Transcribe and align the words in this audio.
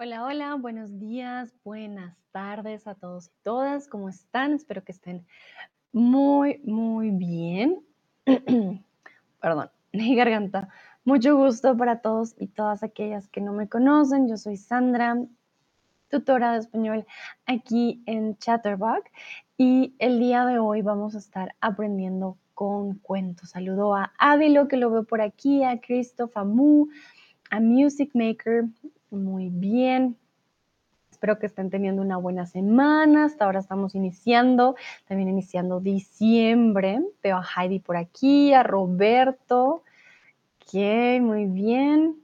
Hola, 0.00 0.24
hola, 0.24 0.54
buenos 0.54 1.00
días, 1.00 1.52
buenas 1.64 2.16
tardes 2.30 2.86
a 2.86 2.94
todos 2.94 3.26
y 3.26 3.42
todas. 3.42 3.88
¿Cómo 3.88 4.08
están? 4.08 4.52
Espero 4.52 4.84
que 4.84 4.92
estén 4.92 5.26
muy, 5.90 6.60
muy 6.62 7.10
bien. 7.10 7.80
Perdón, 9.40 9.70
mi 9.92 10.14
garganta. 10.14 10.68
Mucho 11.04 11.36
gusto 11.36 11.76
para 11.76 12.00
todos 12.00 12.36
y 12.38 12.46
todas 12.46 12.84
aquellas 12.84 13.26
que 13.26 13.40
no 13.40 13.52
me 13.52 13.68
conocen. 13.68 14.28
Yo 14.28 14.36
soy 14.36 14.56
Sandra, 14.56 15.16
tutora 16.08 16.52
de 16.52 16.60
español 16.60 17.04
aquí 17.46 18.00
en 18.06 18.38
Chatterbox 18.38 19.10
y 19.56 19.96
el 19.98 20.20
día 20.20 20.46
de 20.46 20.60
hoy 20.60 20.80
vamos 20.80 21.16
a 21.16 21.18
estar 21.18 21.56
aprendiendo 21.60 22.38
con 22.54 23.00
cuentos. 23.00 23.50
Saludo 23.50 23.96
a 23.96 24.12
Ávilo 24.16 24.68
que 24.68 24.76
lo 24.76 24.92
veo 24.92 25.02
por 25.02 25.20
aquí, 25.22 25.64
a 25.64 25.80
Christoph, 25.80 26.36
a 26.36 26.44
Mu, 26.44 26.86
a 27.50 27.58
Music 27.58 28.12
Maker, 28.14 28.66
muy 29.10 29.48
bien. 29.50 30.16
Espero 31.10 31.38
que 31.38 31.46
estén 31.46 31.70
teniendo 31.70 32.00
una 32.02 32.16
buena 32.16 32.46
semana. 32.46 33.24
Hasta 33.24 33.44
ahora 33.44 33.60
estamos 33.60 33.94
iniciando, 33.94 34.76
también 35.06 35.28
iniciando 35.28 35.80
diciembre. 35.80 37.00
Veo 37.22 37.38
a 37.38 37.44
Heidi 37.56 37.80
por 37.80 37.96
aquí, 37.96 38.52
a 38.52 38.62
Roberto. 38.62 39.82
Ok, 40.62 40.74
muy 41.20 41.46
bien. 41.46 42.22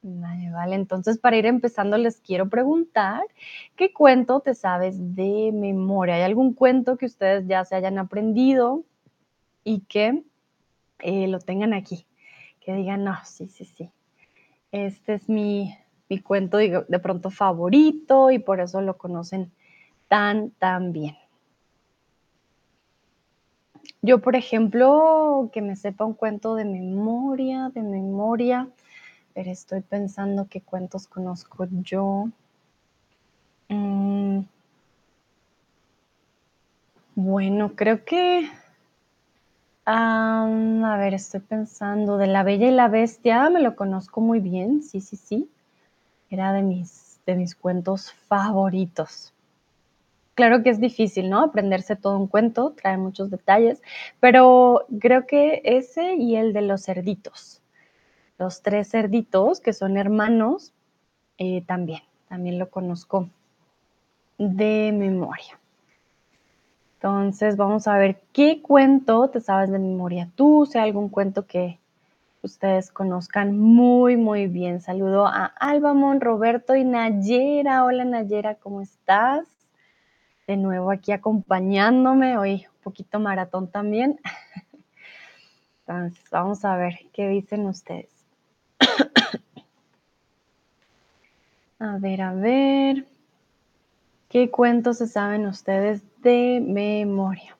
Vale, 0.00 0.50
vale. 0.50 0.74
Entonces, 0.74 1.18
para 1.18 1.36
ir 1.36 1.46
empezando, 1.46 1.96
les 1.96 2.20
quiero 2.20 2.48
preguntar, 2.48 3.22
¿qué 3.76 3.92
cuento 3.92 4.40
te 4.40 4.54
sabes 4.54 4.96
de 5.14 5.50
memoria? 5.52 6.16
¿Hay 6.16 6.22
algún 6.22 6.54
cuento 6.54 6.96
que 6.96 7.06
ustedes 7.06 7.46
ya 7.46 7.64
se 7.64 7.76
hayan 7.76 7.98
aprendido 7.98 8.84
y 9.64 9.80
que 9.82 10.24
eh, 11.00 11.28
lo 11.28 11.38
tengan 11.40 11.72
aquí? 11.72 12.06
Que 12.60 12.74
digan, 12.74 13.04
no, 13.04 13.16
sí, 13.24 13.48
sí, 13.48 13.64
sí. 13.64 13.90
Este 14.72 15.14
es 15.14 15.28
mi, 15.28 15.76
mi 16.08 16.18
cuento 16.18 16.56
de, 16.56 16.84
de 16.88 16.98
pronto 16.98 17.30
favorito 17.30 18.30
y 18.30 18.38
por 18.38 18.60
eso 18.60 18.80
lo 18.80 18.96
conocen 18.96 19.52
tan, 20.08 20.50
tan 20.50 20.92
bien. 20.92 21.16
Yo, 24.00 24.20
por 24.20 24.34
ejemplo, 24.34 25.50
que 25.52 25.62
me 25.62 25.76
sepa 25.76 26.04
un 26.04 26.14
cuento 26.14 26.54
de 26.54 26.64
memoria, 26.64 27.70
de 27.74 27.82
memoria, 27.82 28.68
pero 29.34 29.50
estoy 29.50 29.80
pensando 29.80 30.48
qué 30.50 30.60
cuentos 30.60 31.06
conozco 31.06 31.66
yo. 31.82 32.28
Mm, 33.68 34.40
bueno, 37.14 37.74
creo 37.76 38.04
que... 38.04 38.50
a 39.84 40.96
ver, 40.98 41.14
estoy 41.14 41.40
pensando, 41.40 42.16
de 42.18 42.26
La 42.26 42.42
Bella 42.42 42.68
y 42.68 42.72
la 42.72 42.88
Bestia, 42.88 43.50
me 43.50 43.60
lo 43.60 43.74
conozco 43.76 44.20
muy 44.20 44.40
bien, 44.40 44.82
sí, 44.82 45.00
sí, 45.00 45.16
sí. 45.16 45.48
Era 46.30 46.52
de 46.52 46.62
mis, 46.62 47.20
de 47.26 47.34
mis 47.34 47.54
cuentos 47.54 48.12
favoritos. 48.12 49.34
Claro 50.34 50.62
que 50.62 50.70
es 50.70 50.80
difícil, 50.80 51.28
¿no? 51.28 51.40
Aprenderse 51.40 51.94
todo 51.94 52.16
un 52.16 52.26
cuento, 52.26 52.70
trae 52.72 52.96
muchos 52.96 53.30
detalles, 53.30 53.82
pero 54.18 54.86
creo 54.98 55.26
que 55.26 55.60
ese 55.64 56.14
y 56.14 56.36
el 56.36 56.54
de 56.54 56.62
los 56.62 56.84
cerditos, 56.84 57.60
los 58.38 58.62
tres 58.62 58.90
cerditos 58.90 59.60
que 59.60 59.74
son 59.74 59.98
hermanos, 59.98 60.72
eh, 61.36 61.62
también, 61.66 62.00
también 62.28 62.58
lo 62.58 62.70
conozco 62.70 63.28
de 64.38 64.92
memoria. 64.94 65.58
Entonces 67.02 67.56
vamos 67.56 67.88
a 67.88 67.98
ver 67.98 68.20
qué 68.32 68.62
cuento 68.62 69.28
te 69.28 69.40
sabes 69.40 69.72
de 69.72 69.80
memoria 69.80 70.30
tú, 70.36 70.66
sea 70.66 70.84
algún 70.84 71.08
cuento 71.08 71.48
que 71.48 71.80
ustedes 72.42 72.92
conozcan 72.92 73.58
muy, 73.58 74.16
muy 74.16 74.46
bien. 74.46 74.80
Saludo 74.80 75.26
a 75.26 75.46
Albamón, 75.46 76.20
Roberto 76.20 76.76
y 76.76 76.84
Nayera. 76.84 77.84
Hola 77.84 78.04
Nayera, 78.04 78.54
¿cómo 78.54 78.82
estás? 78.82 79.48
De 80.46 80.56
nuevo 80.56 80.92
aquí 80.92 81.10
acompañándome, 81.10 82.38
hoy 82.38 82.66
un 82.72 82.82
poquito 82.84 83.18
maratón 83.18 83.66
también. 83.66 84.20
Entonces, 85.80 86.22
vamos 86.30 86.64
a 86.64 86.76
ver 86.76 87.00
qué 87.12 87.26
dicen 87.26 87.66
ustedes. 87.66 88.12
A 91.80 91.98
ver, 91.98 92.22
a 92.22 92.32
ver. 92.32 93.06
¿Qué 94.32 94.50
cuentos 94.50 94.96
se 94.96 95.08
saben 95.08 95.44
ustedes 95.44 96.02
de 96.22 96.64
memoria? 96.66 97.58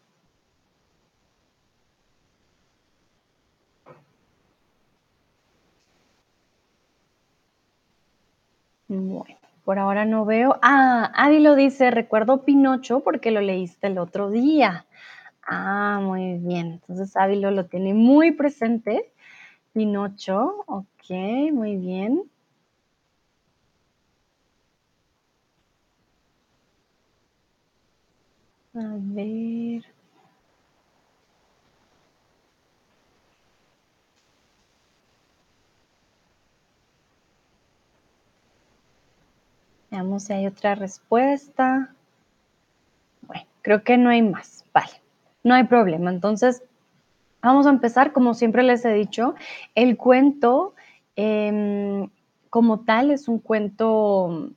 Bueno, 8.88 9.37
por 9.65 9.78
ahora 9.78 10.06
no 10.06 10.25
veo. 10.25 10.59
Ah, 10.62 11.12
Adi 11.15 11.41
lo 11.41 11.56
dice, 11.56 11.91
recuerdo 11.91 12.47
Pinocho 12.47 13.00
porque 13.00 13.31
lo 13.31 13.43
leíste 13.43 13.89
el 13.89 13.99
otro 13.99 14.31
día. 14.31 14.87
Ah, 15.43 16.00
muy 16.03 16.39
bien. 16.39 16.81
Entonces 16.81 17.16
Ávilo 17.16 17.50
lo 17.50 17.66
tiene 17.66 17.94
muy 17.94 18.33
presente. 18.33 19.12
Pinocho, 19.75 20.65
ok, 20.66 21.10
muy 21.53 21.77
bien. 21.77 22.31
A 28.75 28.97
ver. 28.99 29.84
Veamos 39.91 40.25
si 40.25 40.33
hay 40.33 40.47
otra 40.47 40.75
respuesta. 40.75 41.94
Bueno, 43.27 43.44
creo 43.60 43.84
que 43.84 43.99
no 43.99 44.09
hay 44.09 44.22
más. 44.22 44.65
Vale, 44.72 45.03
no 45.44 45.54
hay 45.54 45.65
problema. 45.65 46.10
Entonces, 46.10 46.62
vamos 47.43 47.66
a 47.66 47.71
empezar. 47.71 48.12
Como 48.12 48.33
siempre 48.33 48.62
les 48.62 48.84
he 48.87 48.93
dicho, 48.94 49.34
el 49.75 49.99
cuento 49.99 50.75
eh, 51.16 52.09
como 52.49 52.81
tal 52.81 53.10
es 53.10 53.28
un 53.28 53.39
cuento 53.39 54.50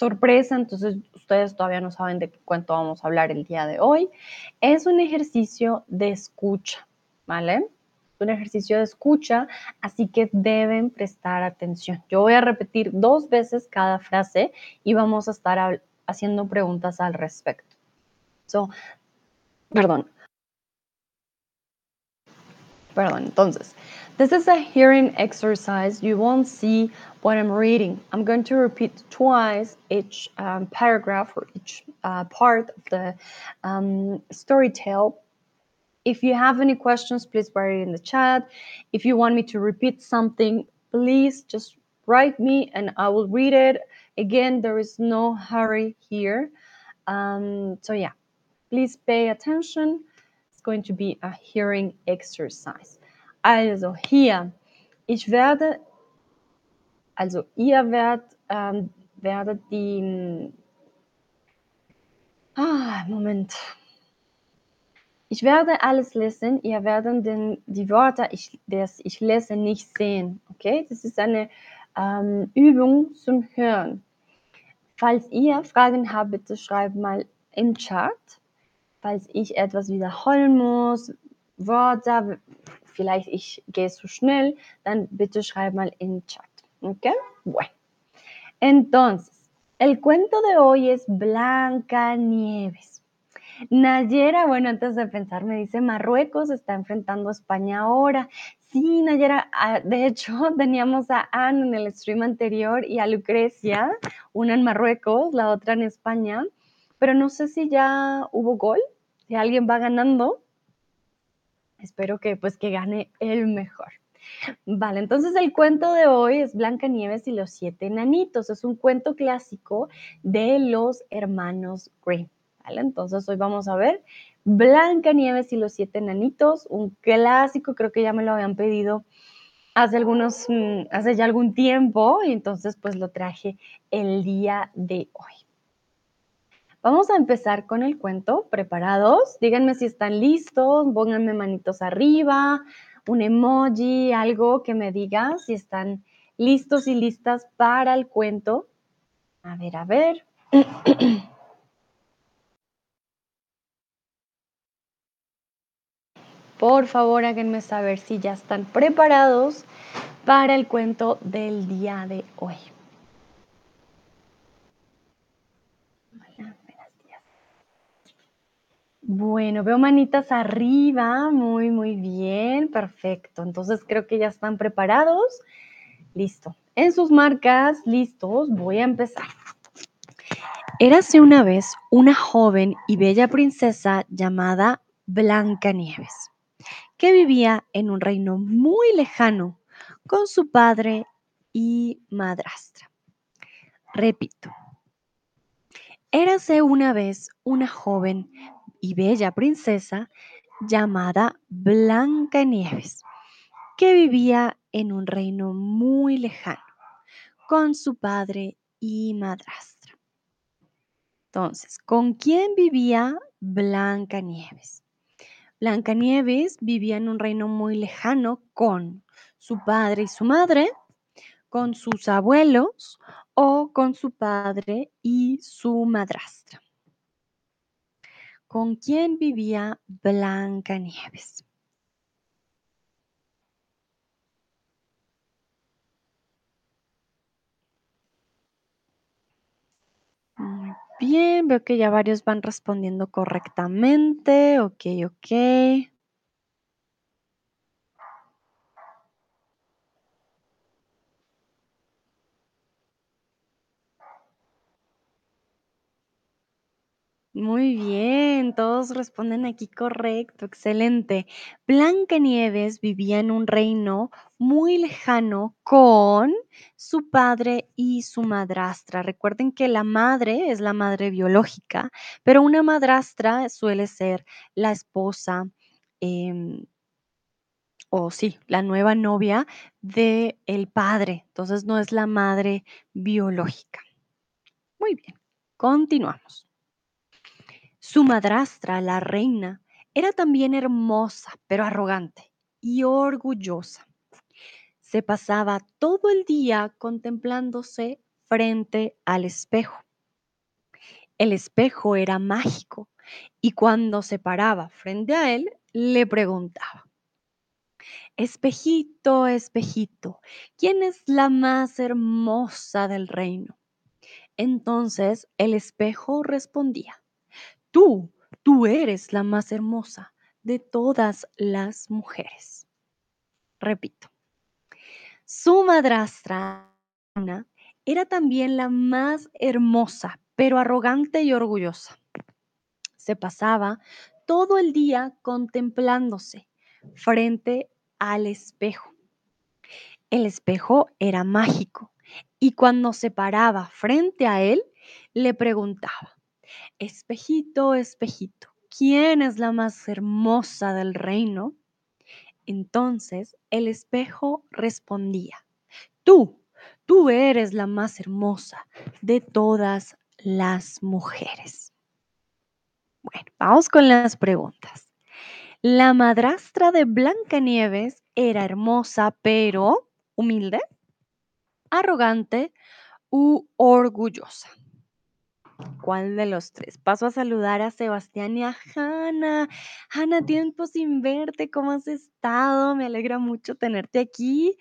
sorpresa, 0.00 0.56
entonces 0.56 0.96
ustedes 1.14 1.54
todavía 1.54 1.80
no 1.80 1.90
saben 1.90 2.18
de 2.18 2.30
qué 2.30 2.38
cuento 2.44 2.72
vamos 2.72 3.04
a 3.04 3.06
hablar 3.06 3.30
el 3.30 3.44
día 3.44 3.66
de 3.66 3.80
hoy. 3.80 4.08
Es 4.60 4.86
un 4.86 4.98
ejercicio 4.98 5.84
de 5.88 6.10
escucha, 6.10 6.88
¿vale? 7.26 7.68
un 8.20 8.30
ejercicio 8.30 8.76
de 8.76 8.84
escucha, 8.84 9.48
así 9.80 10.06
que 10.06 10.28
deben 10.32 10.90
prestar 10.90 11.42
atención. 11.42 12.02
Yo 12.08 12.20
voy 12.20 12.34
a 12.34 12.40
repetir 12.40 12.90
dos 12.92 13.30
veces 13.30 13.66
cada 13.70 13.98
frase 13.98 14.52
y 14.84 14.94
vamos 14.94 15.28
a 15.28 15.30
estar 15.30 15.82
haciendo 16.06 16.46
preguntas 16.46 17.00
al 17.00 17.14
respecto. 17.14 17.76
So, 18.46 18.68
perdón. 19.70 20.06
Perdón, 22.94 23.24
entonces, 23.24 23.74
this 24.20 24.32
is 24.32 24.48
a 24.48 24.56
hearing 24.58 25.14
exercise. 25.16 26.02
You 26.02 26.18
won't 26.18 26.46
see 26.46 26.90
what 27.22 27.38
I'm 27.38 27.50
reading. 27.50 27.98
I'm 28.12 28.24
going 28.24 28.44
to 28.44 28.56
repeat 28.56 29.02
twice 29.08 29.78
each 29.88 30.28
um, 30.36 30.66
paragraph 30.66 31.32
or 31.36 31.46
each 31.54 31.84
uh, 32.04 32.24
part 32.24 32.70
of 32.76 32.84
the 32.90 33.14
um, 33.64 34.22
story 34.30 34.68
tale 34.70 35.18
if 36.04 36.22
you 36.22 36.34
have 36.34 36.60
any 36.60 36.74
questions, 36.74 37.26
please 37.26 37.50
write 37.54 37.78
it 37.78 37.82
in 37.82 37.92
the 37.92 37.98
chat. 37.98 38.48
If 38.92 39.04
you 39.04 39.16
want 39.16 39.34
me 39.34 39.42
to 39.44 39.60
repeat 39.60 40.02
something, 40.02 40.66
please 40.90 41.42
just 41.42 41.76
write 42.06 42.40
me 42.40 42.70
and 42.74 42.90
I 42.96 43.08
will 43.08 43.28
read 43.28 43.52
it. 43.52 43.80
Again, 44.16 44.62
there 44.62 44.78
is 44.78 44.98
no 44.98 45.34
hurry 45.34 45.96
here. 46.08 46.50
Um, 47.06 47.78
so, 47.82 47.92
yeah, 47.92 48.12
please 48.70 48.96
pay 48.96 49.28
attention. 49.28 50.04
It's 50.52 50.62
going 50.62 50.82
to 50.84 50.92
be 50.92 51.18
a 51.22 51.32
hearing 51.32 51.94
exercise. 52.06 52.99
Also, 53.42 53.94
hier, 53.94 54.52
ich 55.06 55.30
werde, 55.30 55.80
also, 57.14 57.44
ihr 57.56 57.90
werdet, 57.90 58.36
ähm, 58.48 58.90
werdet 59.16 59.62
die, 59.70 60.52
ah, 62.54 63.04
Moment. 63.08 63.54
Ich 65.28 65.42
werde 65.42 65.82
alles 65.82 66.14
lesen, 66.14 66.60
ihr 66.62 66.82
werdet 66.82 67.24
den, 67.24 67.62
die 67.66 67.88
Wörter, 67.88 68.32
ich, 68.32 68.58
das 68.66 69.00
ich 69.04 69.20
lese, 69.20 69.56
nicht 69.56 69.96
sehen. 69.96 70.40
Okay, 70.50 70.86
das 70.88 71.04
ist 71.04 71.18
eine 71.18 71.48
ähm, 71.96 72.50
Übung 72.54 73.14
zum 73.14 73.46
Hören. 73.54 74.02
Falls 74.96 75.30
ihr 75.30 75.62
Fragen 75.64 76.12
habt, 76.12 76.32
bitte 76.32 76.56
schreibt 76.56 76.96
mal 76.96 77.24
im 77.52 77.74
Chat. 77.76 78.18
Falls 79.00 79.28
ich 79.32 79.56
etwas 79.56 79.88
wiederholen 79.88 80.58
muss, 80.58 81.12
Wörter, 81.56 82.38
vielleicht 83.00 83.28
ich 83.28 83.62
gehe 83.68 83.88
zu 83.88 84.08
schnell, 84.08 84.56
dann 84.84 85.08
bitte 85.10 85.42
schreibt 85.42 85.74
mal 85.74 85.90
im 86.00 86.22
Chat. 86.26 86.44
Okay, 86.82 87.14
bueno. 87.44 87.70
Entonces, 88.60 89.48
el 89.78 90.00
cuento 90.00 90.36
de 90.50 90.58
hoy 90.58 90.90
es 90.90 91.04
Blanca 91.08 92.14
Nieves. 92.14 93.02
Nayera, 93.70 94.44
bueno, 94.46 94.68
antes 94.68 94.96
de 94.96 95.06
pensar, 95.06 95.44
me 95.44 95.56
dice 95.56 95.80
Marruecos 95.80 96.50
está 96.50 96.74
enfrentando 96.74 97.30
a 97.30 97.32
España 97.32 97.80
ahora. 97.80 98.28
Sí, 98.70 99.00
Nayera, 99.00 99.48
ah, 99.54 99.80
de 99.80 100.04
hecho, 100.04 100.34
teníamos 100.58 101.10
a 101.10 101.26
Anne 101.32 101.68
en 101.68 101.74
el 101.74 101.94
stream 101.94 102.20
anterior 102.20 102.84
y 102.84 102.98
a 102.98 103.06
Lucrecia, 103.06 103.92
una 104.34 104.52
en 104.52 104.62
Marruecos, 104.62 105.32
la 105.32 105.48
otra 105.48 105.72
en 105.72 105.82
España, 105.84 106.44
pero 106.98 107.14
no 107.14 107.30
sé 107.30 107.48
si 107.48 107.70
ya 107.70 108.28
hubo 108.32 108.58
gol, 108.58 108.78
si 109.26 109.36
alguien 109.36 109.66
va 109.66 109.78
ganando. 109.78 110.42
Espero 111.82 112.18
que 112.18 112.36
pues 112.36 112.56
que 112.56 112.70
gane 112.70 113.10
el 113.20 113.46
mejor. 113.46 113.88
Vale, 114.66 115.00
entonces 115.00 115.34
el 115.36 115.52
cuento 115.52 115.92
de 115.92 116.06
hoy 116.06 116.38
es 116.38 116.54
Blancanieves 116.54 117.26
y 117.26 117.32
los 117.32 117.50
siete 117.50 117.86
enanitos. 117.86 118.50
Es 118.50 118.64
un 118.64 118.76
cuento 118.76 119.16
clásico 119.16 119.88
de 120.22 120.58
los 120.58 121.02
hermanos 121.10 121.90
Grimm. 122.04 122.28
¿vale? 122.64 122.80
Entonces 122.80 123.28
hoy 123.28 123.36
vamos 123.36 123.68
a 123.68 123.76
ver 123.76 124.02
Blancanieves 124.44 125.52
y 125.52 125.56
los 125.56 125.72
siete 125.72 125.98
enanitos, 125.98 126.66
un 126.70 126.90
clásico, 127.00 127.74
creo 127.74 127.92
que 127.92 128.02
ya 128.02 128.12
me 128.12 128.24
lo 128.24 128.32
habían 128.32 128.56
pedido 128.56 129.04
hace 129.74 129.96
algunos, 129.96 130.46
mm, 130.48 130.82
hace 130.90 131.14
ya 131.14 131.24
algún 131.24 131.54
tiempo 131.54 132.20
y 132.24 132.32
entonces 132.32 132.76
pues 132.76 132.96
lo 132.96 133.10
traje 133.10 133.56
el 133.90 134.24
día 134.24 134.70
de 134.74 135.08
hoy. 135.12 135.49
Vamos 136.82 137.10
a 137.10 137.16
empezar 137.16 137.66
con 137.66 137.82
el 137.82 137.98
cuento. 137.98 138.48
¿Preparados? 138.50 139.36
Díganme 139.38 139.74
si 139.74 139.84
están 139.84 140.18
listos, 140.18 140.86
pónganme 140.94 141.34
manitos 141.34 141.82
arriba, 141.82 142.62
un 143.06 143.20
emoji, 143.20 144.14
algo 144.14 144.62
que 144.62 144.72
me 144.74 144.90
diga 144.90 145.36
si 145.44 145.52
están 145.52 146.02
listos 146.38 146.86
y 146.86 146.94
listas 146.94 147.46
para 147.58 147.92
el 147.92 148.06
cuento. 148.06 148.68
A 149.42 149.56
ver, 149.56 149.76
a 149.76 149.84
ver. 149.84 150.24
Por 156.58 156.86
favor, 156.86 157.26
háganme 157.26 157.60
saber 157.60 157.98
si 157.98 158.18
ya 158.18 158.32
están 158.32 158.64
preparados 158.64 159.66
para 160.24 160.54
el 160.54 160.66
cuento 160.66 161.18
del 161.20 161.68
día 161.68 162.06
de 162.08 162.24
hoy. 162.36 162.56
Bueno, 169.12 169.64
veo 169.64 169.76
manitas 169.76 170.30
arriba, 170.30 171.32
muy, 171.32 171.68
muy 171.72 171.96
bien, 171.96 172.68
perfecto. 172.68 173.42
Entonces 173.42 173.80
creo 173.84 174.06
que 174.06 174.18
ya 174.18 174.28
están 174.28 174.56
preparados. 174.56 175.40
Listo. 176.14 176.54
En 176.76 176.92
sus 176.92 177.10
marcas, 177.10 177.78
listos, 177.84 178.48
voy 178.50 178.78
a 178.78 178.84
empezar. 178.84 179.26
Érase 180.78 181.20
una 181.20 181.42
vez 181.42 181.74
una 181.90 182.14
joven 182.14 182.76
y 182.86 182.98
bella 182.98 183.26
princesa 183.26 184.06
llamada 184.10 184.80
Blancanieves, 185.06 186.30
que 186.96 187.12
vivía 187.12 187.64
en 187.72 187.90
un 187.90 188.00
reino 188.00 188.38
muy 188.38 188.94
lejano 188.94 189.58
con 190.06 190.28
su 190.28 190.52
padre 190.52 191.04
y 191.52 192.00
madrastra. 192.10 192.88
Repito, 193.92 194.52
érase 196.12 196.62
una 196.62 196.92
vez 196.92 197.28
una 197.42 197.66
joven 197.66 198.30
y 198.80 198.94
bella 198.94 199.32
princesa 199.32 200.10
llamada 200.60 201.38
Blancanieves, 201.48 203.02
que 203.76 203.94
vivía 203.94 204.58
en 204.72 204.92
un 204.92 205.06
reino 205.06 205.54
muy 205.54 206.18
lejano 206.18 206.62
con 207.48 207.74
su 207.74 207.94
padre 207.94 208.56
y 208.78 209.14
madrastra. 209.14 209.98
Entonces, 211.26 211.78
¿con 211.78 212.14
quién 212.14 212.54
vivía 212.56 213.16
Blancanieves? 213.40 214.82
Blancanieves 215.60 216.56
vivía 216.60 216.96
en 216.96 217.08
un 217.08 217.18
reino 217.18 217.46
muy 217.46 217.76
lejano 217.76 218.42
con 218.54 219.04
su 219.38 219.62
padre 219.64 220.02
y 220.02 220.08
su 220.08 220.24
madre, 220.24 220.70
con 221.48 221.74
sus 221.74 222.08
abuelos 222.08 222.98
o 223.34 223.72
con 223.72 223.94
su 223.94 224.10
padre 224.10 224.90
y 225.02 225.38
su 225.42 225.84
madrastra. 225.84 226.60
¿Con 228.52 228.68
quién 228.74 229.10
vivía 229.24 229.78
Blancanieves? 229.86 231.44
Muy 240.36 240.72
bien, 240.98 241.48
veo 241.48 241.62
que 241.64 241.76
ya 241.76 241.90
varios 241.90 242.24
van 242.24 242.42
respondiendo 242.42 243.08
correctamente. 243.10 244.60
Ok, 244.60 244.84
ok. 245.06 245.26
Muy 257.40 257.74
bien, 257.74 258.54
todos 258.54 258.90
responden 258.90 259.46
aquí 259.46 259.66
correcto, 259.66 260.44
excelente. 260.44 261.26
Blancanieves 261.66 262.80
vivía 262.82 263.18
en 263.18 263.30
un 263.30 263.46
reino 263.46 264.10
muy 264.38 264.76
lejano 264.76 265.56
con 265.62 266.34
su 266.76 267.08
padre 267.08 267.70
y 267.76 268.02
su 268.02 268.22
madrastra. 268.24 269.02
Recuerden 269.02 269.52
que 269.52 269.68
la 269.68 269.84
madre 269.84 270.50
es 270.50 270.60
la 270.60 270.74
madre 270.74 271.08
biológica, 271.10 271.90
pero 272.22 272.42
una 272.42 272.62
madrastra 272.62 273.48
suele 273.48 273.86
ser 273.86 274.26
la 274.54 274.72
esposa 274.72 275.48
em, 276.00 276.66
o 277.88 278.10
sí, 278.10 278.38
la 278.48 278.62
nueva 278.62 278.94
novia 278.96 279.46
de 279.80 280.38
el 280.46 280.66
padre. 280.68 281.24
Entonces 281.28 281.64
no 281.64 281.78
es 281.78 281.92
la 281.92 282.06
madre 282.06 282.64
biológica. 282.92 283.80
Muy 284.80 284.94
bien, 284.96 285.14
continuamos. 285.56 286.48
Su 287.82 288.04
madrastra, 288.04 288.82
la 288.82 289.00
reina, 289.00 289.62
era 289.94 290.12
también 290.12 290.52
hermosa, 290.52 291.32
pero 291.46 291.64
arrogante 291.64 292.30
y 292.60 292.82
orgullosa. 292.82 293.88
Se 294.80 295.02
pasaba 295.02 295.60
todo 295.78 296.10
el 296.10 296.24
día 296.24 296.74
contemplándose 296.76 297.98
frente 298.28 298.98
al 299.06 299.24
espejo. 299.24 299.80
El 301.16 301.32
espejo 301.32 301.96
era 301.96 302.18
mágico 302.18 302.90
y 303.40 303.52
cuando 303.52 304.02
se 304.02 304.18
paraba 304.18 304.68
frente 304.68 305.14
a 305.14 305.34
él, 305.34 305.50
le 305.72 306.06
preguntaba, 306.06 306.84
Espejito, 308.18 309.26
espejito, 309.26 310.20
¿quién 310.58 310.82
es 310.82 311.02
la 311.06 311.30
más 311.30 311.78
hermosa 311.78 312.88
del 312.88 313.08
reino? 313.08 313.58
Entonces 314.36 315.28
el 315.38 315.54
espejo 315.54 316.22
respondía, 316.22 316.99
Tú, 317.70 318.12
tú 318.42 318.66
eres 318.66 319.12
la 319.12 319.22
más 319.22 319.52
hermosa 319.52 320.12
de 320.42 320.58
todas 320.58 321.26
las 321.36 321.90
mujeres. 321.90 322.66
Repito, 323.60 324.08
su 325.24 325.62
madrastra 325.64 326.70
Ana, 327.14 327.46
era 327.84 328.06
también 328.06 328.56
la 328.56 328.68
más 328.68 329.28
hermosa, 329.34 330.20
pero 330.36 330.58
arrogante 330.58 331.22
y 331.22 331.32
orgullosa. 331.32 331.98
Se 332.96 333.16
pasaba 333.16 333.80
todo 334.26 334.58
el 334.58 334.72
día 334.72 335.14
contemplándose 335.22 336.48
frente 336.94 337.68
al 337.98 338.26
espejo. 338.26 338.94
El 340.10 340.26
espejo 340.26 340.88
era 340.98 341.24
mágico 341.24 341.92
y 342.38 342.52
cuando 342.52 342.92
se 342.92 343.10
paraba 343.10 343.66
frente 343.66 344.26
a 344.26 344.42
él, 344.42 344.62
le 345.14 345.34
preguntaba, 345.34 346.19
Espejito, 346.78 347.74
espejito, 347.74 348.48
¿quién 348.76 349.22
es 349.22 349.38
la 349.38 349.52
más 349.52 349.88
hermosa 349.88 350.74
del 350.74 350.94
reino? 350.94 351.54
Entonces 352.46 353.36
el 353.50 353.68
espejo 353.68 354.44
respondía, 354.50 355.44
tú, 356.04 356.42
tú 356.86 357.10
eres 357.10 357.52
la 357.52 357.66
más 357.66 358.00
hermosa 358.00 358.66
de 359.02 359.20
todas 359.20 359.96
las 360.18 360.82
mujeres. 360.82 361.72
Bueno, 363.02 363.26
vamos 363.38 363.68
con 363.68 363.88
las 363.88 364.16
preguntas. 364.16 364.90
La 365.62 365.92
madrastra 365.94 366.72
de 366.72 366.84
Blancanieves 366.84 368.02
era 368.14 368.44
hermosa, 368.44 369.14
pero 369.22 369.90
humilde, 370.14 370.60
arrogante 371.70 372.52
u 373.10 373.46
orgullosa. 373.56 374.48
¿Cuál 375.78 376.16
de 376.16 376.26
los 376.26 376.52
tres? 376.52 376.78
Paso 376.78 377.06
a 377.06 377.10
saludar 377.10 377.62
a 377.62 377.70
Sebastián 377.70 378.36
y 378.36 378.44
a 378.44 378.56
Hanna. 378.74 379.48
Hanna, 379.90 380.24
tiempo 380.24 380.66
sin 380.66 381.02
verte, 381.02 381.50
¿cómo 381.50 381.72
has 381.72 381.86
estado? 381.86 382.74
Me 382.74 382.86
alegra 382.86 383.18
mucho 383.18 383.54
tenerte 383.54 383.98
aquí. 383.98 384.56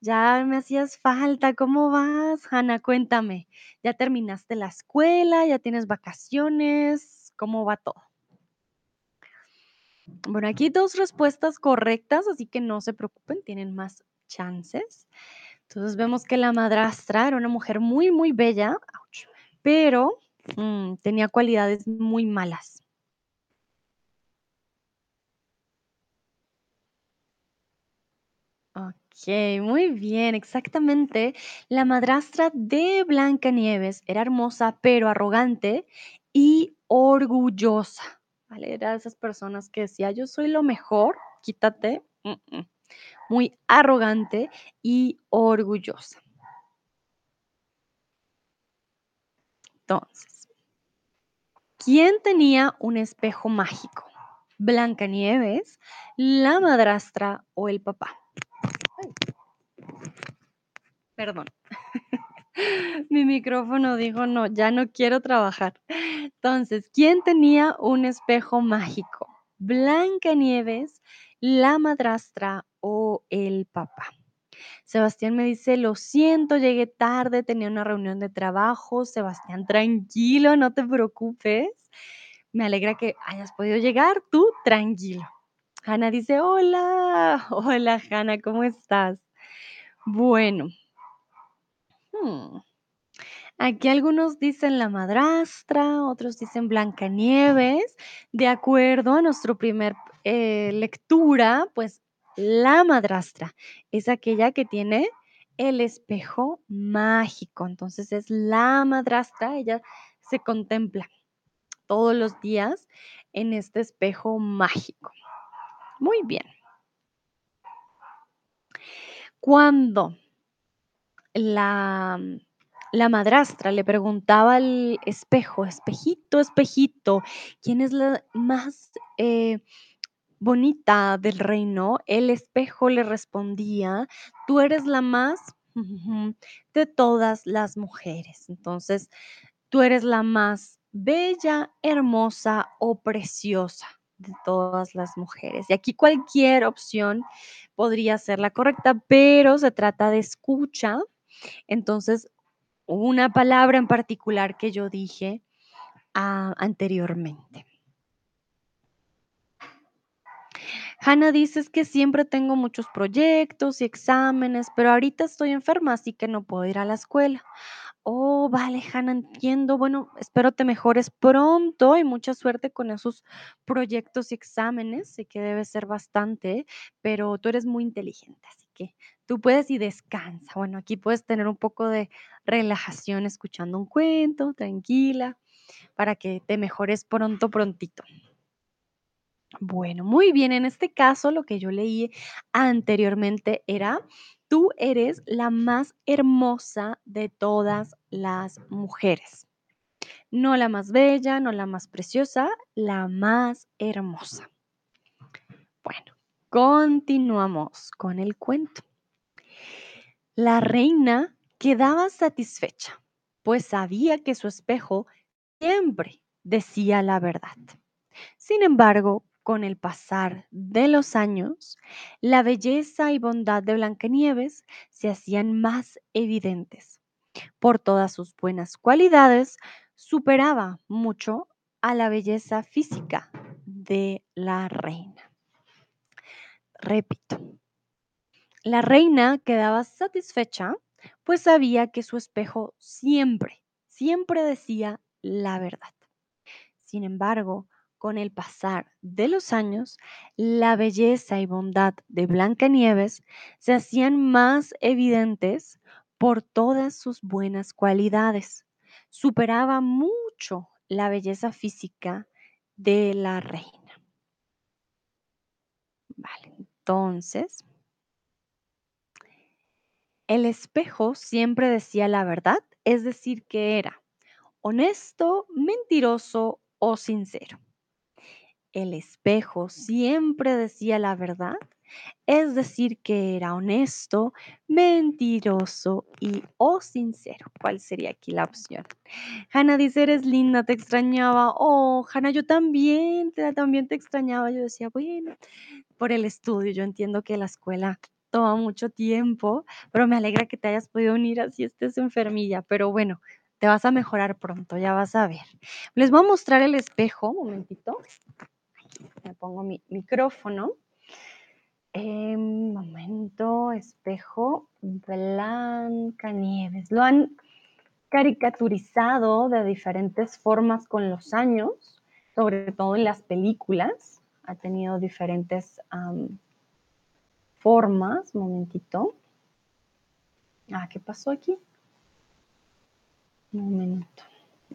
Ya 0.00 0.44
me 0.46 0.56
hacías 0.56 0.98
falta, 0.98 1.54
¿cómo 1.54 1.90
vas? 1.90 2.42
Hanna, 2.50 2.80
cuéntame. 2.80 3.48
¿Ya 3.82 3.94
terminaste 3.94 4.56
la 4.56 4.66
escuela? 4.66 5.46
¿Ya 5.46 5.58
tienes 5.58 5.86
vacaciones? 5.86 7.32
¿Cómo 7.36 7.64
va 7.64 7.76
todo? 7.76 8.02
Bueno, 10.28 10.48
aquí 10.48 10.68
2 10.68 10.94
respuestas 10.96 11.58
correctas, 11.58 12.26
así 12.28 12.46
que 12.46 12.60
no 12.60 12.80
se 12.80 12.92
preocupen, 12.92 13.42
tienen 13.44 13.74
más 13.74 14.04
chances. 14.26 15.08
Entonces 15.68 15.96
vemos 15.96 16.24
que 16.24 16.36
la 16.36 16.52
madrastra 16.52 17.28
era 17.28 17.36
una 17.36 17.48
mujer 17.48 17.80
muy, 17.80 18.10
muy 18.10 18.32
bella, 18.32 18.76
pero, 19.62 20.18
mm, 20.56 20.96
tenía 21.02 21.28
cualidades 21.28 21.86
muy 21.88 22.26
malas. 22.26 22.82
Okey, 28.74 29.60
muy 29.60 29.90
bien, 29.90 30.34
exactamente. 30.34 31.34
La 31.68 31.84
madrastra 31.84 32.50
de 32.54 33.04
Blancanieves 33.06 34.02
era 34.06 34.22
hermosa, 34.22 34.78
pero 34.80 35.08
arrogante 35.08 35.86
y 36.32 36.76
orgullosa. 36.86 38.02
Era 38.58 38.90
de 38.92 38.96
esas 38.98 39.14
personas 39.14 39.68
que 39.70 39.82
decía: 39.82 40.10
"Yo 40.10 40.26
soy 40.26 40.48
lo 40.48 40.62
mejor, 40.62 41.16
quítate". 41.42 42.02
Muy 43.28 43.58
arrogante 43.66 44.48
y 44.80 45.18
orgullosa. 45.30 46.22
Entonces, 49.80 50.31
¿quién 51.84 52.14
tenía 52.22 52.74
un 52.78 52.96
espejo 52.96 53.48
mágico? 53.48 54.04
¿Blancanieves, 54.58 55.80
la 56.16 56.60
madrastra 56.60 57.44
o 57.54 57.68
el 57.68 57.80
papá? 57.80 58.18
Perdón. 61.14 61.46
Mi 63.10 63.24
micrófono 63.24 63.96
dijo: 63.96 64.26
"No, 64.26 64.46
ya 64.46 64.70
no 64.70 64.90
quiero 64.90 65.20
trabajar". 65.20 65.74
Entonces, 65.88 66.90
¿quién 66.92 67.22
tenía 67.22 67.76
un 67.78 68.04
espejo 68.04 68.60
mágico? 68.60 69.28
¿Blancanieves, 69.58 71.02
la 71.40 71.78
madrastra 71.78 72.64
o 72.80 73.24
el 73.30 73.66
papá? 73.66 74.21
Sebastián 74.84 75.36
me 75.36 75.44
dice: 75.44 75.76
"Lo 75.76 75.94
siento, 75.94 76.56
llegué 76.58 76.86
tarde, 76.86 77.42
tenía 77.42 77.68
una 77.68 77.84
reunión 77.84 78.18
de 78.18 78.28
trabajo". 78.28 79.04
Sebastián, 79.04 79.66
tranquilo, 79.66 80.56
no 80.56 80.72
te 80.74 80.84
preocupes. 80.84 81.68
Me 82.52 82.64
alegra 82.66 82.96
que 82.96 83.14
hayas 83.26 83.52
podido 83.52 83.78
llegar, 83.78 84.22
tú 84.30 84.46
tranquilo. 84.64 85.28
Hanna 85.84 86.10
dice: 86.10 86.40
"Hola". 86.40 87.46
Hola, 87.50 88.00
Hanna, 88.10 88.40
¿cómo 88.40 88.64
estás? 88.64 89.18
Bueno, 90.06 90.68
hmm, 92.12 92.58
aquí 93.58 93.88
algunos 93.88 94.38
dicen 94.38 94.78
la 94.78 94.88
madrastra, 94.88 96.04
otros 96.04 96.38
dicen 96.38 96.68
Blancanieves. 96.68 97.96
De 98.32 98.48
acuerdo 98.48 99.14
a 99.14 99.22
nuestro 99.22 99.56
primer, 99.58 99.94
eh, 100.24 100.70
lectura, 100.74 101.66
pues, 101.74 102.01
la 102.36 102.84
madrastra 102.84 103.54
es 103.92 104.08
aquella 104.08 104.52
que 104.52 104.64
tiene 104.64 105.08
el 105.58 105.80
espejo 105.80 106.60
mágico. 106.68 107.66
Entonces, 107.66 108.12
es 108.12 108.30
la 108.30 108.84
madrastra, 108.84 109.56
ella 109.58 109.82
se 110.30 110.38
contempla 110.40 111.08
todos 111.86 112.14
los 112.16 112.40
días 112.40 112.88
en 113.32 113.52
este 113.52 113.80
espejo 113.80 114.38
mágico. 114.38 115.12
Muy 116.00 116.20
bien. 116.24 116.44
Cuando 119.40 120.14
la 121.34 122.20
la 122.92 123.08
madrastra 123.08 123.72
le 123.72 123.84
preguntaba 123.84 124.56
al 124.56 124.98
espejo: 125.06 125.64
"Espejito, 125.64 126.40
espejito, 126.40 127.22
¿quién 127.62 127.80
es 127.80 127.92
la 127.92 128.22
más, 128.34 128.90
eh, 129.16 129.60
bonita 130.42 131.18
del 131.18 131.38
reino?", 131.40 131.98
el 132.06 132.30
espejo 132.30 132.90
le 132.90 133.02
respondía: 133.04 134.08
"Tú 134.48 134.60
eres 134.60 134.86
la 134.86 135.02
más 135.02 135.40
de 136.74 136.86
todas 136.86 137.42
las 137.46 137.76
mujeres". 137.78 138.48
Entonces, 138.50 139.10
tú 139.70 139.82
eres 139.82 140.04
la 140.04 140.22
más 140.24 140.80
bella, 140.92 141.72
hermosa 141.82 142.70
o 142.80 143.00
preciosa 143.02 143.86
de 144.18 144.34
todas 144.44 144.94
las 144.96 145.16
mujeres. 145.18 145.66
Y 145.70 145.74
aquí 145.74 145.94
cualquier 145.94 146.64
opción 146.66 147.24
podría 147.76 148.18
ser 148.18 148.40
la 148.40 148.50
correcta, 148.50 148.94
pero 149.08 149.58
se 149.58 149.70
trata 149.72 150.10
de 150.10 150.20
escucha. 150.20 150.98
Entonces, 151.68 152.28
una 152.86 153.30
palabra 153.30 153.78
en 153.78 153.88
particular 153.88 154.56
que 154.58 154.72
yo 154.72 154.90
dije, 154.90 155.42
ah, 156.14 156.54
anteriormente. 156.58 157.66
Hanna 161.04 161.32
dice: 161.32 161.60
"Es 161.60 161.68
que 161.68 161.84
siempre 161.84 162.24
tengo 162.24 162.54
muchos 162.56 162.86
proyectos 162.94 163.80
y 163.80 163.84
exámenes, 163.84 164.68
pero 164.76 164.90
ahorita 164.90 165.24
estoy 165.24 165.50
enferma, 165.50 165.94
así 165.94 166.12
que 166.12 166.28
no 166.28 166.44
puedo 166.44 166.64
ir 166.64 166.78
a 166.78 166.84
la 166.84 166.94
escuela". 166.94 167.44
Oh, 168.04 168.48
vale, 168.50 168.82
Hanna, 168.92 169.12
entiendo. 169.12 169.78
Bueno, 169.78 170.10
espero 170.18 170.52
te 170.52 170.64
mejores 170.64 171.10
pronto 171.10 171.96
y 171.98 172.04
mucha 172.04 172.34
suerte 172.34 172.70
con 172.72 172.90
esos 172.90 173.24
proyectos 173.64 174.32
y 174.32 174.36
exámenes. 174.36 175.08
Sé 175.10 175.26
que 175.26 175.40
debe 175.40 175.64
ser 175.64 175.86
bastante, 175.86 176.66
pero 177.02 177.38
tú 177.38 177.48
eres 177.50 177.66
muy 177.66 177.84
inteligente, 177.84 178.48
así 178.48 178.66
que 178.74 178.94
tú 179.26 179.40
puedes 179.40 179.70
y 179.70 179.78
descansa. 179.78 180.52
Bueno, 180.56 180.78
aquí 180.78 180.96
puedes 180.96 181.24
tener 181.24 181.48
un 181.48 181.56
poco 181.56 181.88
de 181.88 182.10
relajación 182.46 183.26
escuchando 183.26 183.78
un 183.78 183.86
cuento, 183.86 184.54
tranquila, 184.54 185.38
para 185.96 186.16
que 186.16 186.42
te 186.46 186.58
mejores 186.58 187.04
pronto, 187.04 187.50
prontito. 187.50 188.04
Bueno, 189.60 190.04
muy 190.04 190.32
bien. 190.32 190.52
En 190.52 190.64
este 190.64 190.92
caso, 190.92 191.30
lo 191.30 191.44
que 191.44 191.58
yo 191.58 191.70
leí 191.70 192.10
anteriormente 192.52 193.62
era: 193.66 194.00
"Tú 194.48 194.70
eres 194.76 195.22
la 195.26 195.50
más 195.50 195.94
hermosa 196.06 197.00
de 197.04 197.28
todas 197.28 197.94
las 198.10 198.60
mujeres". 198.68 199.46
No 200.30 200.56
la 200.56 200.68
más 200.68 200.92
bella, 200.92 201.40
no 201.40 201.52
la 201.52 201.66
más 201.66 201.88
preciosa, 201.88 202.50
la 202.74 203.08
más 203.08 203.68
hermosa. 203.78 204.50
Bueno, 205.84 206.14
continuamos 206.48 207.90
con 207.90 208.18
el 208.20 208.36
cuento. 208.36 208.82
La 210.36 210.60
reina 210.60 211.36
quedaba 211.58 212.08
satisfecha, 212.08 213.02
pues 213.42 213.66
sabía 213.66 214.22
que 214.22 214.34
su 214.34 214.48
espejo 214.48 215.06
siempre 215.60 216.22
decía 216.42 217.02
la 217.02 217.20
verdad. 217.20 217.56
Sin 218.38 218.62
embargo, 218.62 219.24
con 219.42 219.64
el 219.64 219.76
pasar 219.76 220.46
de 220.50 220.88
los 220.88 221.16
años, 221.16 221.78
la 222.20 222.42
belleza 222.42 223.12
y 223.12 223.18
bondad 223.18 223.62
de 223.62 223.74
Blancanieves 223.74 224.64
se 224.90 225.08
hacían 225.08 225.60
más 225.60 225.98
evidentes. 226.12 227.00
Por 227.58 227.78
todas 227.78 228.12
sus 228.12 228.36
buenas 228.36 228.76
cualidades, 228.76 229.56
superaba 229.94 230.80
mucho 230.88 231.48
a 231.80 231.94
la 231.94 232.08
belleza 232.08 232.62
física 232.62 233.30
de 233.66 234.22
la 234.34 234.68
reina. 234.68 235.30
Repito, 236.74 237.38
la 238.64 238.82
reina 238.82 239.38
quedaba 239.38 239.82
satisfecha, 239.84 240.76
pues 241.24 241.42
sabía 241.42 241.88
que 241.88 242.02
su 242.02 242.16
espejo 242.16 242.74
siempre, 242.78 243.62
siempre 243.88 244.42
decía 244.42 245.00
la 245.20 245.58
verdad. 245.58 245.94
Sin 246.84 247.04
embargo, 247.04 247.66
con 248.02 248.18
el 248.18 248.32
pasar 248.32 248.90
de 249.00 249.28
los 249.28 249.52
años, 249.52 249.96
la 250.34 250.74
belleza 250.74 251.38
y 251.38 251.46
bondad 251.46 251.94
de 252.08 252.26
Blancanieves 252.26 253.22
se 253.60 253.74
hacían 253.74 254.20
más 254.20 254.74
evidentes 254.80 255.78
por 256.18 256.42
todas 256.42 256.96
sus 256.96 257.20
buenas 257.20 257.72
cualidades. 257.72 258.66
Superaba 259.08 259.80
mucho 259.80 260.68
la 260.88 261.10
belleza 261.10 261.52
física 261.52 262.26
de 262.74 263.14
la 263.14 263.38
reina. 263.38 264.02
Vale, 266.16 266.56
entonces 266.58 267.64
el 270.26 270.44
espejo 270.44 271.14
siempre 271.14 271.68
decía 271.68 272.08
la 272.08 272.24
verdad, 272.24 272.64
es 272.82 273.04
decir, 273.04 273.44
que 273.46 273.78
era 273.78 274.02
honesto, 274.60 275.46
mentiroso 275.54 276.60
o 276.80 276.96
sincero. 276.96 277.60
El 278.74 278.94
espejo 278.94 279.68
siempre 279.68 280.56
decía 280.56 280.98
la 280.98 281.14
verdad, 281.14 281.56
es 282.26 282.54
decir, 282.54 282.98
que 283.02 283.36
era 283.36 283.54
honesto, 283.54 284.32
mentiroso 284.68 286.06
y 286.20 286.42
o 286.58 286.80
sincero. 286.80 287.46
¿Cuál 287.60 287.80
sería 287.80 288.10
aquí 288.10 288.32
la 288.32 288.44
opción? 288.44 288.84
Hanna 289.52 289.76
dice: 289.78 290.04
"Eres 290.04 290.26
linda, 290.26 290.64
te 290.64 290.72
extrañaba". 290.74 291.52
Oh, 291.56 292.06
Hanna, 292.14 292.30
yo 292.30 292.44
también, 292.46 293.32
también 293.54 293.88
te 293.88 293.94
extrañaba. 293.96 294.50
Yo 294.50 294.62
decía: 294.62 294.88
"Bueno", 294.90 295.36
por 295.98 296.12
el 296.12 296.24
estudio. 296.24 296.72
Yo 296.72 296.84
entiendo 296.84 297.22
que 297.22 297.36
la 297.38 297.46
escuela 297.46 298.00
toma 298.30 298.56
mucho 298.56 298.90
tiempo, 298.90 299.66
pero 299.92 300.08
me 300.08 300.16
alegra 300.16 300.46
que 300.46 300.56
te 300.58 300.68
hayas 300.68 300.88
podido 300.88 301.14
unir 301.14 301.40
así 301.42 301.64
estés 301.64 301.98
enfermilla. 301.98 302.62
Pero 302.62 302.90
bueno, 302.92 303.20
te 303.58 303.68
vas 303.68 303.84
a 303.84 303.92
mejorar 303.92 304.38
pronto, 304.38 304.78
ya 304.78 304.94
vas 304.94 305.14
a 305.16 305.28
ver. 305.28 305.46
Les 305.94 306.10
voy 306.10 306.20
a 306.20 306.28
mostrar 306.28 306.62
el 306.62 306.74
espejo, 306.76 307.30
un 307.30 307.36
momentito. 307.46 307.98
Me 309.24 309.34
pongo 309.34 309.62
mi 309.62 309.82
micrófono. 309.88 310.72
Eh, 311.92 312.36
momento, 312.36 313.72
espejo, 313.72 314.68
Blancanieves. 314.80 316.90
Lo 316.90 317.02
han 317.02 317.36
caricaturizado 318.08 319.48
de 319.48 319.64
diferentes 319.64 320.38
formas 320.38 320.88
con 320.88 321.10
los 321.10 321.34
años, 321.34 322.02
sobre 322.34 322.72
todo 322.72 322.96
en 322.96 323.04
las 323.04 323.22
películas. 323.22 324.22
Ha 324.44 324.54
tenido 324.54 324.98
diferentes 324.98 325.80
formas. 327.58 328.34
Momentito. 328.34 329.14
Ah, 330.72 330.88
¿qué 330.88 330.98
pasó 330.98 331.30
aquí? 331.30 331.58
Un 333.52 333.70
momento. 333.70 334.22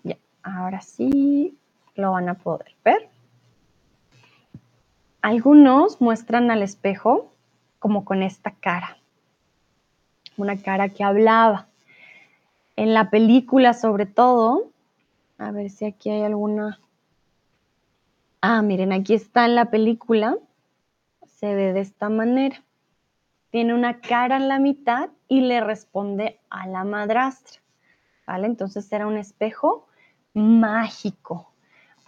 Ya, 0.04 0.18
ahora 0.44 0.82
sí 0.82 1.58
lo 1.96 2.12
van 2.12 2.30
a 2.30 2.36
poder 2.36 2.76
ver. 2.86 3.07
Algunos 5.22 6.00
muestran 6.00 6.52
al 6.52 6.62
espejo 6.62 7.32
como 7.80 8.06
con 8.06 8.24
esta 8.24 8.52
cara, 8.52 8.98
una 10.38 10.62
cara 10.62 10.90
que 10.90 11.04
hablaba. 11.04 11.68
En 12.76 12.94
la 12.94 13.10
película 13.10 13.74
sobre 13.74 14.06
todo, 14.06 14.72
a 15.38 15.52
ver 15.52 15.70
si 15.70 15.86
aquí 15.86 16.10
hay 16.10 16.24
alguna... 16.24 16.80
Ah, 18.42 18.62
miren, 18.62 18.94
aquí 18.94 19.16
está 19.16 19.46
en 19.46 19.56
la 19.56 19.66
película, 19.72 20.38
se 21.26 21.54
ve 21.56 21.74
de 21.74 21.82
esta 21.82 22.10
manera. 22.10 22.64
Tiene 23.50 23.74
una 23.74 24.00
cara 24.00 24.38
en 24.38 24.48
la 24.48 24.60
mitad 24.60 25.10
y 25.28 25.42
le 25.42 25.62
responde 25.62 26.40
a 26.50 26.68
la 26.68 26.84
madrastra, 26.84 27.62
¿vale? 28.26 28.48
Entonces 28.48 28.92
era 28.92 29.08
un 29.08 29.18
espejo 29.18 29.88
mágico, 30.34 31.52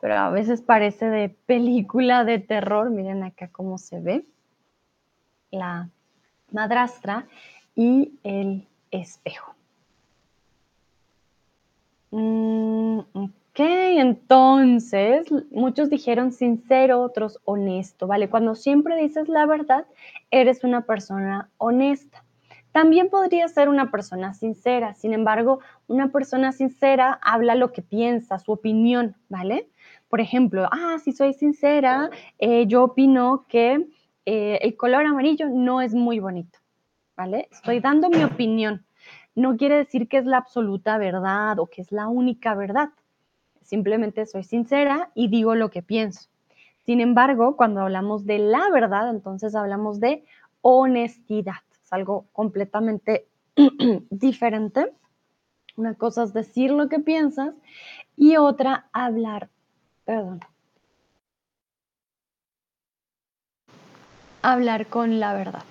pero 0.01 0.17
a 0.17 0.29
veces 0.29 0.61
parece 0.61 1.09
de 1.09 1.29
película 1.29 2.23
de 2.23 2.39
terror. 2.39 2.89
Miren 2.89 3.23
acá 3.23 3.49
cómo 3.51 3.77
se 3.77 3.99
ve 3.99 4.25
la 5.51 5.89
madrastra 6.51 7.25
y 7.75 8.13
el 8.23 8.67
espejo. 8.91 9.55
Mm, 12.11 12.99
ok, 12.99 13.59
entonces 13.59 15.27
muchos 15.51 15.89
dijeron 15.89 16.31
sincero, 16.31 17.01
otros 17.01 17.39
honesto, 17.45 18.07
¿vale? 18.07 18.29
Cuando 18.29 18.55
siempre 18.55 18.95
dices 18.95 19.27
la 19.27 19.45
verdad, 19.45 19.85
eres 20.31 20.63
una 20.63 20.81
persona 20.81 21.49
honesta. 21.57 22.23
También 22.71 23.09
podría 23.09 23.47
ser 23.47 23.67
una 23.67 23.89
persona 23.89 24.33
sincera, 24.33 24.93
sin 24.93 25.13
embargo, 25.13 25.59
una 25.87 26.09
persona 26.11 26.51
sincera 26.51 27.19
habla 27.23 27.55
lo 27.55 27.71
que 27.71 27.81
piensa, 27.81 28.39
su 28.39 28.51
opinión, 28.51 29.15
¿vale? 29.27 29.67
Por 30.09 30.21
ejemplo, 30.21 30.67
ah, 30.71 30.97
si 31.03 31.11
soy 31.11 31.33
sincera, 31.33 32.09
eh, 32.39 32.65
yo 32.67 32.83
opino 32.83 33.45
que 33.47 33.87
eh, 34.25 34.59
el 34.61 34.75
color 34.75 35.05
amarillo 35.05 35.47
no 35.49 35.81
es 35.81 35.93
muy 35.93 36.19
bonito, 36.19 36.59
¿vale? 37.15 37.47
Estoy 37.51 37.79
dando 37.79 38.09
mi 38.09 38.23
opinión. 38.23 38.85
No 39.35 39.55
quiere 39.55 39.77
decir 39.77 40.07
que 40.07 40.17
es 40.17 40.25
la 40.25 40.37
absoluta 40.37 40.97
verdad 40.97 41.59
o 41.59 41.67
que 41.67 41.81
es 41.81 41.91
la 41.91 42.07
única 42.07 42.55
verdad. 42.55 42.89
Simplemente 43.61 44.25
soy 44.25 44.43
sincera 44.43 45.11
y 45.13 45.29
digo 45.29 45.55
lo 45.55 45.69
que 45.69 45.83
pienso. 45.83 46.27
Sin 46.85 47.01
embargo, 47.01 47.55
cuando 47.55 47.81
hablamos 47.81 48.25
de 48.25 48.39
la 48.39 48.69
verdad, 48.71 49.09
entonces 49.11 49.53
hablamos 49.53 49.99
de 49.99 50.25
honestidad 50.61 51.61
algo 51.91 52.27
completamente 52.31 53.27
diferente. 54.09 54.93
Una 55.75 55.95
cosa 55.95 56.23
es 56.23 56.33
decir 56.33 56.71
lo 56.71 56.89
que 56.89 56.99
piensas 56.99 57.53
y 58.17 58.37
otra 58.37 58.89
hablar, 58.91 59.49
perdón, 60.09 60.39
hablar 64.41 64.87
con 64.87 65.19
la 65.19 65.35
verdad. 65.35 65.63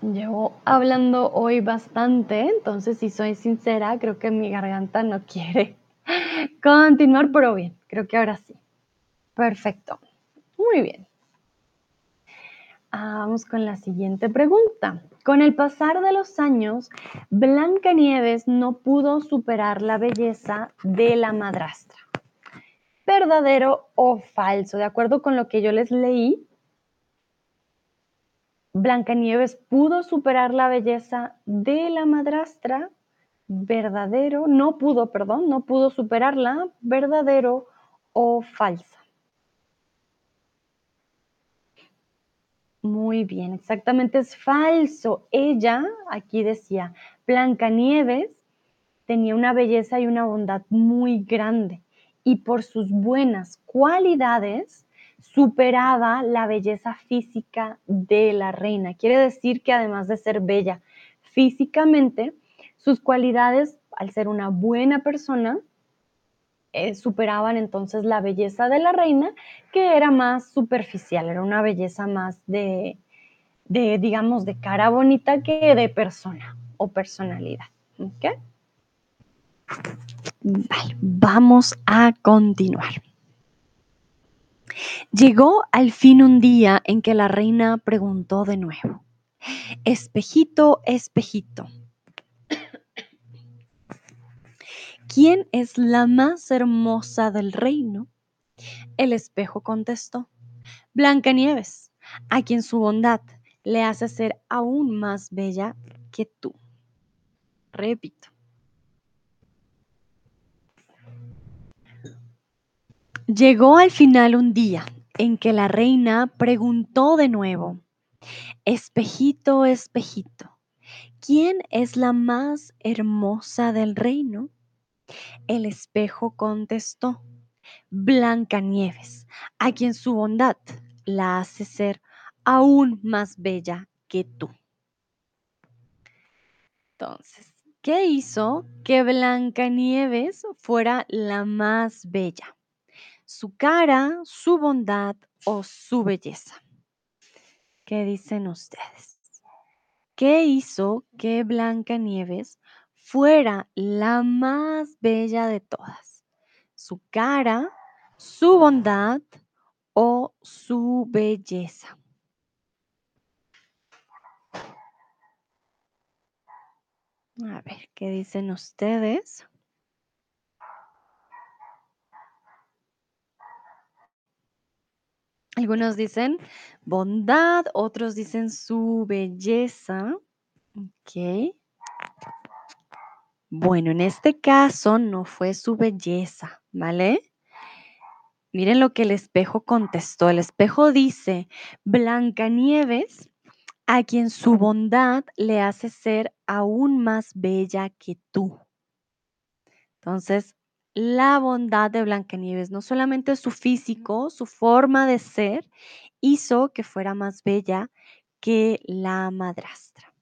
Llevo 0.00 0.56
hablando 0.64 1.30
hoy 1.32 1.60
bastante, 1.60 2.40
entonces 2.40 2.96
si 2.96 3.10
soy 3.10 3.34
sincera, 3.34 3.98
creo 3.98 4.18
que 4.18 4.30
mi 4.30 4.48
garganta 4.48 5.02
no 5.02 5.20
quiere 5.26 5.76
continuar, 6.62 7.30
pero 7.32 7.54
bien, 7.54 7.76
creo 7.86 8.06
que 8.06 8.16
ahora 8.16 8.38
sí. 8.38 8.54
Perfecto. 9.34 9.98
Muy 10.56 10.80
bien. 10.80 11.06
Ah, 12.90 13.16
vamos 13.18 13.44
con 13.44 13.66
la 13.66 13.76
siguiente 13.76 14.30
pregunta. 14.30 15.02
Con 15.28 15.42
el 15.42 15.54
pasar 15.54 16.00
de 16.00 16.10
los 16.14 16.40
años, 16.40 16.88
Blancanieves 17.28 18.48
no 18.48 18.78
pudo 18.78 19.20
superar 19.20 19.82
la 19.82 19.98
belleza 19.98 20.72
de 20.82 21.16
la 21.16 21.34
madrastra. 21.34 21.98
¿Verdadero 23.06 23.90
o 23.94 24.20
falso? 24.20 24.78
De 24.78 24.84
acuerdo 24.84 25.20
con 25.20 25.36
lo 25.36 25.46
que 25.46 25.60
yo 25.60 25.70
les 25.70 25.90
leí, 25.90 26.48
Blancanieves 28.72 29.56
pudo 29.68 30.02
superar 30.02 30.54
la 30.54 30.68
belleza 30.68 31.36
de 31.44 31.90
la 31.90 32.06
madrastra. 32.06 32.88
¿Verdadero? 33.48 34.46
No 34.46 34.78
pudo, 34.78 35.12
perdón, 35.12 35.50
no 35.50 35.66
pudo 35.66 35.90
superarla. 35.90 36.68
¿Verdadero 36.80 37.66
o 38.14 38.40
falso? 38.40 38.97
Muy 42.82 43.24
bien, 43.24 43.54
exactamente 43.54 44.18
es 44.18 44.36
falso. 44.36 45.26
Ella, 45.32 45.84
aquí 46.10 46.42
decía, 46.44 46.94
Blancanieves 47.26 48.30
tenía 49.06 49.34
una 49.34 49.52
belleza 49.52 49.98
y 50.00 50.06
una 50.06 50.24
bondad 50.24 50.62
muy 50.68 51.24
grande 51.24 51.82
y 52.24 52.36
por 52.36 52.62
sus 52.62 52.90
buenas 52.90 53.58
cualidades 53.66 54.86
superaba 55.20 56.22
la 56.22 56.46
belleza 56.46 56.94
física 56.94 57.78
de 57.86 58.32
la 58.32 58.52
reina. 58.52 58.94
Quiere 58.94 59.18
decir 59.18 59.62
que 59.62 59.72
además 59.72 60.06
de 60.08 60.16
ser 60.16 60.40
bella 60.40 60.80
físicamente, 61.22 62.34
sus 62.76 63.00
cualidades, 63.00 63.78
al 63.92 64.10
ser 64.10 64.28
una 64.28 64.50
buena 64.50 65.02
persona, 65.02 65.58
eh, 66.86 66.94
superaban 66.94 67.56
entonces 67.56 68.04
la 68.04 68.20
belleza 68.20 68.68
de 68.68 68.78
la 68.78 68.92
reina, 68.92 69.30
que 69.72 69.96
era 69.96 70.10
más 70.10 70.50
superficial, 70.50 71.28
era 71.28 71.42
una 71.42 71.62
belleza 71.62 72.06
más 72.06 72.38
de, 72.46 72.98
de 73.66 73.98
digamos, 73.98 74.44
de 74.44 74.58
cara 74.58 74.88
bonita 74.88 75.42
que 75.42 75.74
de 75.74 75.88
persona 75.88 76.56
o 76.76 76.88
personalidad. 76.88 77.66
Vale, 80.40 80.96
vamos 81.00 81.74
a 81.86 82.12
continuar. 82.22 83.02
Llegó 85.10 85.64
al 85.72 85.90
fin 85.92 86.22
un 86.22 86.40
día 86.40 86.80
en 86.84 87.02
que 87.02 87.14
la 87.14 87.28
reina 87.28 87.78
preguntó 87.78 88.44
de 88.44 88.56
nuevo, 88.56 89.02
espejito, 89.84 90.80
espejito, 90.84 91.66
¿Quién 95.20 95.48
es 95.50 95.78
la 95.78 96.06
más 96.06 96.48
hermosa 96.52 97.32
del 97.32 97.52
reino? 97.52 98.06
El 98.96 99.12
espejo 99.12 99.62
contestó, 99.62 100.28
Blancanieves, 100.94 101.90
a 102.28 102.42
quien 102.42 102.62
su 102.62 102.78
bondad 102.78 103.20
le 103.64 103.82
hace 103.82 104.06
ser 104.06 104.40
aún 104.48 104.96
más 104.96 105.30
bella 105.32 105.74
que 106.12 106.26
tú. 106.26 106.54
Repito. 107.72 108.28
Llegó 113.26 113.76
al 113.76 113.90
final 113.90 114.36
un 114.36 114.54
día 114.54 114.86
en 115.18 115.36
que 115.36 115.52
la 115.52 115.66
reina 115.66 116.28
preguntó 116.28 117.16
de 117.16 117.28
nuevo, 117.28 117.80
Espejito, 118.64 119.64
espejito, 119.64 120.60
¿quién 121.18 121.58
es 121.70 121.96
la 121.96 122.12
más 122.12 122.72
hermosa 122.78 123.72
del 123.72 123.96
reino? 123.96 124.50
El 125.46 125.66
espejo 125.66 126.36
contestó, 126.36 127.22
Blancanieves, 127.90 129.26
a 129.58 129.72
quien 129.72 129.94
su 129.94 130.14
bondad 130.14 130.56
la 131.04 131.38
hace 131.38 131.64
ser 131.64 132.02
aún 132.44 133.00
más 133.02 133.36
bella 133.38 133.88
que 134.08 134.24
tú. 134.24 134.50
Entonces, 136.92 137.54
¿qué 137.80 138.06
hizo 138.06 138.66
que 138.84 139.02
Blancanieves 139.02 140.46
fuera 140.56 141.06
la 141.08 141.44
más 141.44 142.10
bella? 142.10 142.56
¿Su 143.24 143.56
cara, 143.56 144.20
su 144.24 144.58
bondad 144.58 145.16
o 145.44 145.62
su 145.62 146.02
belleza? 146.02 146.62
¿Qué 147.84 148.04
dicen 148.04 148.48
ustedes? 148.48 149.18
¿Qué 150.14 150.44
hizo 150.44 151.04
que 151.16 151.44
Blancanieves 151.44 152.58
fuera 153.10 153.66
la 153.74 154.22
más 154.22 154.98
bella 155.00 155.46
de 155.46 155.60
todas. 155.60 156.26
Su 156.74 157.00
cara, 157.10 157.70
su 158.18 158.58
bondad 158.58 159.22
o 159.94 160.34
su 160.42 161.06
belleza. 161.08 161.98
A 167.42 167.62
ver, 167.62 167.88
¿qué 167.94 168.10
dicen 168.10 168.50
ustedes? 168.50 169.48
Algunos 175.56 175.96
dicen 175.96 176.36
bondad, 176.82 177.64
otros 177.72 178.14
dicen 178.14 178.50
su 178.50 179.06
belleza. 179.08 180.14
Ok. 180.74 181.58
Bueno, 183.50 183.90
en 183.90 184.00
este 184.00 184.38
caso 184.40 184.98
no 184.98 185.24
fue 185.24 185.54
su 185.54 185.76
belleza, 185.76 186.62
¿vale? 186.70 187.22
Miren 188.52 188.80
lo 188.80 188.92
que 188.92 189.02
el 189.02 189.10
espejo 189.10 189.64
contestó. 189.64 190.28
El 190.28 190.38
espejo 190.38 190.92
dice, 190.92 191.48
Blancanieves, 191.84 193.30
a 193.86 194.02
quien 194.04 194.28
su 194.28 194.56
bondad 194.56 195.24
le 195.36 195.62
hace 195.62 195.88
ser 195.88 196.34
aún 196.46 197.02
más 197.02 197.30
bella 197.34 197.88
que 197.88 198.18
tú. 198.32 198.58
Entonces, 199.94 200.54
la 200.94 201.38
bondad 201.38 201.90
de 201.90 202.02
Blancanieves, 202.02 202.70
no 202.70 202.82
solamente 202.82 203.36
su 203.36 203.50
físico, 203.50 204.30
su 204.30 204.44
forma 204.44 205.06
de 205.06 205.18
ser, 205.18 205.68
hizo 206.20 206.72
que 206.72 206.82
fuera 206.82 207.14
más 207.14 207.42
bella 207.44 207.90
que 208.40 208.80
la 208.84 209.30
madrastra. 209.30 210.12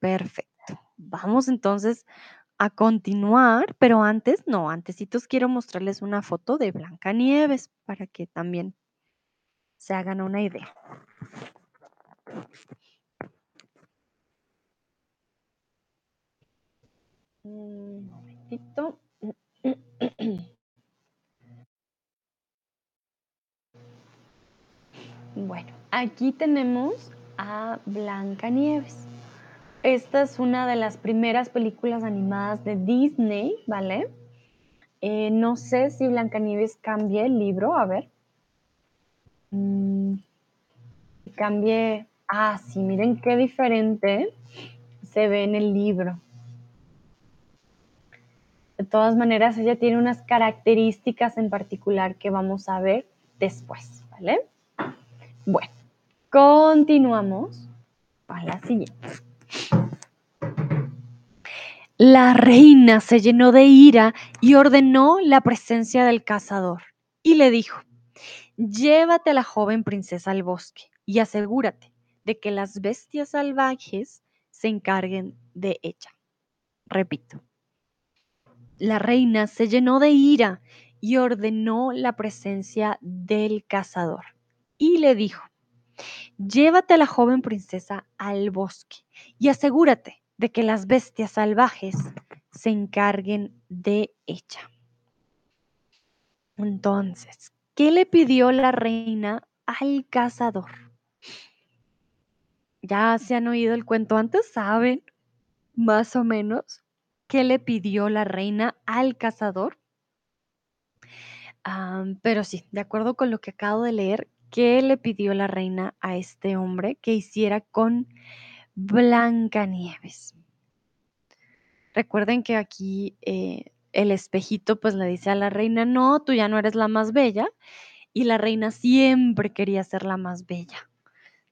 Perfecto. 0.00 0.53
Vamos 1.06 1.48
entonces 1.48 2.06
a 2.58 2.70
continuar, 2.70 3.74
pero 3.78 4.02
antes, 4.02 4.46
no, 4.46 4.70
antesitos 4.70 5.26
quiero 5.26 5.48
mostrarles 5.48 6.02
una 6.02 6.22
foto 6.22 6.56
de 6.56 6.72
Blancanieves 6.72 7.70
para 7.84 8.06
que 8.06 8.26
también 8.26 8.74
se 9.76 9.94
hagan 9.94 10.20
una 10.20 10.42
idea. 10.42 10.72
Un 17.42 18.08
momentito. 18.08 18.98
Bueno, 25.36 25.72
aquí 25.90 26.32
tenemos 26.32 27.10
a 27.36 27.78
Blancanieves. 27.86 29.13
Esta 29.84 30.22
es 30.22 30.38
una 30.38 30.66
de 30.66 30.76
las 30.76 30.96
primeras 30.96 31.50
películas 31.50 32.04
animadas 32.04 32.64
de 32.64 32.74
Disney, 32.74 33.54
¿vale? 33.66 34.08
Eh, 35.02 35.28
no 35.30 35.56
sé 35.56 35.90
si 35.90 36.08
Blancanieves 36.08 36.76
cambie 36.80 37.26
el 37.26 37.38
libro, 37.38 37.76
a 37.76 37.84
ver. 37.84 38.08
Mm, 39.50 40.14
cambie. 41.36 42.06
Ah, 42.26 42.58
sí, 42.66 42.78
miren 42.78 43.20
qué 43.20 43.36
diferente 43.36 44.32
se 45.02 45.28
ve 45.28 45.44
en 45.44 45.54
el 45.54 45.74
libro. 45.74 46.18
De 48.78 48.84
todas 48.84 49.16
maneras, 49.16 49.58
ella 49.58 49.76
tiene 49.76 49.98
unas 49.98 50.22
características 50.22 51.36
en 51.36 51.50
particular 51.50 52.14
que 52.14 52.30
vamos 52.30 52.70
a 52.70 52.80
ver 52.80 53.06
después, 53.38 54.02
¿vale? 54.12 54.40
Bueno, 55.44 55.70
continuamos 56.30 57.68
a 58.28 58.44
la 58.44 58.62
siguiente. 58.62 59.23
La 61.96 62.34
reina 62.34 62.98
se 62.98 63.20
llenó 63.20 63.52
de 63.52 63.66
ira 63.66 64.14
y 64.40 64.54
ordenó 64.54 65.20
la 65.20 65.42
presencia 65.42 66.04
del 66.04 66.24
cazador 66.24 66.82
y 67.22 67.36
le 67.36 67.52
dijo, 67.52 67.82
llévate 68.56 69.30
a 69.30 69.34
la 69.34 69.44
joven 69.44 69.84
princesa 69.84 70.32
al 70.32 70.42
bosque 70.42 70.90
y 71.06 71.20
asegúrate 71.20 71.92
de 72.24 72.40
que 72.40 72.50
las 72.50 72.80
bestias 72.80 73.28
salvajes 73.28 74.24
se 74.50 74.66
encarguen 74.66 75.38
de 75.54 75.78
ella. 75.82 76.16
Repito, 76.86 77.44
la 78.76 78.98
reina 78.98 79.46
se 79.46 79.68
llenó 79.68 80.00
de 80.00 80.10
ira 80.10 80.62
y 81.00 81.18
ordenó 81.18 81.92
la 81.92 82.16
presencia 82.16 82.98
del 83.02 83.64
cazador 83.68 84.24
y 84.78 84.98
le 84.98 85.14
dijo, 85.14 85.44
llévate 86.38 86.94
a 86.94 86.96
la 86.98 87.06
joven 87.06 87.40
princesa 87.40 88.08
al 88.18 88.50
bosque 88.50 88.96
y 89.38 89.46
asegúrate 89.46 90.23
que 90.50 90.62
las 90.62 90.86
bestias 90.86 91.32
salvajes 91.32 91.96
se 92.50 92.70
encarguen 92.70 93.60
de 93.68 94.14
ella. 94.26 94.70
Entonces, 96.56 97.52
¿qué 97.74 97.90
le 97.90 98.06
pidió 98.06 98.52
la 98.52 98.72
reina 98.72 99.46
al 99.66 100.06
cazador? 100.08 100.70
Ya 102.82 103.18
se 103.18 103.34
han 103.34 103.48
oído 103.48 103.74
el 103.74 103.84
cuento 103.84 104.16
antes, 104.16 104.50
saben 104.52 105.02
más 105.74 106.14
o 106.16 106.24
menos 106.24 106.84
qué 107.26 107.44
le 107.44 107.58
pidió 107.58 108.08
la 108.08 108.24
reina 108.24 108.76
al 108.86 109.16
cazador. 109.16 109.78
pero 112.22 112.44
sí, 112.44 112.66
de 112.70 112.80
acuerdo 112.80 113.14
con 113.14 113.30
lo 113.30 113.40
que 113.40 113.50
acabo 113.50 113.82
de 113.82 113.92
leer, 113.92 114.28
¿qué 114.50 114.80
le 114.82 114.96
pidió 114.96 115.34
la 115.34 115.46
reina 115.46 115.94
a 116.00 116.16
este 116.16 116.56
hombre 116.56 116.96
que 116.96 117.14
hiciera 117.14 117.60
con 117.60 118.06
Blancanieves? 118.74 120.34
Recuerden 121.94 122.42
que 122.42 122.56
aquí 122.56 123.16
eh, 123.22 123.72
el 123.92 124.10
espejito 124.10 124.80
pues 124.80 124.94
le 124.94 125.06
dice 125.06 125.30
a 125.30 125.34
la 125.34 125.48
reina, 125.48 125.84
no, 125.84 126.20
tú 126.22 126.32
ya 126.32 126.48
no 126.48 126.58
eres 126.58 126.74
la 126.74 126.88
más 126.88 127.12
bella. 127.12 127.48
Y 128.12 128.24
la 128.24 128.38
reina 128.38 128.70
siempre 128.70 129.52
quería 129.52 129.82
ser 129.82 130.04
la 130.04 130.16
más 130.16 130.46
bella. 130.46 130.88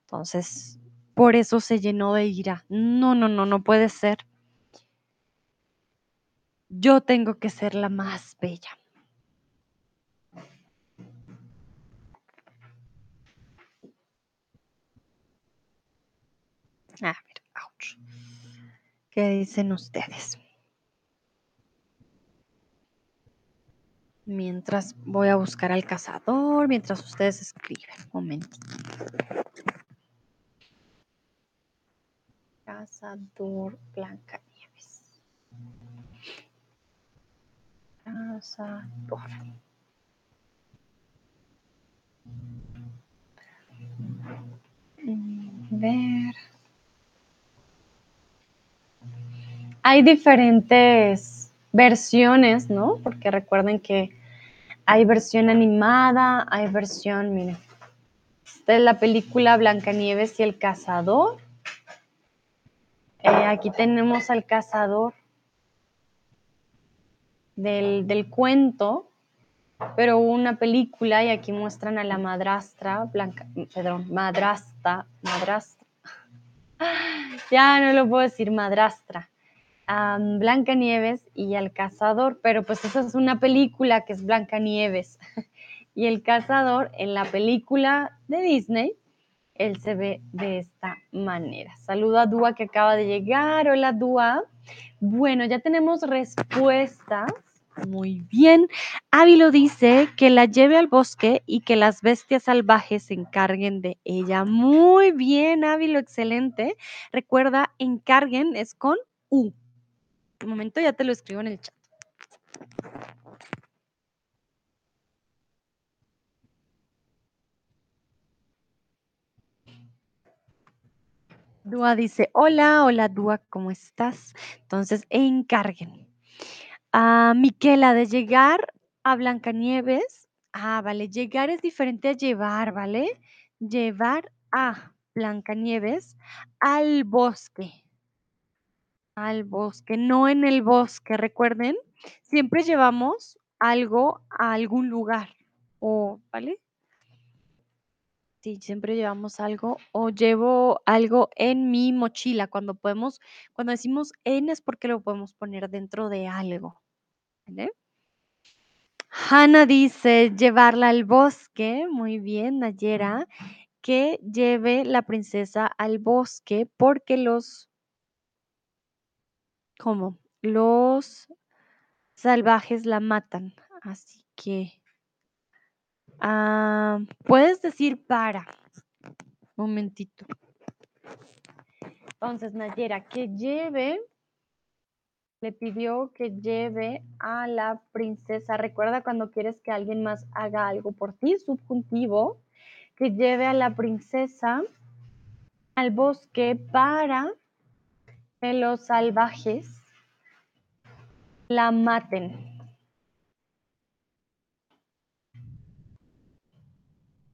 Entonces, 0.02 0.78
por 1.14 1.36
eso 1.36 1.60
se 1.60 1.80
llenó 1.80 2.14
de 2.14 2.26
ira. 2.26 2.64
No, 2.68 3.14
no, 3.14 3.28
no, 3.28 3.46
no 3.46 3.64
puede 3.64 3.88
ser. 3.88 4.18
Yo 6.68 7.00
tengo 7.00 7.38
que 7.38 7.50
ser 7.50 7.74
la 7.74 7.88
más 7.88 8.36
bella. 8.40 8.70
A 17.02 17.06
ver, 17.06 17.42
ouch. 17.64 17.96
¿Qué 19.10 19.28
dicen 19.30 19.72
ustedes? 19.72 20.38
Mientras 24.24 24.94
voy 25.04 25.28
a 25.28 25.36
buscar 25.36 25.72
al 25.72 25.84
cazador, 25.84 26.68
mientras 26.68 27.00
ustedes 27.04 27.42
escriben. 27.42 27.96
Un 28.12 28.22
momentito. 28.22 28.66
Cazador 32.64 33.76
Blancanieves. 33.96 35.02
Cazador. 38.04 39.28
Mm, 45.04 45.80
ver. 45.80 46.51
Hay 49.84 50.02
diferentes 50.02 51.52
versiones, 51.72 52.70
¿no? 52.70 52.98
Porque 53.02 53.32
recuerden 53.32 53.80
que 53.80 54.10
hay 54.86 55.04
versión 55.04 55.50
animada, 55.50 56.46
hay 56.50 56.68
versión, 56.68 57.34
miren, 57.34 57.58
esta 58.44 58.76
es 58.76 58.80
la 58.80 59.00
película 59.00 59.56
Blancanieves 59.56 60.38
y 60.38 60.44
el 60.44 60.56
cazador. 60.56 61.38
Eh, 63.18 63.28
aquí 63.28 63.70
tenemos 63.70 64.30
al 64.30 64.44
cazador 64.44 65.14
del, 67.56 68.28
cuento, 68.30 69.08
pero 69.96 70.18
una 70.18 70.58
película 70.58 71.24
y 71.24 71.30
aquí 71.30 71.50
muestran 71.50 71.98
a 71.98 72.04
la 72.04 72.18
madrastra, 72.18 73.08
perdón, 73.74 74.12
madrastra, 74.12 75.06
madrastra. 75.22 75.86
Ya 77.50 77.80
no 77.80 77.92
lo 77.92 78.08
puedo 78.08 78.22
decir, 78.22 78.50
madrastra 78.50 79.28
a 79.86 80.18
Blanca 80.20 80.74
Nieves 80.74 81.28
y 81.34 81.54
al 81.54 81.72
cazador, 81.72 82.40
pero 82.42 82.62
pues 82.62 82.84
esa 82.84 83.00
es 83.00 83.14
una 83.14 83.40
película 83.40 84.04
que 84.04 84.12
es 84.12 84.24
Blanca 84.24 84.58
Nieves. 84.58 85.18
y 85.94 86.06
el 86.06 86.22
cazador 86.22 86.90
en 86.98 87.14
la 87.14 87.24
película 87.24 88.18
de 88.28 88.42
Disney, 88.42 88.92
él 89.54 89.80
se 89.80 89.94
ve 89.94 90.20
de 90.32 90.58
esta 90.58 90.96
manera. 91.12 91.76
Saludo 91.76 92.18
a 92.18 92.26
Dúa 92.26 92.54
que 92.54 92.64
acaba 92.64 92.96
de 92.96 93.06
llegar. 93.06 93.68
Hola 93.68 93.92
Dúa. 93.92 94.42
Bueno, 95.00 95.44
ya 95.44 95.58
tenemos 95.58 96.02
respuestas. 96.02 97.32
Muy 97.88 98.26
bien. 98.30 98.68
Ávilo 99.10 99.50
dice 99.50 100.08
que 100.16 100.30
la 100.30 100.44
lleve 100.44 100.76
al 100.76 100.88
bosque 100.88 101.42
y 101.46 101.60
que 101.60 101.76
las 101.76 102.02
bestias 102.02 102.44
salvajes 102.44 103.04
se 103.04 103.14
encarguen 103.14 103.80
de 103.80 103.98
ella. 104.04 104.44
Muy 104.44 105.12
bien, 105.12 105.64
Ávilo, 105.64 105.98
excelente. 105.98 106.76
Recuerda, 107.12 107.72
encarguen 107.78 108.56
es 108.56 108.74
con 108.74 108.96
U. 109.28 109.52
Momento, 110.46 110.80
ya 110.80 110.92
te 110.92 111.04
lo 111.04 111.12
escribo 111.12 111.40
en 111.40 111.48
el 111.48 111.60
chat. 111.60 111.74
Dúa 121.64 121.94
dice, 121.94 122.28
hola, 122.32 122.84
hola 122.84 123.08
Dúa, 123.08 123.38
¿cómo 123.48 123.70
estás? 123.70 124.34
Entonces, 124.62 125.06
encarguen. 125.10 126.08
A 126.92 127.34
Miquela 127.36 127.94
de 127.94 128.06
llegar 128.06 128.74
a 129.04 129.14
Blancanieves 129.16 130.22
Ah, 130.52 130.82
vale, 130.82 131.08
llegar 131.08 131.48
es 131.48 131.62
diferente 131.62 132.08
a 132.10 132.12
llevar, 132.12 132.72
¿vale? 132.72 133.20
Llevar 133.58 134.30
a 134.52 134.92
Blancanieves 135.14 136.16
al 136.60 137.04
bosque, 137.04 137.81
al 139.16 139.44
bosque, 139.44 139.96
no 139.98 140.28
en 140.28 140.44
el 140.44 140.62
bosque, 140.62 141.16
recuerden, 141.16 141.76
siempre 142.22 142.62
llevamos 142.62 143.38
algo 143.58 144.22
a 144.30 144.52
algún 144.54 144.88
lugar, 144.88 145.28
o, 145.80 146.20
¿vale? 146.32 146.58
Sí, 148.44 148.58
siempre 148.60 148.96
llevamos 148.96 149.38
algo, 149.38 149.76
o 149.92 150.08
llevo 150.10 150.80
algo 150.84 151.30
en 151.36 151.70
mi 151.70 151.92
mochila, 151.92 152.48
cuando 152.48 152.74
podemos 152.74 153.20
cuando 153.52 153.70
decimos 153.70 154.12
en 154.24 154.48
es 154.48 154.60
porque 154.60 154.88
lo 154.88 155.00
podemos 155.00 155.32
poner 155.32 155.70
dentro 155.70 156.08
de 156.08 156.26
algo, 156.26 156.82
¿vale? 157.46 157.72
Hannah 159.30 159.66
dice: 159.66 160.32
"Llevarla 160.36 160.88
al 160.90 161.04
bosque", 161.04 161.86
muy 161.90 162.18
bien, 162.18 162.60
Nayera, 162.60 163.26
que 163.82 164.18
lleve 164.22 164.84
la 164.84 165.02
princesa 165.02 165.66
al 165.66 165.98
bosque 166.00 166.68
porque 166.78 167.16
los 167.18 167.68
¿cómo? 169.82 170.16
Los 170.42 171.26
salvajes 172.14 172.86
la 172.86 173.00
matan, 173.00 173.52
así 173.82 174.24
que 174.36 174.80
ah, 176.20 177.00
puedes 177.24 177.60
decir 177.62 178.06
para. 178.06 178.46
Momentito. 179.56 180.24
Entonces, 182.12 182.54
Nayera, 182.54 183.04
que 183.08 183.28
lleve 183.34 184.00
le 185.40 185.50
pidió 185.50 186.12
que 186.14 186.30
lleve 186.30 187.02
a 187.18 187.48
la 187.48 187.82
princesa. 187.90 188.56
Recuerda 188.56 189.02
cuando 189.02 189.32
quieres 189.32 189.60
que 189.62 189.72
alguien 189.72 190.04
más 190.04 190.24
haga 190.32 190.68
algo 190.68 190.92
por 190.92 191.14
ti, 191.14 191.36
subjuntivo, 191.40 192.40
que 192.94 193.10
lleve 193.10 193.46
a 193.46 193.52
la 193.52 193.74
princesa 193.74 194.62
al 195.74 195.90
bosque 195.90 196.54
para 196.70 197.34
los 198.50 198.80
salvajes 198.80 199.80
la 201.46 201.70
maten. 201.70 202.58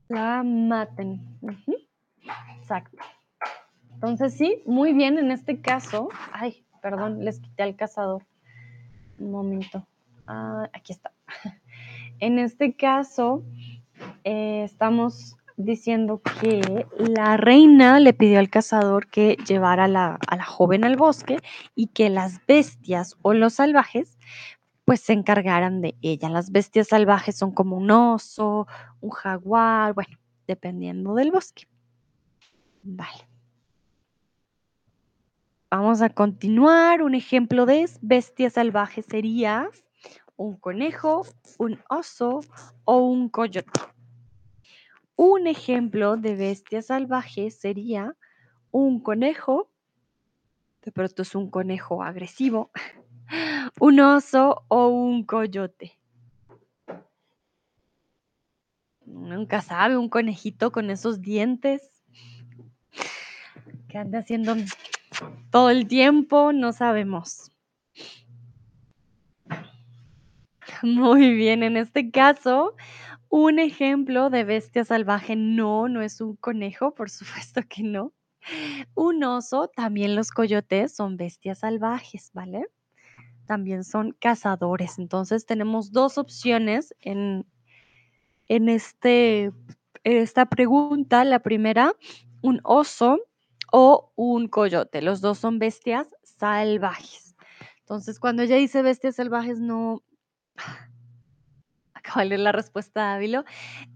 La 0.09 0.42
maten. 0.42 1.38
Exacto. 2.61 2.99
Entonces 3.94 4.35
sí, 4.35 4.62
muy 4.66 4.92
bien 4.92 5.18
en 5.18 5.31
este 5.31 5.62
caso. 5.62 6.11
Ay, 6.33 6.66
perdón, 6.83 7.25
les 7.25 7.40
quité 7.40 7.62
al 7.62 7.77
cazador. 7.77 8.27
Un 9.18 9.31
momento. 9.31 9.87
Ah, 10.27 10.68
aquí 10.75 10.92
está. 10.92 11.12
En 12.21 12.40
este 12.40 12.75
caso, 12.75 13.44
eh, 14.25 14.64
estamos 14.64 15.38
diciendo 15.59 16.23
que 16.40 16.87
la 16.97 17.37
reina 17.37 17.99
le 17.99 18.14
pidió 18.14 18.38
al 18.38 18.49
cazador 18.49 19.09
que 19.09 19.37
llevara 19.47 19.85
a 19.85 19.88
la, 19.88 20.18
a 20.29 20.37
la 20.37 20.44
joven 20.44 20.85
al 20.85 20.97
bosque 20.97 21.38
y 21.75 21.88
que 21.88 22.09
las 22.09 22.40
bestias 22.47 23.16
o 23.23 23.35
los 23.35 23.55
salvajes 23.55 24.18
pues 24.85 25.01
se 25.01 25.12
encargaran 25.12 25.83
de 25.83 25.97
ella. 26.01 26.31
Las 26.31 26.51
bestias 26.53 26.88
salvajes 26.88 27.37
son 27.37 27.53
como 27.53 27.77
un 27.77 27.90
oso, 27.90 28.66
un 29.01 29.11
jaguar, 29.11 29.92
bueno, 29.92 30.16
dependiendo 30.47 31.14
del 31.14 31.33
bosque. 31.33 31.64
Vale. 32.83 33.29
Vamos 35.71 36.01
a 36.01 36.09
continuar. 36.09 37.03
Un 37.03 37.14
ejemplo 37.14 37.66
de 37.66 37.87
bestia 38.01 38.49
salvaje 38.49 39.03
sería 39.03 39.68
un 40.37 40.57
conejo, 40.57 41.27
un 41.59 41.81
oso 41.90 42.40
o 42.85 42.99
un 42.99 43.29
coyote. 43.29 43.97
Un 45.20 45.48
ejemplo 45.48 46.16
de 46.16 46.37
bestia 46.37 46.81
salvaje 46.81 47.50
sería 47.50 48.14
un 48.70 49.00
conejo, 49.00 49.68
de 50.85 50.92
pronto 50.92 51.22
es 51.22 51.35
un 51.35 51.50
conejo 51.50 52.04
agresivo, 52.04 52.70
un 53.81 53.98
oso 53.98 54.62
o 54.68 54.87
un 54.87 55.24
coyote. 55.24 55.98
Nunca 59.07 59.61
sabe, 59.61 59.96
un 59.96 60.09
conejito 60.09 60.70
con 60.70 60.88
esos 60.88 61.20
dientes 61.20 61.83
que 63.88 63.98
anda 63.98 64.20
haciendo 64.20 64.54
todo 65.50 65.70
el 65.70 65.88
tiempo, 65.88 66.52
no 66.52 66.72
sabemos. 66.72 67.50
Muy 70.85 71.35
bien, 71.35 71.64
en 71.64 71.76
este 71.76 72.12
caso, 72.12 72.76
un 73.29 73.59
ejemplo 73.59 74.31
de 74.31 74.45
bestia 74.45 74.85
salvaje 74.85 75.37
no, 75.37 75.88
no 75.88 76.03
es 76.03 76.21
un 76.21 76.37
conejo, 76.37 76.95
por 76.95 77.11
supuesto 77.11 77.62
que 77.69 77.83
no. 77.83 78.12
Un 78.95 79.25
oso, 79.25 79.69
también 79.69 80.14
los 80.14 80.31
coyotes 80.31 80.95
son 80.95 81.17
bestias 81.17 81.59
salvajes, 81.59 82.31
¿vale? 82.33 82.67
También 83.47 83.85
son 83.85 84.12
cazadores. 84.19 84.99
Entonces 84.99 85.45
tenemos 85.45 85.93
dos 85.93 86.19
opciones 86.19 86.95
en, 87.01 87.45
en 88.49 88.69
este, 88.69 89.53
esta 90.05 90.47
pregunta. 90.47 91.25
La 91.25 91.41
primera, 91.41 91.93
un 92.43 92.61
oso 92.62 93.21
o 93.73 94.12
un 94.17 94.49
coyote. 94.49 95.03
Los 95.03 95.21
dos 95.21 95.38
son 95.38 95.59
bestias 95.59 96.09
salvajes. 96.23 97.37
Entonces, 97.81 98.21
cuando 98.21 98.43
ella 98.43 98.57
dice 98.57 98.83
bestias 98.83 99.17
salvajes, 99.17 99.61
no, 99.61 100.03
acabo 101.98 102.20
de 102.20 102.26
leer 102.26 102.40
la 102.40 102.52
respuesta 102.52 103.14
Ávilo, 103.14 103.44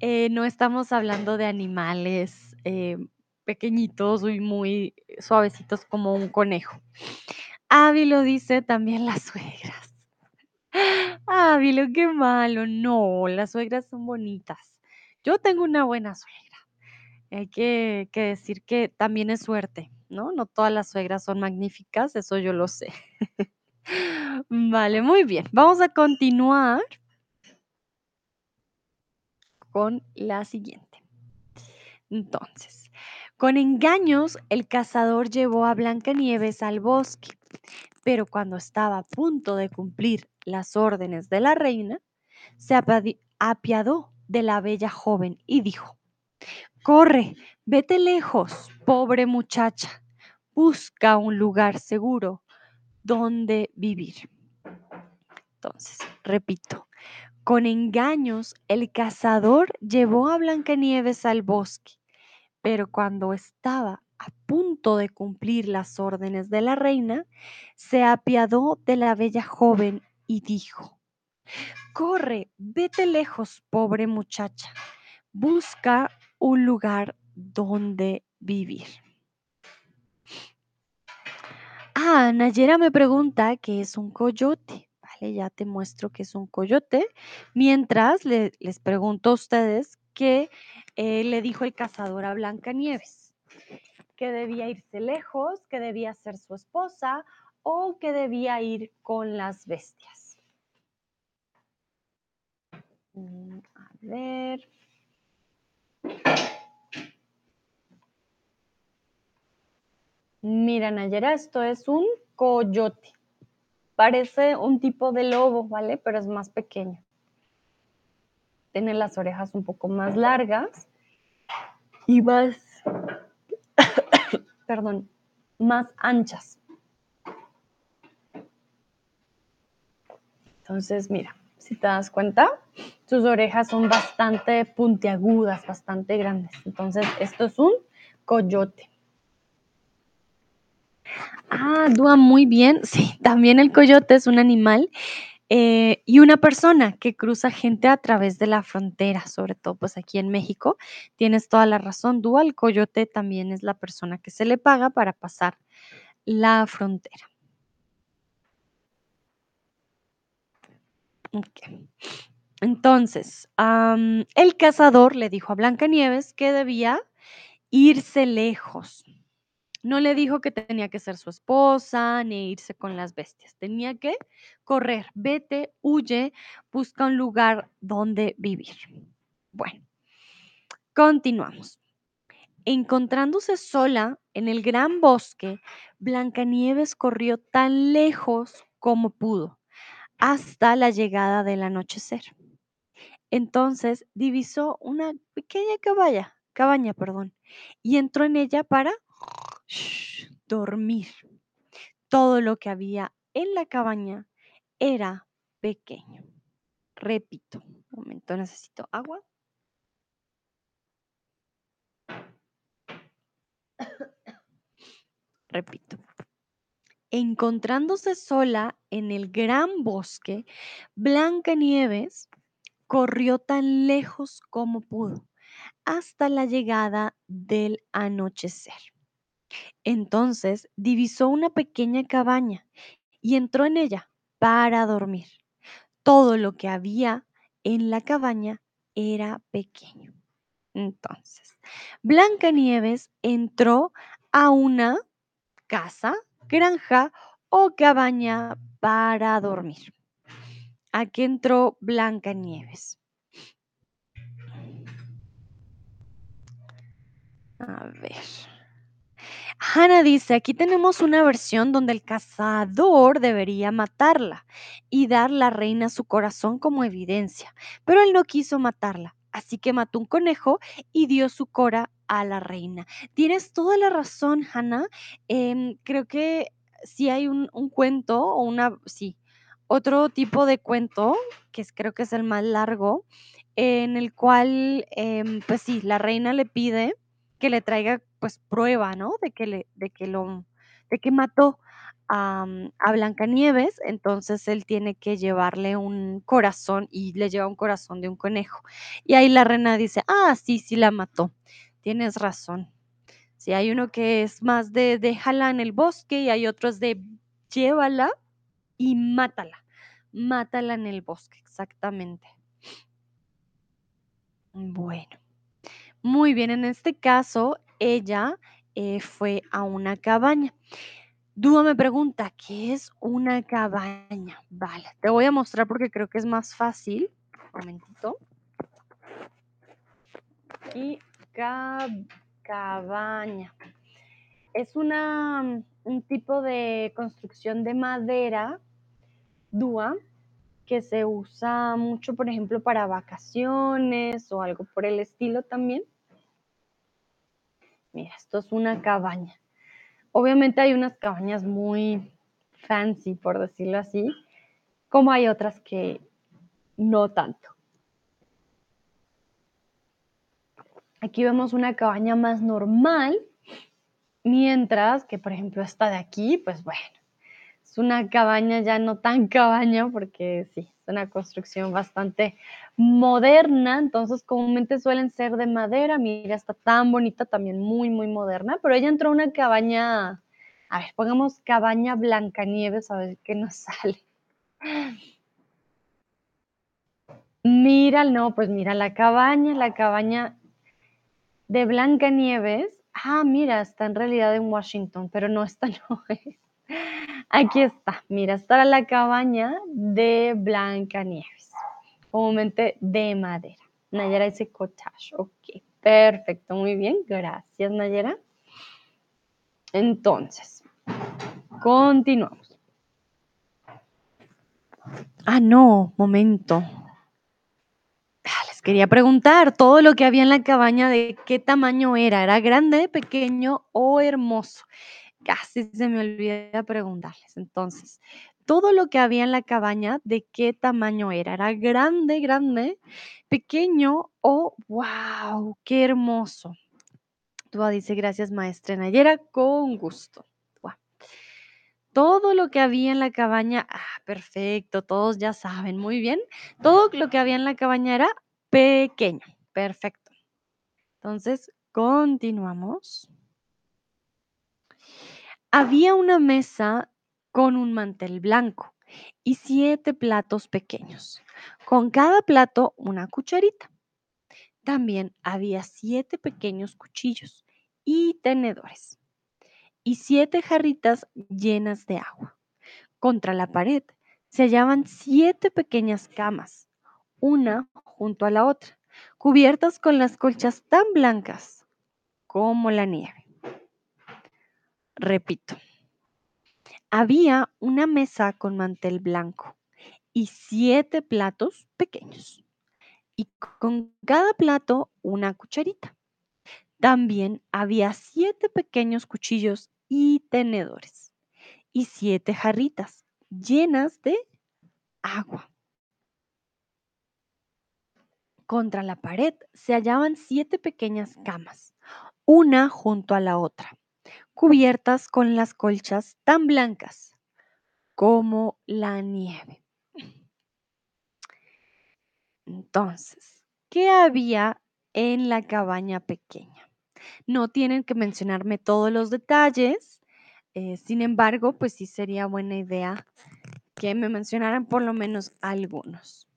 eh, 0.01 0.29
no 0.31 0.45
estamos 0.45 0.93
hablando 0.93 1.37
de 1.37 1.47
animales 1.47 2.57
eh, 2.65 2.99
pequeñitos 3.45 4.23
y 4.23 4.41
muy 4.41 4.95
suavecitos 5.19 5.85
como 5.85 6.15
un 6.15 6.29
conejo. 6.29 6.81
Ávilo 7.69 8.23
dice 8.23 8.63
también 8.63 9.07
las 9.07 9.23
suegras. 9.23 9.95
Ávilo, 11.27 11.85
qué 11.95 12.07
malo. 12.09 12.67
No, 12.67 13.29
las 13.29 13.53
suegras 13.53 13.87
son 13.89 14.07
bonitas. 14.07 14.81
Yo 15.25 15.39
tengo 15.39 15.65
una 15.65 15.85
buena 15.85 16.15
suegra. 16.15 16.41
Hay 17.31 17.49
que, 17.49 18.11
que 18.13 18.21
decir 18.21 18.63
que 18.65 18.89
también 18.89 19.31
es 19.31 19.41
suerte, 19.41 19.91
¿no? 20.11 20.33
No 20.33 20.45
todas 20.47 20.71
las 20.71 20.91
suegras 20.91 21.25
son 21.25 21.41
magníficas, 21.41 22.15
eso 22.15 22.37
yo 22.37 22.53
lo 22.53 22.69
sé. 22.69 22.93
Vale, 24.51 25.03
muy 25.03 25.25
bien. 25.25 25.47
Vamos 25.53 25.81
a 25.81 25.89
continuar 25.89 26.83
con 29.73 30.03
la 30.15 30.45
siguiente. 30.45 31.03
Entonces, 32.11 32.91
con 33.37 33.57
engaños, 33.57 34.39
el 34.51 34.69
cazador 34.69 35.31
llevó 35.31 35.65
a 35.65 35.75
Blancanieves 35.75 36.63
al 36.63 36.79
bosque, 36.79 37.31
pero 38.05 38.27
cuando 38.27 38.57
estaba 38.57 38.99
a 38.99 39.03
punto 39.03 39.57
de 39.57 39.71
cumplir 39.71 40.29
las 40.45 40.77
órdenes 40.77 41.29
de 41.29 41.41
la 41.41 41.55
reina, 41.55 42.01
se 42.57 42.79
apiadó 43.39 44.13
de 44.29 44.43
la 44.43 44.61
bella 44.61 44.89
joven 44.89 45.39
y 45.47 45.63
dijo, 45.63 45.99
Corre, 46.83 47.37
vete 47.65 47.99
lejos, 47.99 48.71
pobre 48.85 49.27
muchacha, 49.27 50.03
busca 50.55 51.17
un 51.17 51.39
lugar 51.39 51.79
seguro 51.79 52.43
donde 53.03 53.71
vivir. 53.75 54.29
Entonces, 55.55 55.99
repito, 56.25 56.89
con 57.45 57.67
engaños 57.67 58.55
el 58.69 58.91
cazador 58.91 59.73
llevó 59.81 60.29
a 60.29 60.39
Blancanieves 60.39 61.27
al 61.27 61.43
bosque, 61.43 61.95
pero 62.61 62.87
cuando 62.87 63.33
estaba 63.33 64.03
a 64.19 64.27
punto 64.47 64.97
de 64.97 65.09
cumplir 65.09 65.67
las 65.67 65.99
órdenes 65.99 66.49
de 66.49 66.61
la 66.61 66.77
reina, 66.77 67.27
se 67.75 68.05
apiadó 68.05 68.79
de 68.87 68.97
la 68.97 69.15
bella 69.17 69.43
joven 69.43 70.03
y 70.29 70.41
dijo, 70.41 71.01
Corre, 71.93 72.51
vete 72.57 73.07
lejos, 73.07 73.63
pobre 73.69 74.07
muchacha, 74.07 74.73
busca 75.33 76.11
un 76.39 76.65
lugar 76.65 77.17
donde 77.35 78.25
vivir. 78.39 78.87
Ah, 81.95 82.33
Nayera 82.33 82.79
me 82.79 82.91
pregunta 82.91 83.57
qué 83.57 83.81
es 83.81 83.97
un 83.97 84.11
coyote. 84.11 84.92
Ya 85.31 85.51
te 85.51 85.65
muestro 85.65 86.11
qué 86.11 86.23
es 86.23 86.35
un 86.35 86.47
coyote. 86.49 87.07
Mientras 87.55 88.25
le- 88.25 88.53
les 88.59 88.81
pregunto 88.81 89.31
a 89.31 89.35
ustedes 89.35 89.99
qué 90.15 90.51
eh, 90.97 91.23
le 91.25 91.41
dijo 91.43 91.65
el 91.65 91.75
cazador 91.75 92.25
a 92.25 92.35
Blancanieves. 92.35 93.33
Que 94.17 94.33
debía 94.33 94.69
irse 94.69 95.01
lejos, 95.01 95.61
que 95.69 95.79
debía 95.81 96.15
ser 96.15 96.37
su 96.39 96.55
esposa 96.55 97.25
o 97.63 97.99
que 98.01 98.13
debía 98.13 98.61
ir 98.61 98.93
con 99.03 99.37
las 99.37 99.67
bestias. 99.67 100.37
Mm, 103.15 103.59
A 103.75 103.89
ver. 104.01 104.69
Mira, 110.43 110.91
Nayera, 110.91 111.35
esto 111.35 111.63
es 111.63 111.87
un 111.89 112.05
coyote. 112.35 113.13
Parece 113.95 114.57
un 114.57 114.81
tipo 114.81 115.13
de 115.13 115.25
lobo, 115.25 115.69
¿vale? 115.69 115.97
Pero 115.99 116.19
es 116.19 116.27
más 116.27 116.49
pequeño. 116.49 117.03
tiene 118.73 118.95
las 118.95 119.19
orejas 119.19 119.51
un 119.55 119.65
poco 119.65 119.89
más 119.89 120.17
largas 120.17 120.89
y 122.07 122.23
más, 122.23 122.57
perdón, 124.67 125.11
más 125.59 125.89
anchas. 125.99 126.59
Entonces, 130.63 131.11
mira, 131.11 131.37
si 131.59 131.77
te 131.77 131.87
das 131.87 132.11
cuenta, 132.11 132.49
sus 133.05 133.25
orejas 133.25 133.69
son 133.69 133.89
bastante 133.89 134.65
puntiagudas, 134.65 135.67
bastante 135.67 136.17
grandes. 136.17 136.53
Entonces, 136.65 137.07
esto 137.21 137.45
es 137.45 137.59
un 137.59 137.73
coyote. 138.25 138.92
Ah, 141.51 141.89
Dúa, 141.91 142.17
muy 142.17 142.47
bien. 142.47 142.81
Sí, 142.85 143.19
también 143.23 143.59
el 143.59 143.73
coyote 143.73 144.15
es 144.15 144.27
un 144.27 144.39
animal 144.39 144.91
eh, 145.51 146.03
y 146.07 146.21
una 146.21 146.39
persona 146.39 146.93
que 146.95 147.17
cruza 147.17 147.51
gente 147.51 147.89
a 147.89 147.97
través 147.99 148.39
de 148.39 148.47
la 148.49 148.63
frontera, 148.63 149.27
sobre 149.27 149.55
todo 149.55 149.77
pues 149.77 149.97
aquí 149.99 150.19
en 150.19 150.31
México. 150.31 150.79
Tienes 151.17 151.49
toda 151.49 151.67
la 151.67 151.79
razón, 151.79 152.23
Dúa, 152.23 152.43
el 152.43 152.55
coyote 152.55 153.07
también 153.07 153.53
es 153.53 153.63
la 153.63 153.75
persona 153.75 154.19
que 154.19 154.31
se 154.31 154.45
le 154.47 154.59
paga 154.59 154.91
para 154.91 155.13
pasar 155.15 155.59
la 156.27 156.67
frontera. 156.69 157.27
Entonces, 162.61 163.49
el 163.57 164.57
cazador 164.57 165.17
le 165.17 165.29
dijo 165.29 165.53
a 165.53 165.57
Blancanieves 165.57 166.33
que 166.35 166.53
debía 166.53 167.01
irse 167.71 168.27
lejos. 168.27 169.05
No 169.83 169.99
le 169.99 170.15
dijo 170.15 170.41
que 170.41 170.53
tenía 170.53 170.89
que 170.89 171.01
ser 171.01 171.17
su 171.17 171.31
esposa 171.31 172.23
ni 172.25 172.53
irse 172.53 172.75
con 172.75 172.97
las 172.97 173.15
bestias. 173.15 173.57
Tenía 173.57 173.97
que 173.97 174.17
correr. 174.65 175.07
Vete, 175.15 175.73
huye, 175.81 176.33
busca 176.71 177.07
un 177.07 177.17
lugar 177.17 177.69
donde 177.81 178.35
vivir. 178.39 178.77
Bueno, 179.51 179.85
continuamos. 180.95 181.81
Encontrándose 182.65 183.57
sola 183.57 184.21
en 184.35 184.49
el 184.49 184.63
gran 184.63 185.01
bosque, 185.01 185.61
Blancanieves 185.99 186.95
corrió 186.95 187.39
tan 187.39 187.93
lejos 187.93 188.65
como 188.79 189.11
pudo 189.11 189.59
hasta 190.19 190.77
la 190.77 190.91
llegada 190.91 191.43
del 191.43 191.65
anochecer. 191.65 192.23
Entonces 193.33 194.07
divisó 194.15 194.77
una 194.81 195.13
pequeña 195.35 195.77
cabaña, 195.81 196.37
cabaña, 196.53 196.95
perdón, 196.95 197.35
y 197.83 197.97
entró 197.97 198.25
en 198.25 198.37
ella 198.37 198.63
para 198.63 198.93
dormir. 200.47 201.09
Todo 202.09 202.41
lo 202.41 202.59
que 202.59 202.69
había 202.69 203.13
en 203.35 203.55
la 203.55 203.67
cabaña 203.67 204.27
era 204.79 205.27
pequeño. 205.61 206.25
Repito, 206.97 207.63
un 207.65 207.85
momento, 207.91 208.37
necesito 208.37 208.89
agua. 208.93 209.23
Repito. 215.49 215.99
Encontrándose 217.11 218.15
sola 218.15 218.79
en 218.91 219.11
el 219.11 219.31
gran 219.31 219.85
bosque, 219.85 220.47
Blancanieves 220.95 222.29
corrió 222.87 223.39
tan 223.39 223.87
lejos 223.87 224.41
como 224.49 224.81
pudo 224.81 225.27
hasta 225.85 226.29
la 226.29 226.47
llegada 226.47 227.15
del 227.27 227.83
anochecer. 227.93 228.93
Entonces 229.85 230.69
divisó 230.77 231.29
una 231.29 231.51
pequeña 231.51 232.05
cabaña 232.05 232.67
y 233.21 233.37
entró 233.37 233.65
en 233.65 233.77
ella 233.77 234.11
para 234.39 234.87
dormir. 234.87 235.27
Todo 236.03 236.37
lo 236.37 236.53
que 236.53 236.69
había 236.69 237.27
en 237.65 237.91
la 237.91 238.01
cabaña 238.01 238.61
era 238.95 239.41
pequeño. 239.51 240.13
Entonces, 240.75 241.59
Blancanieves 242.03 243.11
entró 243.23 243.93
a 244.33 244.51
una 244.51 244.99
casa, 245.67 246.15
granja 246.49 247.13
o 247.49 247.75
cabaña 247.77 248.57
para 248.81 249.41
dormir. 249.41 249.95
¿A 250.93 251.07
qué 251.07 251.25
entró 251.25 251.77
Blancanieves? 251.81 252.99
A 257.61 257.87
ver. 258.01 258.52
Hannah 259.75 260.03
dice, 260.03 260.35
aquí 260.35 260.53
tenemos 260.53 261.01
una 261.01 261.23
versión 261.23 261.73
donde 261.73 261.95
el 261.95 262.03
cazador 262.03 263.21
debería 263.21 263.73
matarla 263.73 264.45
y 264.91 265.07
dar 265.07 265.31
la 265.31 265.49
reina 265.49 265.89
su 265.89 266.05
corazón 266.05 266.59
como 266.59 266.85
evidencia, 266.85 267.55
pero 267.87 268.03
él 268.03 268.13
no 268.13 268.25
quiso 268.25 268.59
matarla, 268.59 269.17
así 269.31 269.57
que 269.57 269.73
mató 269.73 269.99
un 269.99 270.05
conejo 270.05 270.61
y 270.93 271.07
dio 271.07 271.31
su 271.31 271.47
cora 271.47 271.89
a 272.07 272.23
la 272.27 272.39
reina. 272.39 272.87
Tienes 273.15 273.55
toda 273.55 273.79
la 273.79 273.89
razón, 273.89 274.47
Hannah. 274.53 274.89
Em, 275.29 275.79
creo 275.85 276.05
que 276.05 276.49
si 276.83 277.09
hay 277.09 277.27
un, 277.27 277.49
un 277.55 277.71
cuento 277.71 278.21
o 278.21 278.43
una, 278.43 278.77
sí, 278.85 279.17
otro 279.69 280.11
tipo 280.11 280.45
de 280.45 280.59
cuento, 280.59 281.17
que 281.51 281.63
es, 281.63 281.73
creo 281.73 281.95
que 281.95 282.03
es 282.03 282.13
el 282.13 282.25
más 282.25 282.45
largo, 282.45 283.07
en 283.57 283.97
el 283.97 284.13
cual, 284.13 284.85
em, 284.91 285.41
pues 285.47 285.63
sí, 285.63 285.81
la 285.81 285.97
reina 285.97 286.35
le 286.35 286.45
pide 286.45 286.95
que 287.39 287.49
le 287.49 287.63
traiga 287.63 288.03
pues 288.23 288.39
prueba, 288.39 288.93
¿no? 288.93 289.15
De 289.21 289.33
que 289.33 289.49
le, 289.49 289.67
de 289.75 289.91
que 289.91 290.07
lo, 290.07 290.45
de 290.91 291.01
que 291.01 291.11
mató 291.11 291.59
a, 292.07 292.47
mm, 292.47 292.71
a 292.79 292.93
Blancanieves, 292.93 293.81
entonces 293.85 294.47
él 294.47 294.65
tiene 294.65 294.95
que 294.95 295.17
llevarle 295.17 295.77
un 295.77 296.21
corazón 296.21 296.87
y 296.93 297.15
le 297.15 297.31
lleva 297.31 297.49
un 297.49 297.57
corazón 297.57 298.01
de 298.01 298.09
un 298.09 298.15
conejo. 298.15 298.63
Y 299.05 299.15
ahí 299.15 299.29
la 299.29 299.43
reina 299.43 299.77
dice, 299.77 300.05
ah, 300.07 300.37
sí, 300.37 300.61
sí 300.61 300.77
la 300.77 300.93
mató. 300.93 301.33
Tienes 301.81 302.15
razón. 302.15 302.71
Sí, 303.39 303.53
hay 303.55 303.73
uno 303.73 303.91
que 303.91 304.23
es 304.23 304.41
más 304.41 304.73
de 304.73 305.01
déjala 305.01 305.51
en 305.51 305.59
el 305.59 305.73
bosque 305.73 306.23
y 306.23 306.31
hay 306.31 306.47
otros 306.47 306.79
de 306.79 307.03
llévala 307.53 308.09
y 308.79 308.95
mátala. 308.95 309.65
Mátala 310.13 310.75
en 310.75 310.87
el 310.87 311.01
bosque, 311.03 311.39
exactamente. 311.41 312.29
Bueno. 314.53 315.19
Muy 316.03 316.35
bien, 316.35 316.51
en 316.51 316.65
este 316.65 316.95
caso, 316.95 317.59
ella 317.83 318.39
eh, 318.75 319.01
fue 319.01 319.43
a 319.51 319.63
una 319.65 319.97
cabaña. 319.97 320.55
Dúa 321.35 321.63
me 321.63 321.75
pregunta, 321.75 322.31
¿qué 322.37 322.73
es 322.73 322.93
una 323.01 323.43
cabaña? 323.43 324.41
Vale, 324.51 324.85
te 325.01 325.09
voy 325.11 325.25
a 325.25 325.31
mostrar 325.33 325.67
porque 325.67 325.91
creo 325.91 326.09
que 326.09 326.19
es 326.19 326.27
más 326.27 326.55
fácil. 326.55 327.11
Un 327.55 327.61
momentito. 327.61 328.17
Y 330.75 330.99
cab- 331.35 332.07
cabaña. 332.43 333.55
Es 334.55 334.77
una, 334.77 335.43
mm, 335.43 335.65
un 335.85 336.03
tipo 336.03 336.43
de 336.43 336.93
construcción 336.95 337.65
de 337.65 337.75
madera, 337.75 338.61
dúa, 339.51 339.97
que 340.67 340.83
se 340.83 341.05
usa 341.05 341.77
mucho, 341.77 342.15
por 342.15 342.29
ejemplo, 342.29 342.63
para 342.63 342.87
vacaciones 342.87 344.31
o 344.31 344.43
algo 344.43 344.67
por 344.75 344.85
el 344.85 345.01
estilo 345.01 345.43
también. 345.43 345.83
Mira, 347.93 348.15
esto 348.17 348.39
es 348.39 348.51
una 348.53 348.81
cabaña. 348.81 349.35
Obviamente 350.13 350.61
hay 350.61 350.73
unas 350.73 350.97
cabañas 350.97 351.45
muy 351.45 352.11
fancy, 352.53 353.15
por 353.15 353.39
decirlo 353.39 353.79
así, 353.79 354.09
como 354.89 355.13
hay 355.13 355.29
otras 355.29 355.61
que 355.61 356.01
no 356.77 357.11
tanto. 357.11 357.51
Aquí 361.01 361.25
vemos 361.25 361.53
una 361.53 361.75
cabaña 361.75 362.15
más 362.17 362.41
normal, 362.41 363.19
mientras 364.25 365.05
que, 365.05 365.19
por 365.19 365.33
ejemplo, 365.33 365.63
esta 365.63 365.91
de 365.91 365.97
aquí, 365.97 366.39
pues 366.39 366.63
bueno, 366.63 366.81
es 367.63 367.77
una 367.77 368.09
cabaña 368.09 368.61
ya 368.61 368.79
no 368.79 368.99
tan 368.99 369.29
cabaña 369.29 369.89
porque 369.91 370.49
sí, 370.55 370.72
una 370.91 371.09
construcción 371.09 371.73
bastante 371.73 372.37
moderna, 372.77 373.79
entonces 373.79 374.23
comúnmente 374.23 374.81
suelen 374.81 375.11
ser 375.11 375.37
de 375.37 375.47
madera. 375.47 375.99
Mira, 375.99 376.35
está 376.35 376.55
tan 376.55 376.91
bonita, 376.91 377.25
también 377.25 377.61
muy, 377.61 377.91
muy 377.91 378.09
moderna, 378.09 378.59
pero 378.63 378.75
ella 378.75 378.89
entró 378.89 379.11
a 379.11 379.13
una 379.13 379.33
cabaña, 379.33 380.23
a 380.69 380.79
ver, 380.79 380.93
pongamos 380.97 381.41
cabaña 381.41 381.95
Blancanieves, 381.95 382.91
a 382.91 382.97
ver 382.97 383.19
qué 383.23 383.35
nos 383.35 383.55
sale. 383.83 384.03
Mira, 387.45 388.05
no, 388.05 388.35
pues 388.35 388.49
mira, 388.49 388.75
la 388.75 388.95
cabaña, 388.95 389.55
la 389.55 389.75
cabaña 389.75 390.37
de 391.49 391.67
Blancanieves. 391.67 392.83
Ah, 392.95 393.25
mira, 393.25 393.61
está 393.61 393.87
en 393.87 393.95
realidad 393.95 394.35
en 394.35 394.45
Washington, 394.53 395.09
pero 395.11 395.29
no, 395.29 395.43
esta 395.43 395.67
no 395.69 396.05
es. 396.09 396.39
Aquí 397.29 397.63
está, 397.63 398.05
mira, 398.09 398.35
está 398.35 398.65
la 398.65 398.87
cabaña 398.87 399.55
de 399.67 400.35
Blancanieves, 400.37 401.51
comúnmente 402.11 402.77
de 402.81 403.15
madera. 403.15 403.57
Nayera 403.91 404.25
dice 404.25 404.49
cottage, 404.51 405.15
ok, 405.17 405.63
perfecto, 405.81 406.55
muy 406.55 406.77
bien, 406.77 406.99
gracias 407.07 407.71
Nayera. 407.71 408.17
Entonces, 409.73 410.63
continuamos. 411.63 412.59
Ah, 415.25 415.41
no, 415.41 415.93
momento. 415.97 416.63
Ah, 418.25 418.43
les 418.49 418.61
quería 418.61 418.87
preguntar, 418.87 419.57
todo 419.57 419.81
lo 419.81 419.95
que 419.95 420.05
había 420.05 420.23
en 420.23 420.29
la 420.29 420.43
cabaña, 420.43 420.89
¿de 420.89 421.17
qué 421.25 421.39
tamaño 421.39 421.97
era? 421.97 422.23
¿Era 422.23 422.41
grande, 422.41 422.89
pequeño 422.89 423.65
o 423.73 424.01
hermoso? 424.01 424.65
Casi 425.25 425.71
se 425.73 425.89
me 425.89 426.01
olvida 426.01 426.63
preguntarles. 426.63 427.37
Entonces, 427.37 428.01
todo 428.45 428.73
lo 428.73 428.89
que 428.89 428.99
había 428.99 429.25
en 429.25 429.33
la 429.33 429.43
cabaña, 429.43 430.01
¿de 430.05 430.27
qué 430.33 430.53
tamaño 430.53 431.13
era? 431.13 431.35
¿Era 431.35 431.53
grande, 431.53 432.21
grande, 432.21 432.79
pequeño 433.29 434.11
o 434.21 434.55
wow, 434.69 435.57
qué 435.65 435.85
hermoso? 435.85 436.57
Dúa 437.51 437.71
dice, 437.71 437.95
gracias 437.95 438.31
maestra 438.31 438.77
Nayera, 438.77 439.19
con 439.19 439.77
gusto. 439.77 440.27
Todo 441.93 442.33
lo 442.33 442.51
que 442.51 442.59
había 442.59 442.91
en 442.91 442.99
la 442.99 443.11
cabaña, 443.11 443.67
ah, 443.69 444.01
perfecto, 444.07 444.83
todos 444.83 445.19
ya 445.19 445.35
saben, 445.35 445.77
muy 445.77 446.01
bien. 446.01 446.21
Todo 446.63 446.89
lo 446.93 447.11
que 447.11 447.19
había 447.19 447.37
en 447.37 447.45
la 447.45 447.55
cabaña 447.55 447.95
era 447.95 448.09
pequeño, 448.49 449.27
perfecto. 449.53 450.11
Entonces, 450.95 451.53
continuamos. 451.71 453.12
Había 455.55 455.95
una 455.95 456.19
mesa 456.19 456.91
con 457.31 457.59
un 457.59 457.75
mantel 457.75 458.21
blanco 458.21 458.75
y 459.23 459.35
siete 459.35 459.93
platos 459.93 460.49
pequeños, 460.49 461.21
con 461.67 461.91
cada 461.91 462.23
plato 462.23 462.73
una 462.79 463.07
cucharita. 463.07 463.71
También 464.65 465.15
había 465.23 465.63
siete 465.63 466.17
pequeños 466.17 466.75
cuchillos 466.75 467.45
y 467.85 468.19
tenedores 468.23 468.99
y 469.85 469.97
siete 469.97 470.41
jarritas 470.41 471.07
llenas 471.29 471.85
de 471.85 471.99
agua. 471.99 472.39
Contra 472.99 473.35
la 473.35 473.53
pared 473.53 473.83
se 474.31 474.45
hallaban 474.45 474.87
siete 474.87 475.51
pequeñas 475.51 476.09
camas, 476.09 476.67
una 477.21 477.69
junto 477.75 478.25
a 478.25 478.31
la 478.31 478.47
otra, 478.47 478.79
cubiertas 479.19 479.79
con 479.79 479.99
las 479.99 480.17
colchas 480.17 480.63
tan 480.71 480.85
blancas 480.95 481.67
como 482.27 482.71
la 482.71 482.87
nieve. 482.87 483.22
Repito, 485.03 485.57
había 486.89 487.53
una 487.59 487.89
mesa 487.89 488.33
con 488.35 488.57
mantel 488.57 489.01
blanco 489.01 489.57
y 490.13 490.27
siete 490.27 491.03
platos 491.03 491.67
pequeños 491.77 492.45
y 493.17 493.29
con 493.59 493.97
cada 494.07 494.33
plato 494.35 494.93
una 495.03 495.35
cucharita. 495.35 495.97
También 496.79 497.43
había 497.51 497.93
siete 497.95 498.49
pequeños 498.49 499.07
cuchillos 499.07 499.73
y 499.89 500.21
tenedores 500.31 501.13
y 501.73 501.87
siete 501.87 502.33
jarritas 502.33 503.05
llenas 503.29 504.01
de 504.03 504.17
agua. 505.03 505.51
Contra 508.47 508.85
la 508.85 508.95
pared 508.95 509.35
se 509.53 509.75
hallaban 509.75 510.15
siete 510.15 510.61
pequeñas 510.61 511.17
camas, 511.25 511.75
una 512.25 512.69
junto 512.69 513.17
a 513.17 513.21
la 513.21 513.37
otra, 513.37 513.77
cubiertas 514.35 515.09
con 515.09 515.37
las 515.37 515.55
colchas 515.55 516.17
tan 516.25 516.47
blancas 516.47 517.17
como 517.95 518.59
la 518.67 519.01
nieve. 519.01 519.63
Entonces, 522.47 523.45
¿qué 523.69 523.89
había 523.91 524.61
en 524.93 525.29
la 525.29 525.43
cabaña 525.43 526.01
pequeña? 526.01 526.69
No 527.27 527.49
tienen 527.49 527.85
que 527.85 527.95
mencionarme 527.95 528.59
todos 528.59 528.93
los 528.93 529.11
detalles, 529.11 530.01
eh, 530.55 530.77
sin 530.77 531.03
embargo, 531.03 531.57
pues 531.59 531.73
sí 531.75 531.87
sería 531.87 532.27
buena 532.27 532.57
idea 532.57 533.07
que 533.75 533.95
me 533.95 534.09
mencionaran 534.09 534.67
por 534.67 534.83
lo 534.83 534.93
menos 534.93 535.33
algunos. 535.41 536.29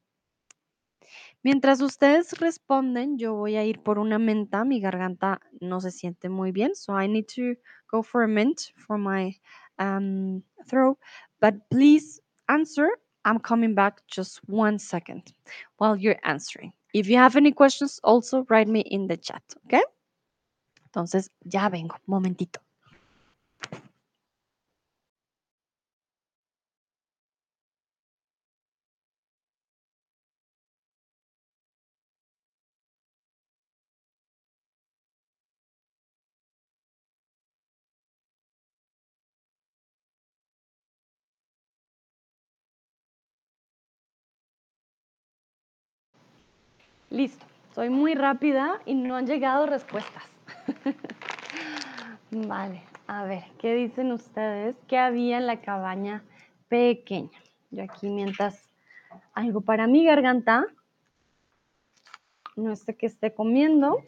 Mientras 1.43 1.82
ustedes 1.82 2.39
responden, 2.39 3.18
yo 3.18 3.36
voy 3.36 3.56
a 3.56 3.64
ir 3.64 3.80
por 3.82 4.00
una 4.00 4.18
menta. 4.18 4.66
Mi 4.66 4.80
garganta 4.80 5.41
no 5.60 5.80
se 5.82 5.91
siente 5.91 6.30
muy 6.30 6.52
bien, 6.52 6.76
so 6.76 7.00
I 7.00 7.08
need 7.08 7.26
to 7.36 7.60
go 7.96 8.02
for 8.04 8.24
a 8.24 8.28
mint 8.28 8.72
for 8.76 8.98
my 8.98 9.34
um, 9.80 10.43
throat. 10.68 10.98
But 11.39 11.56
please 11.70 12.20
answer. 12.50 12.89
I'm 13.24 13.39
coming 13.39 13.74
back 13.74 14.02
just 14.08 14.39
one 14.48 14.78
second 14.78 15.34
while 15.78 15.96
you're 15.98 16.20
answering. 16.24 16.74
If 16.93 17.08
you 17.08 17.18
have 17.18 17.36
any 17.36 17.52
questions, 17.52 18.00
also 18.04 18.46
write 18.50 18.68
me 18.68 18.82
in 18.82 19.08
the 19.08 19.18
chat, 19.18 19.43
okay? 19.66 19.84
Entonces, 20.88 21.30
ya 21.52 21.70
vengo, 21.70 21.96
momentito. 22.08 22.64
Listo, 47.16 47.45
soy 47.74 47.89
muy 47.89 48.13
rápida 48.13 48.82
y 48.86 48.93
no 48.93 49.16
han 49.16 49.26
llegado 49.26 49.66
respuestas. 49.66 50.22
vale, 52.30 52.82
a 53.07 53.24
ver, 53.24 53.45
¿qué 53.57 53.74
dicen 53.74 54.11
ustedes? 54.11 54.76
¿Qué 54.89 54.97
había 54.97 55.38
en 55.38 55.47
la 55.47 55.61
cabaña 55.61 56.26
pequeña? 56.68 57.32
Yo 57.72 57.84
aquí 57.84 58.09
mientras 58.09 58.70
algo 59.34 59.61
para 59.61 59.88
mi 59.88 60.03
garganta, 60.03 60.66
no 62.57 62.76
sé 62.76 62.97
qué 62.97 63.05
esté 63.05 63.34
comiendo. 63.34 64.03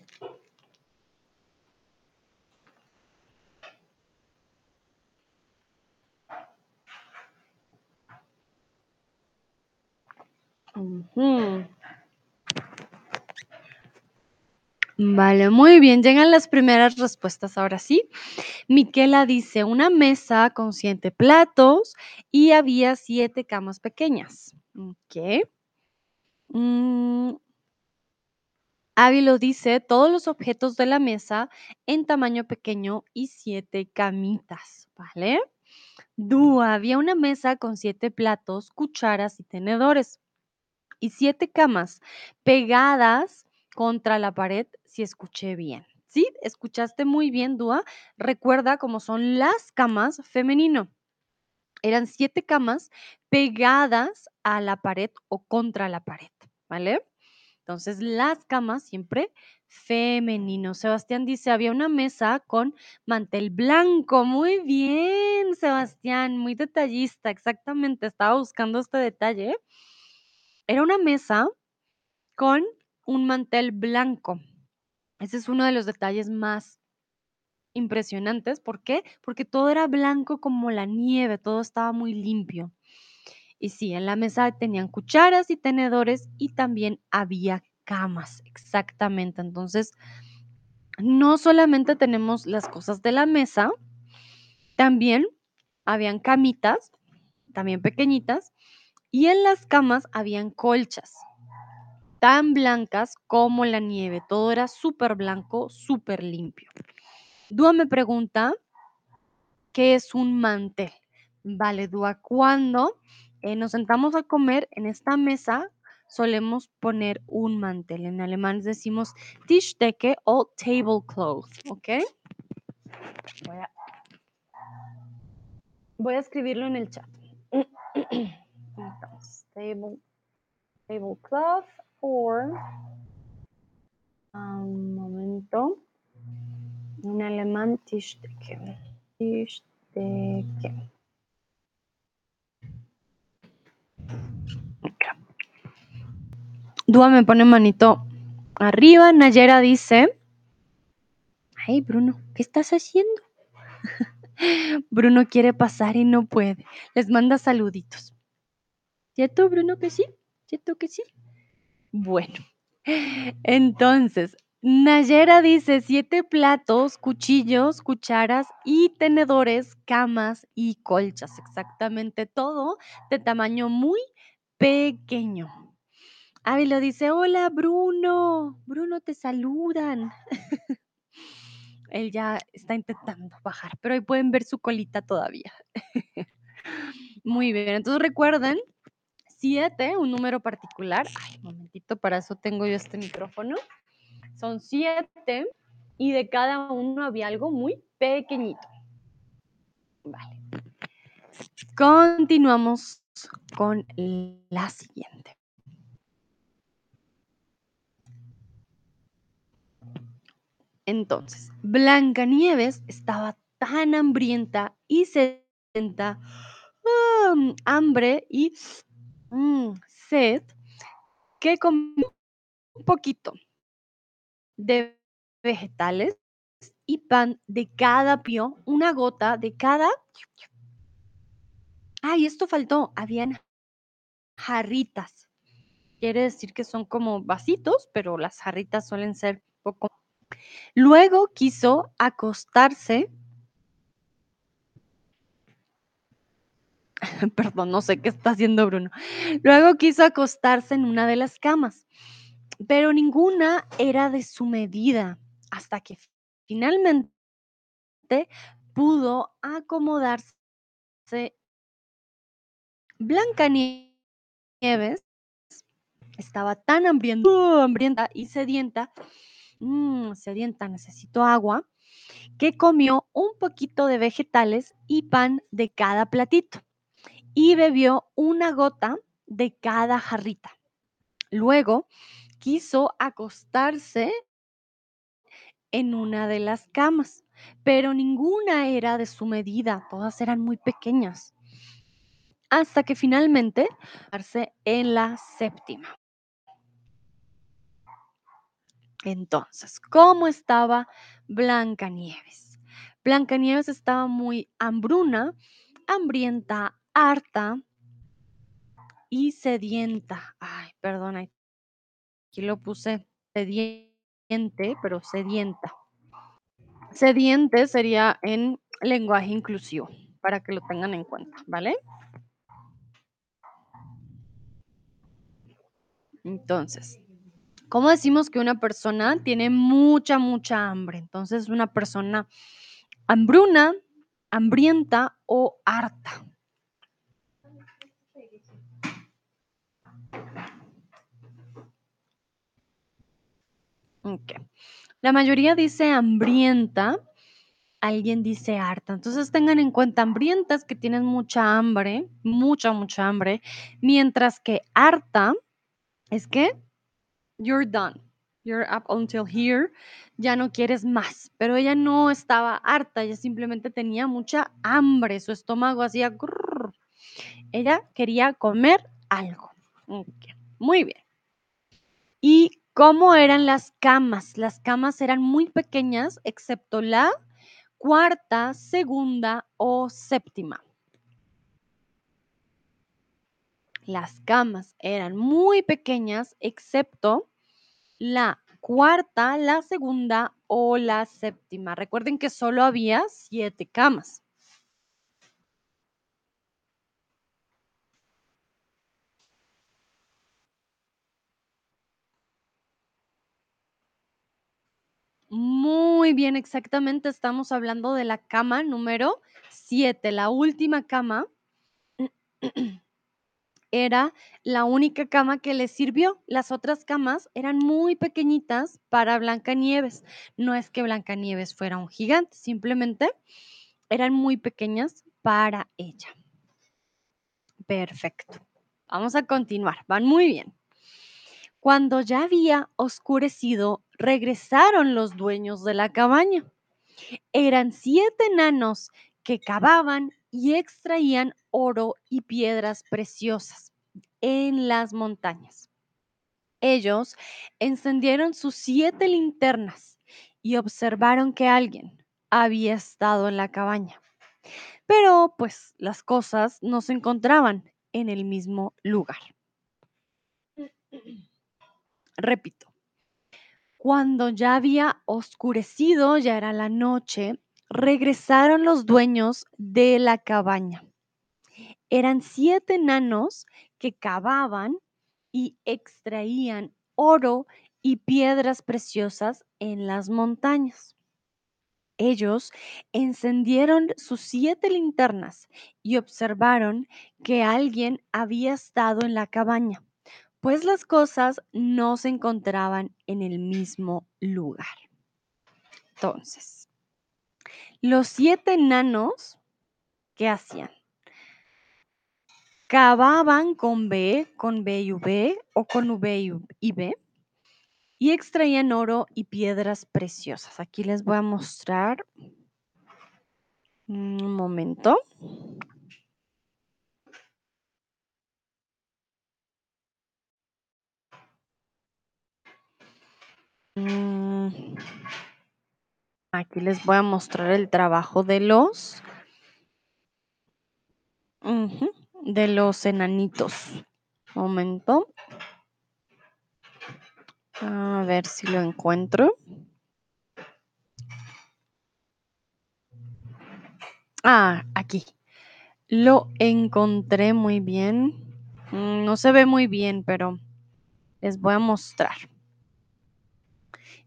Ujú. 10.76 11.64
Vale, 15.00 15.50
muy 15.52 15.80
bien, 15.80 16.02
llegan 16.02 16.32
las 16.32 16.48
primeras 16.48 16.98
respuestas 16.98 17.58
ahora 17.58 17.78
sí. 17.78 18.10
Miquela 18.68 19.26
dice, 19.26 19.64
una 19.64 19.90
mesa 19.90 20.52
con 20.52 20.74
siete 20.74 21.12
platos 21.12 21.96
y 22.32 22.52
había 22.52 22.96
siete 22.96 23.46
camas 23.46 23.80
pequeñas. 23.80 24.56
Ok. 24.78 25.46
Mm, 26.54 27.38
Ávilo 28.96 29.38
dice, 29.38 29.80
todos 29.80 30.12
los 30.12 30.28
objetos 30.28 30.76
de 30.76 30.88
la 30.88 31.00
mesa 31.00 31.50
en 31.86 32.06
tamaño 32.06 32.46
pequeño 32.46 33.04
y 33.14 33.28
siete 33.28 33.88
camitas, 33.94 34.90
¿vale? 34.98 35.40
Dúa, 36.18 36.74
había 36.76 36.98
una 36.98 37.16
mesa 37.16 37.58
con 37.58 37.78
siete 37.78 38.12
platos, 38.12 38.72
cucharas 38.72 39.40
y 39.40 39.44
tenedores 39.44 40.20
y 41.00 41.12
siete 41.12 41.50
camas 41.52 42.02
pegadas 42.44 43.46
contra 43.76 44.20
la 44.20 44.34
pared, 44.34 44.68
si 44.88 45.04
escuché 45.04 45.56
bien. 45.56 45.86
¿Sí? 46.08 46.28
¿Escuchaste 46.42 47.06
muy 47.06 47.32
bien, 47.32 47.58
Dúa? 47.58 47.84
Recuerda 48.18 48.78
cómo 48.78 49.00
son 49.00 49.38
las 49.38 49.72
camas 49.72 50.22
femenino. 50.24 50.90
Eran 51.82 52.08
siete 52.08 52.44
camas 52.44 52.90
pegadas 53.30 54.30
a 54.44 54.62
la 54.62 54.78
pared 54.78 55.12
o 55.28 55.44
contra 55.44 55.90
la 55.90 56.04
pared, 56.04 56.32
¿vale? 56.70 57.06
Entonces, 57.60 58.00
las 58.00 58.46
camas 58.46 58.84
siempre 58.84 59.32
femenino. 59.68 60.74
Sebastián 60.74 61.26
dice, 61.26 61.52
había 61.52 61.72
una 61.72 61.90
mesa 61.90 62.40
con 62.48 62.74
mantel 63.06 63.50
blanco. 63.50 64.24
Muy 64.24 64.60
bien, 64.62 65.54
Sebastián, 65.56 66.38
muy 66.38 66.56
detallista, 66.56 67.30
exactamente. 67.30 68.08
Estaba 68.08 68.38
buscando 68.40 68.80
este 68.80 68.98
detalle. 68.98 69.58
Era 70.66 70.82
una 70.82 70.98
mesa 70.98 71.50
con 72.36 72.64
un 73.06 73.28
mantel 73.28 73.72
blanco. 73.72 74.40
Ese 75.20 75.38
es 75.38 75.50
uno 75.50 75.66
de 75.66 75.72
los 75.72 75.86
detalles 75.86 76.30
más 76.30 76.80
impresionantes. 77.74 78.60
¿Por 78.60 78.82
qué? 78.82 79.04
Porque 79.22 79.46
todo 79.46 79.70
era 79.70 79.88
blanco 79.88 80.40
como 80.40 80.72
la 80.72 80.86
nieve, 80.86 81.38
todo 81.38 81.62
estaba 81.62 81.92
muy 81.92 82.14
limpio. 82.14 82.72
Y 83.60 83.70
sí, 83.70 83.94
en 83.94 84.06
la 84.06 84.16
mesa 84.16 84.52
tenían 84.52 84.88
cucharas 84.88 85.50
y 85.50 85.58
tenedores 85.58 86.30
y 86.38 86.50
también 86.50 87.00
había 87.10 87.64
camas, 87.86 88.44
exactamente. 88.46 89.42
Entonces, 89.42 89.92
no 91.00 91.38
solamente 91.38 91.96
tenemos 91.96 92.46
las 92.46 92.68
cosas 92.68 93.02
de 93.02 93.12
la 93.12 93.26
mesa, 93.26 93.72
también 94.76 95.26
habían 95.86 96.20
camitas, 96.20 96.92
también 97.54 97.82
pequeñitas, 97.82 98.52
y 99.10 99.28
en 99.28 99.42
las 99.44 99.66
camas 99.66 100.06
habían 100.12 100.52
colchas, 100.52 101.16
tan 102.20 102.54
blancas 102.54 103.16
como 103.28 103.66
la 103.66 103.80
nieve. 103.80 104.22
Todo 104.28 104.52
era 104.52 104.68
súper 104.68 105.16
blanco, 105.16 105.70
súper 105.70 106.24
limpio. 106.24 106.70
Dúa 107.50 107.74
me 107.74 107.88
pregunta, 107.88 108.54
¿qué 109.72 109.96
es 109.96 110.14
un 110.14 110.40
mantel? 110.40 110.92
Vale, 111.44 111.88
Dúa, 111.88 112.16
cuando 112.16 112.98
eh, 113.42 113.56
nos 113.56 113.72
sentamos 113.72 114.16
a 114.16 114.24
comer 114.24 114.68
en 114.72 114.86
esta 114.86 115.16
mesa 115.18 115.72
solemos 116.08 116.70
poner 116.80 117.22
un 117.28 117.60
mantel. 117.60 118.06
En 118.06 118.22
alemán 118.22 118.62
decimos 118.62 119.14
Tischdecke 119.46 120.16
o 120.24 120.46
tablecloth, 120.46 121.46
¿ok? 121.70 121.90
Voy 123.46 123.58
a, 123.58 123.70
voy 125.98 126.14
a 126.16 126.20
escribirlo 126.20 126.66
en 126.66 126.76
el 126.78 126.90
chat. 126.90 127.08
Entonces, 128.78 129.46
table, 129.54 129.98
tablecloth 130.88 131.66
or 132.00 132.54
un 134.34 134.96
momento. 134.96 135.80
En 137.04 137.22
alemán 137.22 137.78
Tischdecke. 137.86 138.78
Tischdecke. 139.18 140.92
Dúa 146.88 147.10
me 147.10 147.24
pone 147.24 147.46
manito 147.46 148.06
arriba. 148.56 149.12
Nayera 149.12 149.60
dice, 149.60 150.18
ay 151.68 151.82
Bruno, 151.82 152.20
¿qué 152.34 152.42
estás 152.42 152.72
haciendo? 152.72 153.22
Bruno 154.90 155.28
quiere 155.28 155.54
pasar 155.54 155.96
y 155.96 156.06
no 156.06 156.26
puede. 156.26 156.66
Les 156.96 157.10
manda 157.10 157.38
saluditos. 157.38 158.14
¿Cierto, 159.14 159.50
Bruno, 159.50 159.78
que 159.78 159.90
sí? 159.90 160.06
¿Cierto 160.46 160.76
que 160.76 160.88
sí? 160.88 161.04
Bueno, 161.92 162.36
entonces, 163.44 164.36
Nayera 164.62 165.42
dice 165.42 165.82
siete 165.82 166.24
platos, 166.24 166.98
cuchillos, 166.98 167.82
cucharas 167.82 168.48
y 168.66 168.90
tenedores, 168.98 169.76
camas 169.86 170.48
y 170.56 170.76
colchas. 170.84 171.38
Exactamente 171.40 172.26
todo 172.26 172.78
de 173.10 173.20
tamaño 173.20 173.70
muy 173.70 174.00
pequeño. 174.58 175.48
Ávila 176.44 176.80
dice, 176.80 177.12
hola 177.12 177.50
Bruno, 177.50 178.62
Bruno 178.66 179.02
te 179.02 179.14
saludan. 179.14 180.12
Él 181.90 182.12
ya 182.12 182.40
está 182.54 182.76
intentando 182.76 183.36
bajar, 183.44 183.78
pero 183.82 183.94
ahí 183.94 184.02
pueden 184.02 184.32
ver 184.32 184.44
su 184.44 184.60
colita 184.60 185.02
todavía. 185.02 185.52
Muy 187.24 187.54
bien, 187.54 187.70
entonces 187.70 188.02
recuerden, 188.02 188.58
siete, 189.38 189.96
un 189.98 190.12
número 190.12 190.40
particular. 190.40 191.08
Ay, 191.22 191.38
un 191.38 191.44
momentito, 191.54 191.96
para 191.96 192.18
eso 192.18 192.36
tengo 192.36 192.66
yo 192.66 192.74
este 192.74 192.98
micrófono. 192.98 193.56
Son 194.36 194.60
siete 194.60 195.48
y 195.98 196.12
de 196.12 196.30
cada 196.30 196.72
uno 196.72 197.04
había 197.04 197.28
algo 197.28 197.52
muy 197.52 197.84
pequeñito. 197.98 198.68
Vale. 200.04 200.42
Continuamos 201.76 203.04
con 203.56 203.86
la 204.50 204.70
siguiente. 204.70 205.38
Entonces, 210.86 211.52
Blancanieves 211.64 212.82
estaba 212.88 213.38
tan 213.58 213.94
hambrienta 213.94 214.74
y 214.88 215.06
sedienta, 215.06 216.20
um, 217.34 217.56
hambre 217.66 218.26
y 218.30 218.54
mm, 219.30 219.74
sed, 219.88 220.44
que 221.40 221.58
comió 221.58 222.16
un 222.74 222.84
poquito 222.84 223.34
de 224.58 225.00
vegetales 225.44 226.18
y 226.86 227.00
pan 227.00 227.40
de 227.48 227.70
cada 227.76 228.24
pio, 228.24 228.58
una 228.66 228.92
gota 228.94 229.38
de 229.38 229.56
cada. 229.56 229.90
Ay, 232.02 232.26
esto 232.26 232.48
faltó. 232.48 232.94
Habían 232.96 233.40
jarritas. 234.38 235.28
Quiere 236.00 236.22
decir 236.22 236.54
que 236.54 236.64
son 236.64 236.86
como 236.86 237.22
vasitos, 237.24 237.90
pero 237.94 238.18
las 238.18 238.40
jarritas 238.40 238.88
suelen 238.88 239.16
ser 239.16 239.44
poco 239.64 239.90
Luego 240.76 241.34
quiso 241.34 241.92
acostarse 241.98 243.10
perdón, 247.36 247.72
no 247.72 247.82
sé 247.82 248.02
qué 248.02 248.10
está 248.10 248.32
haciendo 248.32 248.66
Bruno. 248.66 248.90
Luego 249.44 249.76
quiso 249.76 250.04
acostarse 250.04 250.76
en 250.76 250.86
una 250.86 251.08
de 251.08 251.16
las 251.16 251.40
camas, 251.40 251.88
pero 252.68 252.94
ninguna 252.94 253.68
era 253.78 254.10
de 254.10 254.24
su 254.24 254.46
medida, 254.46 255.20
hasta 255.52 255.80
que 255.82 255.98
finalmente 256.48 257.10
pudo 258.74 259.36
acomodarse. 259.42 260.34
Blancanieves 263.00 263.92
estaba 266.18 266.56
tan 266.56 266.88
hambrienta, 266.88 267.30
hambrienta 267.64 268.10
y 268.14 268.26
sedienta 268.26 268.92
mmm, 269.60 270.14
sedienta, 270.14 270.68
necesito 270.68 271.24
agua, 271.24 271.68
que 272.38 272.58
comió 272.58 273.08
un 273.14 273.30
poquito 273.40 273.88
de 273.88 273.98
vegetales 273.98 274.76
y 274.88 275.04
pan 275.04 275.42
de 275.52 275.70
cada 275.70 276.08
platito 276.08 276.60
y 277.40 277.54
bebió 277.54 278.10
una 278.16 278.52
gota 278.52 278.98
de 279.28 279.54
cada 279.54 280.00
jarrita. 280.00 280.58
Luego 281.30 281.86
quiso 282.40 282.96
acostarse 282.98 284.12
en 285.72 285.94
una 285.94 286.28
de 286.28 286.40
las 286.40 286.68
camas, 286.70 287.26
pero 287.64 287.94
ninguna 287.94 288.70
era 288.70 288.98
de 288.98 289.06
su 289.06 289.28
medida, 289.28 289.86
todas 289.92 290.20
eran 290.20 290.40
muy 290.40 290.58
pequeñas. 290.58 291.36
Hasta 292.50 292.82
que 292.82 292.96
finalmente 292.96 293.68
en 294.66 294.96
la 294.96 295.18
séptima. 295.18 295.96
Entonces, 299.04 299.80
¿cómo 299.80 300.28
estaba 300.28 300.88
Blancanieves? 301.28 302.58
Blancanieves 303.04 303.70
estaba 303.70 304.08
muy 304.08 304.50
hambruna, 304.58 305.36
hambrienta, 305.86 306.80
harta 306.98 307.62
y 309.08 309.32
sedienta. 309.32 310.36
Ay, 310.40 310.72
perdón, 310.82 311.18
aquí 311.18 312.42
lo 312.42 312.58
puse 312.58 313.06
sediente, 313.36 314.76
pero 314.82 315.02
sedienta. 315.02 315.76
Sediente 316.92 317.68
sería 317.68 318.18
en 318.24 318.60
lenguaje 318.82 319.28
inclusivo, 319.28 319.90
para 320.22 320.42
que 320.42 320.54
lo 320.54 320.62
tengan 320.62 320.96
en 320.96 321.04
cuenta, 321.04 321.38
¿vale? 321.46 321.78
Entonces, 326.24 327.00
¿Cómo 327.70 327.90
decimos 327.90 328.30
que 328.30 328.40
una 328.40 328.62
persona 328.62 329.22
tiene 329.24 329.50
mucha, 329.50 330.20
mucha 330.20 330.70
hambre? 330.70 331.00
Entonces, 331.00 331.50
una 331.50 331.68
persona 331.74 332.26
hambruna, 333.08 333.74
hambrienta 334.32 335.18
o 335.26 335.60
harta. 335.66 336.24
La 345.02 345.12
mayoría 345.12 345.56
dice 345.56 345.92
hambrienta, 345.92 347.00
alguien 347.82 348.24
dice 348.24 348.58
harta. 348.58 348.94
Entonces 348.94 349.32
tengan 349.32 349.60
en 349.60 349.72
cuenta 349.72 350.02
hambrientas 350.02 350.64
que 350.64 350.76
tienen 350.76 351.06
mucha 351.06 351.58
hambre, 351.58 352.08
mucha, 352.24 352.72
mucha 352.72 353.08
hambre, 353.08 353.42
mientras 353.82 354.40
que 354.40 354.62
harta 354.74 355.34
es 356.10 356.28
que 356.28 356.56
you're 357.38 357.66
done. 357.66 358.02
You're 358.44 358.66
up 358.72 358.86
until 358.88 359.26
here. 359.28 359.74
Ya 360.16 360.38
no 360.38 360.52
quieres 360.52 360.86
más. 360.86 361.32
Pero 361.38 361.58
ella 361.58 361.76
no 361.76 362.10
estaba 362.10 362.56
harta, 362.56 363.04
ella 363.04 363.18
simplemente 363.18 363.70
tenía 363.70 364.08
mucha 364.08 364.52
hambre. 364.64 365.20
Su 365.20 365.34
estómago 365.34 365.84
hacía. 365.84 366.16
Ella 367.52 367.82
quería 367.94 368.34
comer 368.34 368.90
algo. 369.10 369.52
Muy 370.60 370.86
bien. 370.86 371.04
¿Y 372.22 372.62
cómo 372.78 373.16
eran 373.16 373.48
las 373.48 373.74
camas? 373.80 374.38
Las 374.38 374.60
camas 374.60 375.02
eran 375.02 375.20
muy 375.20 375.50
pequeñas, 375.50 376.20
excepto 376.24 376.80
la 376.84 377.10
cuarta, 377.80 378.54
segunda 378.54 379.48
o 379.58 379.90
séptima. 379.90 380.64
Las 383.88 384.22
camas 384.26 384.76
eran 384.78 385.16
muy 385.16 385.64
pequeñas, 385.64 386.36
excepto 386.40 387.28
la 387.98 388.44
cuarta, 388.60 389.40
la 389.40 389.64
segunda 389.64 390.36
o 390.46 390.78
la 390.78 391.08
séptima. 391.08 391.74
Recuerden 391.74 392.20
que 392.20 392.30
solo 392.30 392.64
había 392.64 393.06
siete 393.10 393.66
camas. 393.66 394.22
Muy 405.40 406.14
bien, 406.14 406.36
exactamente. 406.36 407.10
Estamos 407.10 407.52
hablando 407.52 407.94
de 407.94 408.06
la 408.06 408.18
cama 408.18 408.64
número 408.64 409.22
7, 409.52 410.12
la 410.12 410.30
última 410.30 410.88
cama 410.88 411.28
era 413.72 414.16
la 414.42 414.64
única 414.64 415.06
cama 415.06 415.38
que 415.38 415.54
les 415.54 415.70
sirvió. 415.70 416.24
Las 416.26 416.52
otras 416.52 416.86
camas 416.86 417.30
eran 417.36 417.60
muy 417.60 417.96
pequeñitas 417.96 418.80
para 418.90 419.20
Blancanieves. 419.20 420.04
No 420.38 420.56
es 420.56 420.72
que 420.72 420.82
Blancanieves 420.82 421.54
fuera 421.54 421.78
un 421.78 421.88
gigante, 421.88 422.36
simplemente 422.36 423.12
eran 423.90 424.14
muy 424.14 424.38
pequeñas 424.38 425.04
para 425.22 425.70
ella. 425.78 426.08
Perfecto. 427.68 428.40
Vamos 428.88 429.14
a 429.14 429.22
continuar. 429.22 429.86
Van 429.88 430.04
muy 430.04 430.26
bien. 430.26 430.58
Cuando 431.68 432.00
ya 432.00 432.24
había 432.24 432.70
oscurecido, 432.78 433.84
regresaron 433.92 434.96
los 434.96 435.18
dueños 435.18 435.66
de 435.66 435.74
la 435.74 435.92
cabaña. 435.92 436.50
Eran 437.34 437.74
siete 437.74 438.28
enanos 438.32 438.90
que 439.22 439.42
cavaban 439.42 440.14
y 440.32 440.54
extraían 440.54 441.34
oro 441.52 441.96
y 442.10 442.22
piedras 442.22 442.86
preciosas 442.90 443.74
en 444.22 444.70
las 444.70 444.94
montañas. 444.94 445.70
Ellos 446.62 447.18
encendieron 447.60 448.34
sus 448.34 448.56
siete 448.56 449.10
linternas 449.10 450.00
y 450.42 450.56
observaron 450.56 451.34
que 451.34 451.50
alguien 451.50 452.02
había 452.30 452.76
estado 452.76 453.28
en 453.28 453.36
la 453.36 453.52
cabaña. 453.52 454.02
Pero 454.86 455.36
pues 455.38 455.76
las 455.78 456.02
cosas 456.02 456.60
no 456.62 456.80
se 456.80 456.94
encontraban 456.94 457.70
en 457.92 458.08
el 458.08 458.24
mismo 458.24 458.74
lugar. 458.84 459.20
Repito, 462.18 462.74
cuando 463.78 464.30
ya 464.30 464.56
había 464.56 465.02
oscurecido, 465.06 466.18
ya 466.18 466.36
era 466.36 466.52
la 466.52 466.68
noche, 466.68 467.40
regresaron 467.70 468.66
los 468.66 468.88
dueños 468.88 469.46
de 469.58 470.00
la 470.00 470.18
cabaña. 470.18 470.84
Eran 471.90 472.22
siete 472.22 472.76
enanos 472.76 473.46
que 473.78 473.94
cavaban 473.94 474.78
y 475.32 475.58
extraían 475.64 476.74
oro 476.96 477.46
y 477.84 477.98
piedras 477.98 478.64
preciosas 478.64 479.46
en 479.60 479.86
las 479.86 480.10
montañas. 480.10 480.96
Ellos 482.00 482.52
encendieron 482.94 483.88
sus 483.96 484.22
siete 484.22 484.70
linternas 484.70 485.48
y 485.82 485.98
observaron 485.98 486.88
que 487.24 487.44
alguien 487.44 488.04
había 488.12 488.54
estado 488.54 489.06
en 489.06 489.14
la 489.14 489.28
cabaña, 489.28 489.84
pues 490.40 490.64
las 490.64 490.86
cosas 490.86 491.42
no 491.52 491.98
se 491.98 492.10
encontraban 492.10 492.96
en 493.08 493.22
el 493.22 493.40
mismo 493.40 494.08
lugar. 494.20 494.68
Entonces, 495.96 496.70
los 497.82 498.08
siete 498.08 498.54
enanos, 498.54 499.38
¿qué 500.16 500.28
hacían? 500.28 500.72
Cavaban 502.68 503.56
con 503.56 503.88
B, 503.88 504.32
con 504.36 504.64
B 504.64 504.82
y 504.82 504.92
V 504.92 505.40
o 505.54 505.66
con 505.66 505.90
V 505.90 506.42
y 506.60 506.72
B 506.72 506.98
y 508.00 508.12
extraían 508.12 508.72
oro 508.72 509.08
y 509.14 509.26
piedras 509.26 509.86
preciosas. 509.86 510.60
Aquí 510.60 510.84
les 510.84 511.04
voy 511.04 511.18
a 511.18 511.22
mostrar 511.22 512.06
un 513.88 514.34
momento. 514.34 515.00
Mm, 523.78 524.50
Aquí 526.32 526.62
les 526.62 526.86
voy 526.86 526.96
a 526.96 527.02
mostrar 527.02 527.52
el 527.52 527.70
trabajo 527.70 528.24
de 528.24 528.40
los 528.40 529.04
de 532.26 532.48
los 532.48 532.86
enanitos. 532.86 533.84
Momento. 534.36 535.08
A 537.62 538.04
ver 538.08 538.26
si 538.26 538.48
lo 538.48 538.60
encuentro. 538.62 539.36
Ah, 544.24 544.64
aquí. 544.76 545.04
Lo 545.90 546.30
encontré 546.40 547.34
muy 547.34 547.60
bien. 547.62 548.14
Mm, 548.72 549.06
No 549.06 549.18
se 549.18 549.32
ve 549.32 549.46
muy 549.46 549.68
bien, 549.68 550.04
pero 550.04 550.40
les 551.22 551.40
voy 551.42 551.56
a 551.56 551.60
mostrar. 551.60 552.18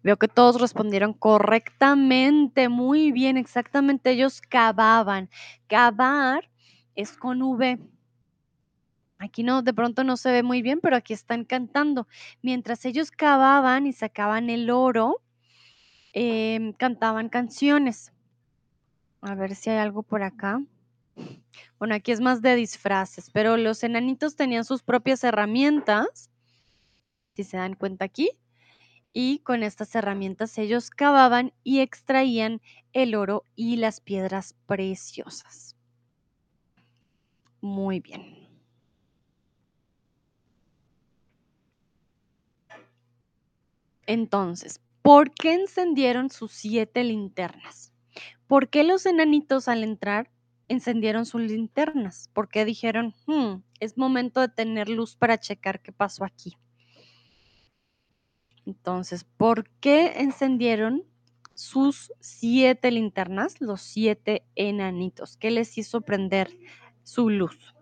Veo 0.02 0.16
que 0.16 0.28
todos 0.28 0.60
respondieron 0.60 1.12
correctamente, 1.12 2.68
muy 2.68 3.12
bien, 3.12 3.36
exactamente. 3.36 4.10
Ellos 4.10 4.40
cavaban. 4.40 5.28
Cavar 5.66 6.48
es 6.94 7.16
con 7.16 7.42
V. 7.42 7.78
Aquí 9.18 9.42
no, 9.42 9.60
de 9.60 9.74
pronto 9.74 10.02
no 10.02 10.16
se 10.16 10.32
ve 10.32 10.42
muy 10.42 10.62
bien, 10.62 10.80
pero 10.80 10.96
aquí 10.96 11.12
están 11.12 11.44
cantando. 11.44 12.08
Mientras 12.40 12.84
ellos 12.86 13.10
cavaban 13.10 13.86
y 13.86 13.92
sacaban 13.92 14.48
el 14.48 14.70
oro, 14.70 15.20
em, 16.14 16.72
cantaban 16.72 17.28
canciones. 17.28 18.12
A 19.20 19.34
ver 19.34 19.54
si 19.54 19.68
hay 19.68 19.76
algo 19.76 20.02
por 20.02 20.22
acá. 20.22 20.62
Bueno, 21.78 21.94
aquí 21.94 22.12
es 22.12 22.20
más 22.20 22.40
de 22.40 22.54
disfraces, 22.56 23.30
pero 23.30 23.58
los 23.58 23.82
enanitos 23.84 24.36
tenían 24.36 24.64
sus 24.64 24.82
propias 24.82 25.22
herramientas, 25.24 26.30
si 27.34 27.44
se 27.44 27.58
dan 27.58 27.74
cuenta 27.74 28.06
aquí, 28.06 28.30
y 29.12 29.40
con 29.40 29.62
estas 29.62 29.94
herramientas 29.94 30.58
ellos 30.58 30.90
cavaban 30.90 31.52
y 31.64 31.80
extraían 31.80 32.60
el 32.92 33.14
oro 33.14 33.44
y 33.56 33.76
las 33.76 34.00
piedras 34.00 34.54
preciosas. 34.66 35.76
Muy 37.62 38.00
bien. 38.00 38.22
Entonces, 44.06 44.80
¿por 45.02 45.32
qué 45.32 45.54
encendieron 45.54 46.28
sus 46.30 46.52
siete 46.52 47.02
linternas? 47.04 47.92
¿Por 48.48 48.70
qué 48.70 48.84
los 48.84 49.06
enanitos 49.06 49.68
al 49.68 49.84
entrar 49.84 50.30
encendieron 50.68 51.26
sus 51.26 51.42
linternas? 51.42 52.28
¿Por 52.34 52.48
qué 52.48 52.64
dijeron, 52.64 53.14
"Hmm, 53.26 53.62
es 53.80 53.98
momento 53.98 54.40
de 54.40 54.48
tener 54.48 54.88
luz 54.90 55.16
para 55.16 55.38
checar 55.38 55.80
qué 55.82 55.92
pasó 55.92 56.24
aquí? 56.24 56.56
Entonces, 58.66 59.24
¿por 59.24 59.68
qué 59.80 60.20
encendieron 60.20 61.04
sus 61.54 62.12
siete 62.20 62.90
linternas, 62.90 63.60
los 63.60 63.80
siete 63.80 64.44
enanitos? 64.54 65.36
¿Qué 65.36 65.50
les 65.50 65.76
hizo 65.78 66.00
prender 66.02 66.56
su 67.02 67.30
luz? 67.30 67.74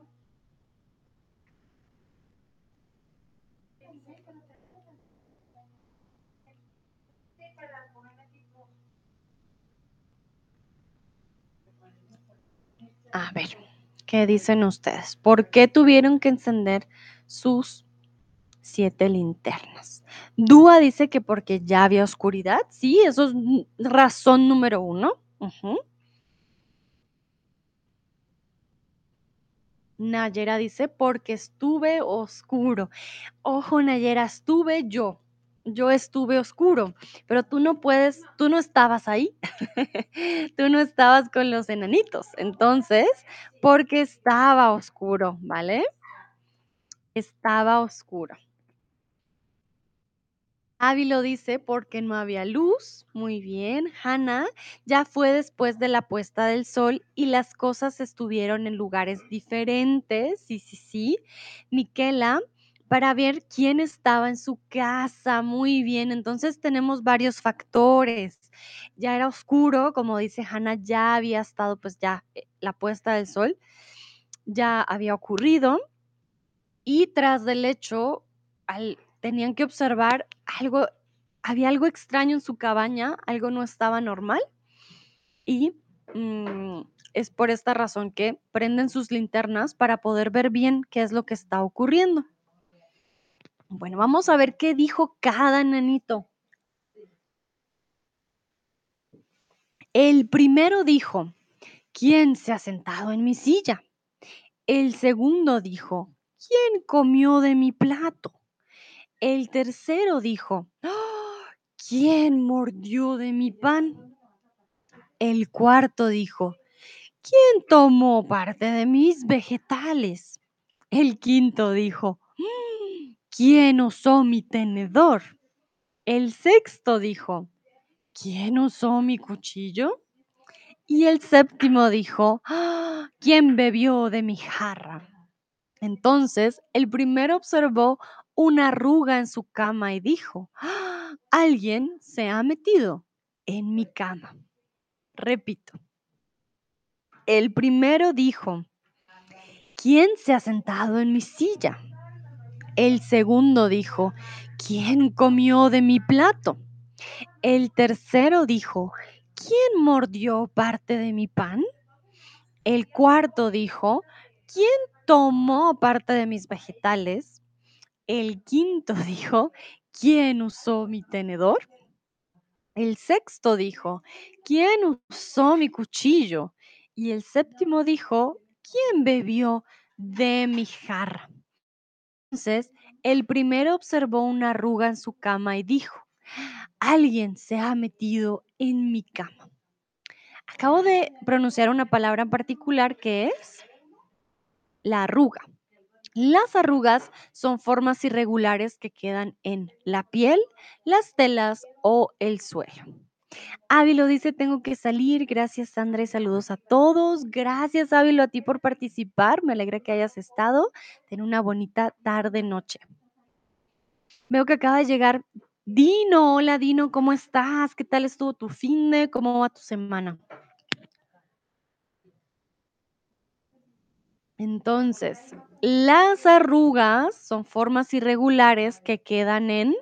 A 13.13 13.33
ver, 13.33 13.57
¿qué 14.07 14.27
dicen 14.27 14.65
ustedes? 14.65 15.17
¿Por 15.17 15.51
qué 15.51 15.67
tuvieron 15.67 16.21
que 16.21 16.29
encender 16.29 16.87
sus 17.27 17.85
siete 18.69 19.09
linternas? 19.09 20.05
Dúa 20.37 20.79
dice 20.79 21.09
que 21.09 21.21
porque 21.21 21.61
ya 21.65 21.85
había 21.85 22.05
oscuridad. 22.05 22.61
Sí, 22.71 23.01
eso 23.05 23.25
es 23.25 23.35
razón 23.79 24.49
número 24.49 24.81
uno. 24.81 25.15
Nayera 29.99 30.59
dice 30.59 30.89
porque 30.89 31.33
estuve 31.33 32.01
oscuro. 32.01 32.89
Ojo, 33.43 33.83
Nayera, 33.83 34.25
estuve 34.25 34.85
yo. 34.87 35.21
Yo 35.65 35.91
estuve 35.91 36.39
oscuro, 36.39 36.95
pero 37.27 37.43
tú 37.43 37.61
no 37.61 37.81
puedes, 37.81 38.23
tú 38.39 38.49
no 38.49 38.59
estabas 38.59 39.07
ahí. 39.07 39.37
tú 40.57 40.71
no 40.71 40.81
estabas 40.81 41.29
con 41.29 41.51
los 41.51 41.69
enanitos. 41.69 42.29
Entonces, 42.39 43.07
porque 43.61 44.01
estaba 44.01 44.73
oscuro, 44.73 45.37
¿vale? 45.43 45.85
Estaba 47.13 47.81
oscuro. 47.81 48.37
Avi 50.81 51.05
lo 51.07 51.23
dice 51.23 51.59
porque 51.59 52.03
no 52.03 52.15
había 52.15 52.45
luz. 52.45 53.07
Muy 53.13 53.41
bien. 53.41 53.89
Hannah 54.03 54.47
ya 54.87 55.05
fue 55.05 55.33
después 55.33 55.79
de 55.79 55.89
la 55.89 56.03
puesta 56.03 56.47
del 56.47 56.65
sol 56.65 57.03
y 57.15 57.27
las 57.27 57.55
cosas 57.55 58.01
estuvieron 58.01 58.67
en 58.67 58.77
lugares 58.77 59.21
diferentes. 59.29 60.41
Sí, 60.41 60.61
sí, 60.61 60.77
sí. 60.77 61.19
Miquela, 61.71 62.41
para 62.87 63.13
ver 63.15 63.43
quién 63.53 63.81
estaba 63.81 64.29
en 64.29 64.37
su 64.37 64.61
casa. 64.69 65.43
Muy 65.43 65.83
bien. 65.83 66.13
Entonces 66.13 66.61
tenemos 66.61 67.03
varios 67.03 67.41
factores. 67.41 68.39
Ya 68.97 69.17
era 69.17 69.27
oscuro, 69.27 69.93
como 69.93 70.19
dice 70.19 70.47
Hannah, 70.49 70.75
ya 70.81 71.17
había 71.17 71.41
estado 71.41 71.77
pues 71.77 71.99
ya 71.99 72.25
eh, 72.35 72.45
la 72.61 72.73
puesta 72.73 73.15
del 73.15 73.27
sol. 73.27 73.59
Ya 74.47 74.83
había 74.83 75.15
ocurrido. 75.15 75.81
Y 76.85 77.09
tras 77.09 77.45
del 77.45 77.65
hecho, 77.65 78.25
al- 78.67 78.99
tenían 79.21 79.55
que 79.55 79.65
observar 79.65 80.27
algo, 80.47 80.87
había 81.43 81.69
algo 81.69 81.87
extraño 81.87 82.35
en 82.35 82.41
su 82.41 82.57
cabaña, 82.57 83.17
algo 83.27 83.51
no 83.51 83.63
estaba 83.63 84.01
normal 84.01 84.41
y 85.45 85.73
mm, 86.15 86.83
es 87.15 87.31
por 87.31 87.51
esta 87.51 87.75
razón 87.75 88.11
que 88.11 88.41
prenden 88.53 88.89
sus 88.89 89.11
linternas 89.11 89.75
para 89.75 89.99
poder 89.99 90.31
ver 90.31 90.51
bien 90.51 90.83
qué 90.91 91.03
es 91.03 91.13
lo 91.13 91.25
que 91.25 91.35
está 91.35 91.63
ocurriendo. 91.63 92.25
Bueno, 93.69 93.99
vamos 93.99 94.29
a 94.29 94.37
ver 94.37 94.57
qué 94.57 94.75
dijo 94.75 95.17
cada 95.21 95.63
nanito. 95.63 96.29
El 99.93 100.29
primero 100.29 100.85
dijo, 100.85 101.35
¿quién 101.93 102.37
se 102.37 102.53
ha 102.53 102.59
sentado 102.59 103.13
en 103.13 103.25
mi 103.25 103.35
silla? 103.35 103.83
El 104.67 104.95
segundo 104.95 105.61
dijo, 105.61 106.15
¿quién 106.47 106.83
comió 106.87 107.41
de 107.41 107.55
mi 107.55 107.73
plato? 107.73 108.38
El 109.21 109.51
tercero 109.51 110.21
dijo, 110.21 110.69
"¡Ah! 110.83 111.51
¿quién 111.89 112.41
mordió 112.41 113.17
de 113.17 113.33
mi 113.33 113.51
pan? 113.51 114.15
El 115.19 115.51
cuarto 115.51 116.07
dijo, 116.07 116.55
¿quién 117.23 117.65
tomó 117.69 118.27
parte 118.29 118.67
de 118.67 118.87
mis 118.87 119.27
vegetales? 119.27 120.41
El 120.91 121.19
quinto 121.19 121.73
dijo, 121.73 122.21
"Mm, 122.39 123.15
¿quién 123.31 123.81
usó 123.81 124.25
mi 124.25 124.43
tenedor? 124.43 125.23
El 126.07 126.33
sexto 126.33 126.99
dijo, 127.01 127.49
¿quién 128.15 128.59
usó 128.59 129.03
mi 129.03 129.19
cuchillo? 129.19 130.03
Y 130.87 131.05
el 131.07 131.21
séptimo 131.23 131.91
dijo, 131.91 132.43
"Ah, 132.47 133.11
¿quién 133.21 133.57
bebió 133.57 134.11
de 134.11 134.23
mi 134.23 134.37
jarra? 134.37 135.09
Entonces 135.81 136.61
el 136.73 136.89
primero 136.91 137.37
observó 137.37 137.99
una 138.41 138.69
arruga 138.69 139.19
en 139.19 139.27
su 139.27 139.43
cama 139.51 139.95
y 139.95 139.99
dijo, 140.01 140.49
"Ah, 140.55 141.17
alguien 141.33 141.99
se 142.01 142.29
ha 142.29 142.41
metido 142.45 143.05
en 143.47 143.75
mi 143.75 143.85
cama. 143.93 144.37
Repito, 145.15 145.81
el 147.27 147.53
primero 147.53 148.13
dijo, 148.13 148.65
¿quién 149.77 150.09
se 150.17 150.35
ha 150.35 150.39
sentado 150.39 151.01
en 151.01 151.13
mi 151.13 151.21
silla? 151.21 151.79
El 152.77 153.01
segundo 153.01 153.69
dijo, 153.69 154.15
¿quién 154.65 155.11
comió 155.11 155.69
de 155.69 155.83
mi 155.83 155.99
plato? 155.99 156.59
El 157.43 157.73
tercero 157.73 158.47
dijo, 158.47 158.93
¿quién 159.35 159.83
mordió 159.83 160.47
parte 160.47 160.97
de 160.97 161.13
mi 161.13 161.27
pan? 161.27 161.65
El 162.63 162.89
cuarto 162.89 163.51
dijo, 163.51 164.05
¿quién 164.47 164.69
tomó 165.07 165.81
parte 165.81 166.13
de 166.13 166.27
mis 166.27 166.47
vegetales? 166.47 167.38
El 168.09 168.43
quinto 168.43 168.95
dijo, 169.07 169.53
¿quién 169.93 170.43
usó 170.43 170.89
mi 170.89 171.03
tenedor? 171.03 171.69
El 172.75 172.97
sexto 172.97 173.57
dijo, 173.57 174.03
¿quién 174.45 174.81
usó 175.11 175.57
mi 175.57 175.69
cuchillo? 175.69 176.55
Y 176.95 177.11
el 177.11 177.23
séptimo 177.23 177.85
dijo, 177.85 178.41
¿quién 178.63 179.05
bebió 179.05 179.65
de 179.97 180.47
mi 180.49 180.65
jarra? 180.65 181.29
Entonces, 182.31 182.71
el 183.03 183.27
primero 183.27 183.75
observó 183.75 184.23
una 184.25 184.51
arruga 184.51 184.87
en 184.87 184.97
su 184.97 185.13
cama 185.13 185.59
y 185.59 185.63
dijo, 185.63 186.07
alguien 186.79 187.37
se 187.37 187.59
ha 187.59 187.75
metido 187.75 188.45
en 188.59 188.91
mi 188.91 189.03
cama. 189.03 189.51
Acabo 190.47 190.83
de 190.83 191.13
pronunciar 191.27 191.69
una 191.69 191.87
palabra 191.87 192.23
en 192.23 192.31
particular 192.31 192.97
que 192.97 193.27
es 193.27 193.65
la 194.83 195.05
arruga. 195.05 195.43
Las 196.19 196.57
arrugas 196.57 197.13
son 197.31 197.61
formas 197.61 198.05
irregulares 198.05 198.77
que 198.77 198.91
quedan 198.91 199.37
en 199.45 199.71
la 199.85 200.03
piel, 200.03 200.41
las 200.83 201.15
telas 201.15 201.65
o 201.81 202.11
el 202.19 202.41
suelo. 202.41 202.73
Ávilo 203.69 204.09
dice, 204.09 204.33
tengo 204.33 204.61
que 204.61 204.75
salir. 204.75 205.27
Gracias, 205.27 205.69
Sandra, 205.69 206.05
saludos 206.09 206.51
a 206.51 206.57
todos. 206.57 207.31
Gracias, 207.31 207.93
Ávilo, 207.93 208.25
a 208.25 208.27
ti 208.27 208.43
por 208.43 208.59
participar. 208.59 209.45
Me 209.45 209.53
alegra 209.53 209.79
que 209.79 209.93
hayas 209.93 210.19
estado. 210.19 210.73
Ten 211.09 211.23
una 211.23 211.41
bonita 211.41 211.95
tarde, 212.03 212.43
noche. 212.43 212.81
Veo 214.29 214.45
que 214.45 214.55
acaba 214.55 214.79
de 214.79 214.87
llegar 214.87 215.23
Dino. 215.67 216.35
Hola, 216.35 216.59
Dino, 216.59 216.91
¿cómo 216.91 217.13
estás? 217.13 217.77
¿Qué 217.77 217.85
tal 217.85 218.05
estuvo 218.05 218.33
tu 218.33 218.49
fin 218.49 218.91
de? 218.91 219.09
¿Cómo 219.09 219.39
va 219.39 219.51
tu 219.51 219.61
semana? 219.61 220.19
Entonces, 224.39 225.35
las 225.61 226.25
arrugas 226.25 227.17
son 227.17 227.45
formas 227.45 227.93
irregulares 227.93 228.81
que 228.81 229.03
quedan 229.03 229.51
en 229.51 229.75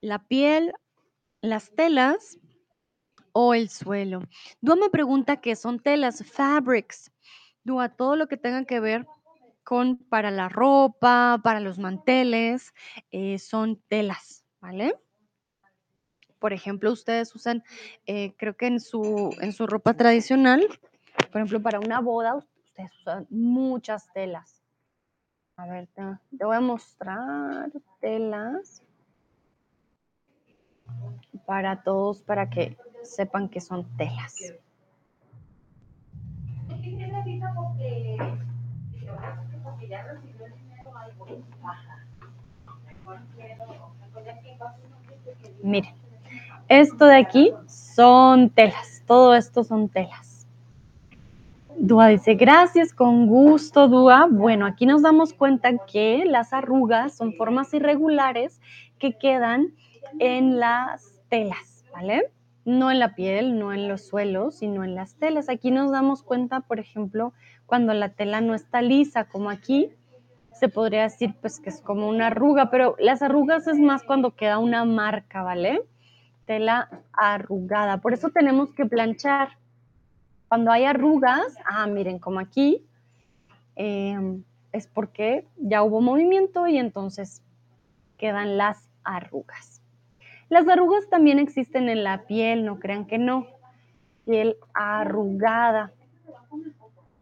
la 0.00 0.26
piel, 0.26 0.72
las 1.42 1.70
telas 1.74 2.38
o 3.32 3.52
el 3.52 3.68
suelo. 3.68 4.22
Dúa 4.62 4.76
me 4.76 4.88
pregunta 4.88 5.42
qué 5.42 5.56
son 5.56 5.78
telas, 5.78 6.24
fabrics. 6.24 7.12
Dúa, 7.64 7.90
todo 7.90 8.16
lo 8.16 8.28
que 8.28 8.38
tenga 8.38 8.64
que 8.64 8.80
ver 8.80 9.06
con 9.62 9.98
para 9.98 10.30
la 10.30 10.48
ropa, 10.48 11.38
para 11.44 11.60
los 11.60 11.78
manteles, 11.78 12.72
eh, 13.10 13.38
son 13.38 13.82
telas, 13.88 14.46
¿vale? 14.58 14.94
Por 16.38 16.54
ejemplo, 16.54 16.90
ustedes 16.90 17.34
usan, 17.34 17.62
eh, 18.06 18.34
creo 18.38 18.56
que 18.56 18.68
en 18.68 18.80
su, 18.80 19.36
en 19.42 19.52
su 19.52 19.66
ropa 19.66 19.92
tradicional, 19.92 20.66
por 21.30 21.42
ejemplo, 21.42 21.60
para 21.60 21.78
una 21.78 22.00
boda, 22.00 22.42
usan 22.84 23.26
muchas 23.30 24.10
telas. 24.12 24.62
A 25.56 25.66
ver, 25.66 25.88
te, 25.88 26.02
te 26.36 26.44
voy 26.44 26.56
a 26.56 26.60
mostrar 26.60 27.70
telas 28.00 28.82
para 31.46 31.82
todos, 31.82 32.22
para 32.22 32.48
que 32.48 32.76
sepan 33.02 33.48
que 33.48 33.60
son 33.60 33.84
telas. 33.96 34.34
Miren, 45.62 45.94
esto 46.68 47.04
de 47.06 47.16
aquí 47.16 47.52
son 47.66 48.50
telas, 48.50 49.02
todo 49.06 49.34
esto 49.34 49.64
son 49.64 49.88
telas. 49.88 50.29
Dúa 51.82 52.08
dice, 52.08 52.34
gracias, 52.34 52.92
con 52.92 53.26
gusto, 53.26 53.88
Dúa. 53.88 54.28
Bueno, 54.30 54.66
aquí 54.66 54.84
nos 54.84 55.00
damos 55.00 55.32
cuenta 55.32 55.70
que 55.90 56.26
las 56.26 56.52
arrugas 56.52 57.16
son 57.16 57.32
formas 57.32 57.72
irregulares 57.72 58.60
que 58.98 59.16
quedan 59.16 59.68
en 60.18 60.60
las 60.60 61.22
telas, 61.30 61.86
¿vale? 61.90 62.30
No 62.66 62.90
en 62.90 62.98
la 62.98 63.14
piel, 63.14 63.58
no 63.58 63.72
en 63.72 63.88
los 63.88 64.06
suelos, 64.06 64.56
sino 64.56 64.84
en 64.84 64.94
las 64.94 65.14
telas. 65.14 65.48
Aquí 65.48 65.70
nos 65.70 65.90
damos 65.90 66.22
cuenta, 66.22 66.60
por 66.60 66.80
ejemplo, 66.80 67.32
cuando 67.64 67.94
la 67.94 68.10
tela 68.10 68.42
no 68.42 68.54
está 68.54 68.82
lisa, 68.82 69.24
como 69.24 69.48
aquí, 69.48 69.88
se 70.52 70.68
podría 70.68 71.04
decir 71.04 71.34
pues 71.40 71.60
que 71.60 71.70
es 71.70 71.80
como 71.80 72.10
una 72.10 72.26
arruga, 72.26 72.68
pero 72.70 72.94
las 72.98 73.22
arrugas 73.22 73.66
es 73.66 73.78
más 73.78 74.02
cuando 74.02 74.36
queda 74.36 74.58
una 74.58 74.84
marca, 74.84 75.42
¿vale? 75.42 75.80
Tela 76.44 76.90
arrugada. 77.14 78.02
Por 78.02 78.12
eso 78.12 78.28
tenemos 78.28 78.74
que 78.74 78.84
planchar. 78.84 79.59
Cuando 80.50 80.72
hay 80.72 80.84
arrugas, 80.84 81.54
ah, 81.64 81.86
miren, 81.86 82.18
como 82.18 82.40
aquí, 82.40 82.84
eh, 83.76 84.18
es 84.72 84.88
porque 84.88 85.46
ya 85.56 85.84
hubo 85.84 86.00
movimiento 86.00 86.66
y 86.66 86.76
entonces 86.76 87.40
quedan 88.18 88.56
las 88.56 88.90
arrugas. 89.04 89.80
Las 90.48 90.66
arrugas 90.66 91.08
también 91.08 91.38
existen 91.38 91.88
en 91.88 92.02
la 92.02 92.22
piel, 92.24 92.64
no 92.64 92.80
crean 92.80 93.04
que 93.04 93.16
no. 93.16 93.46
Piel 94.24 94.56
arrugada. 94.74 95.92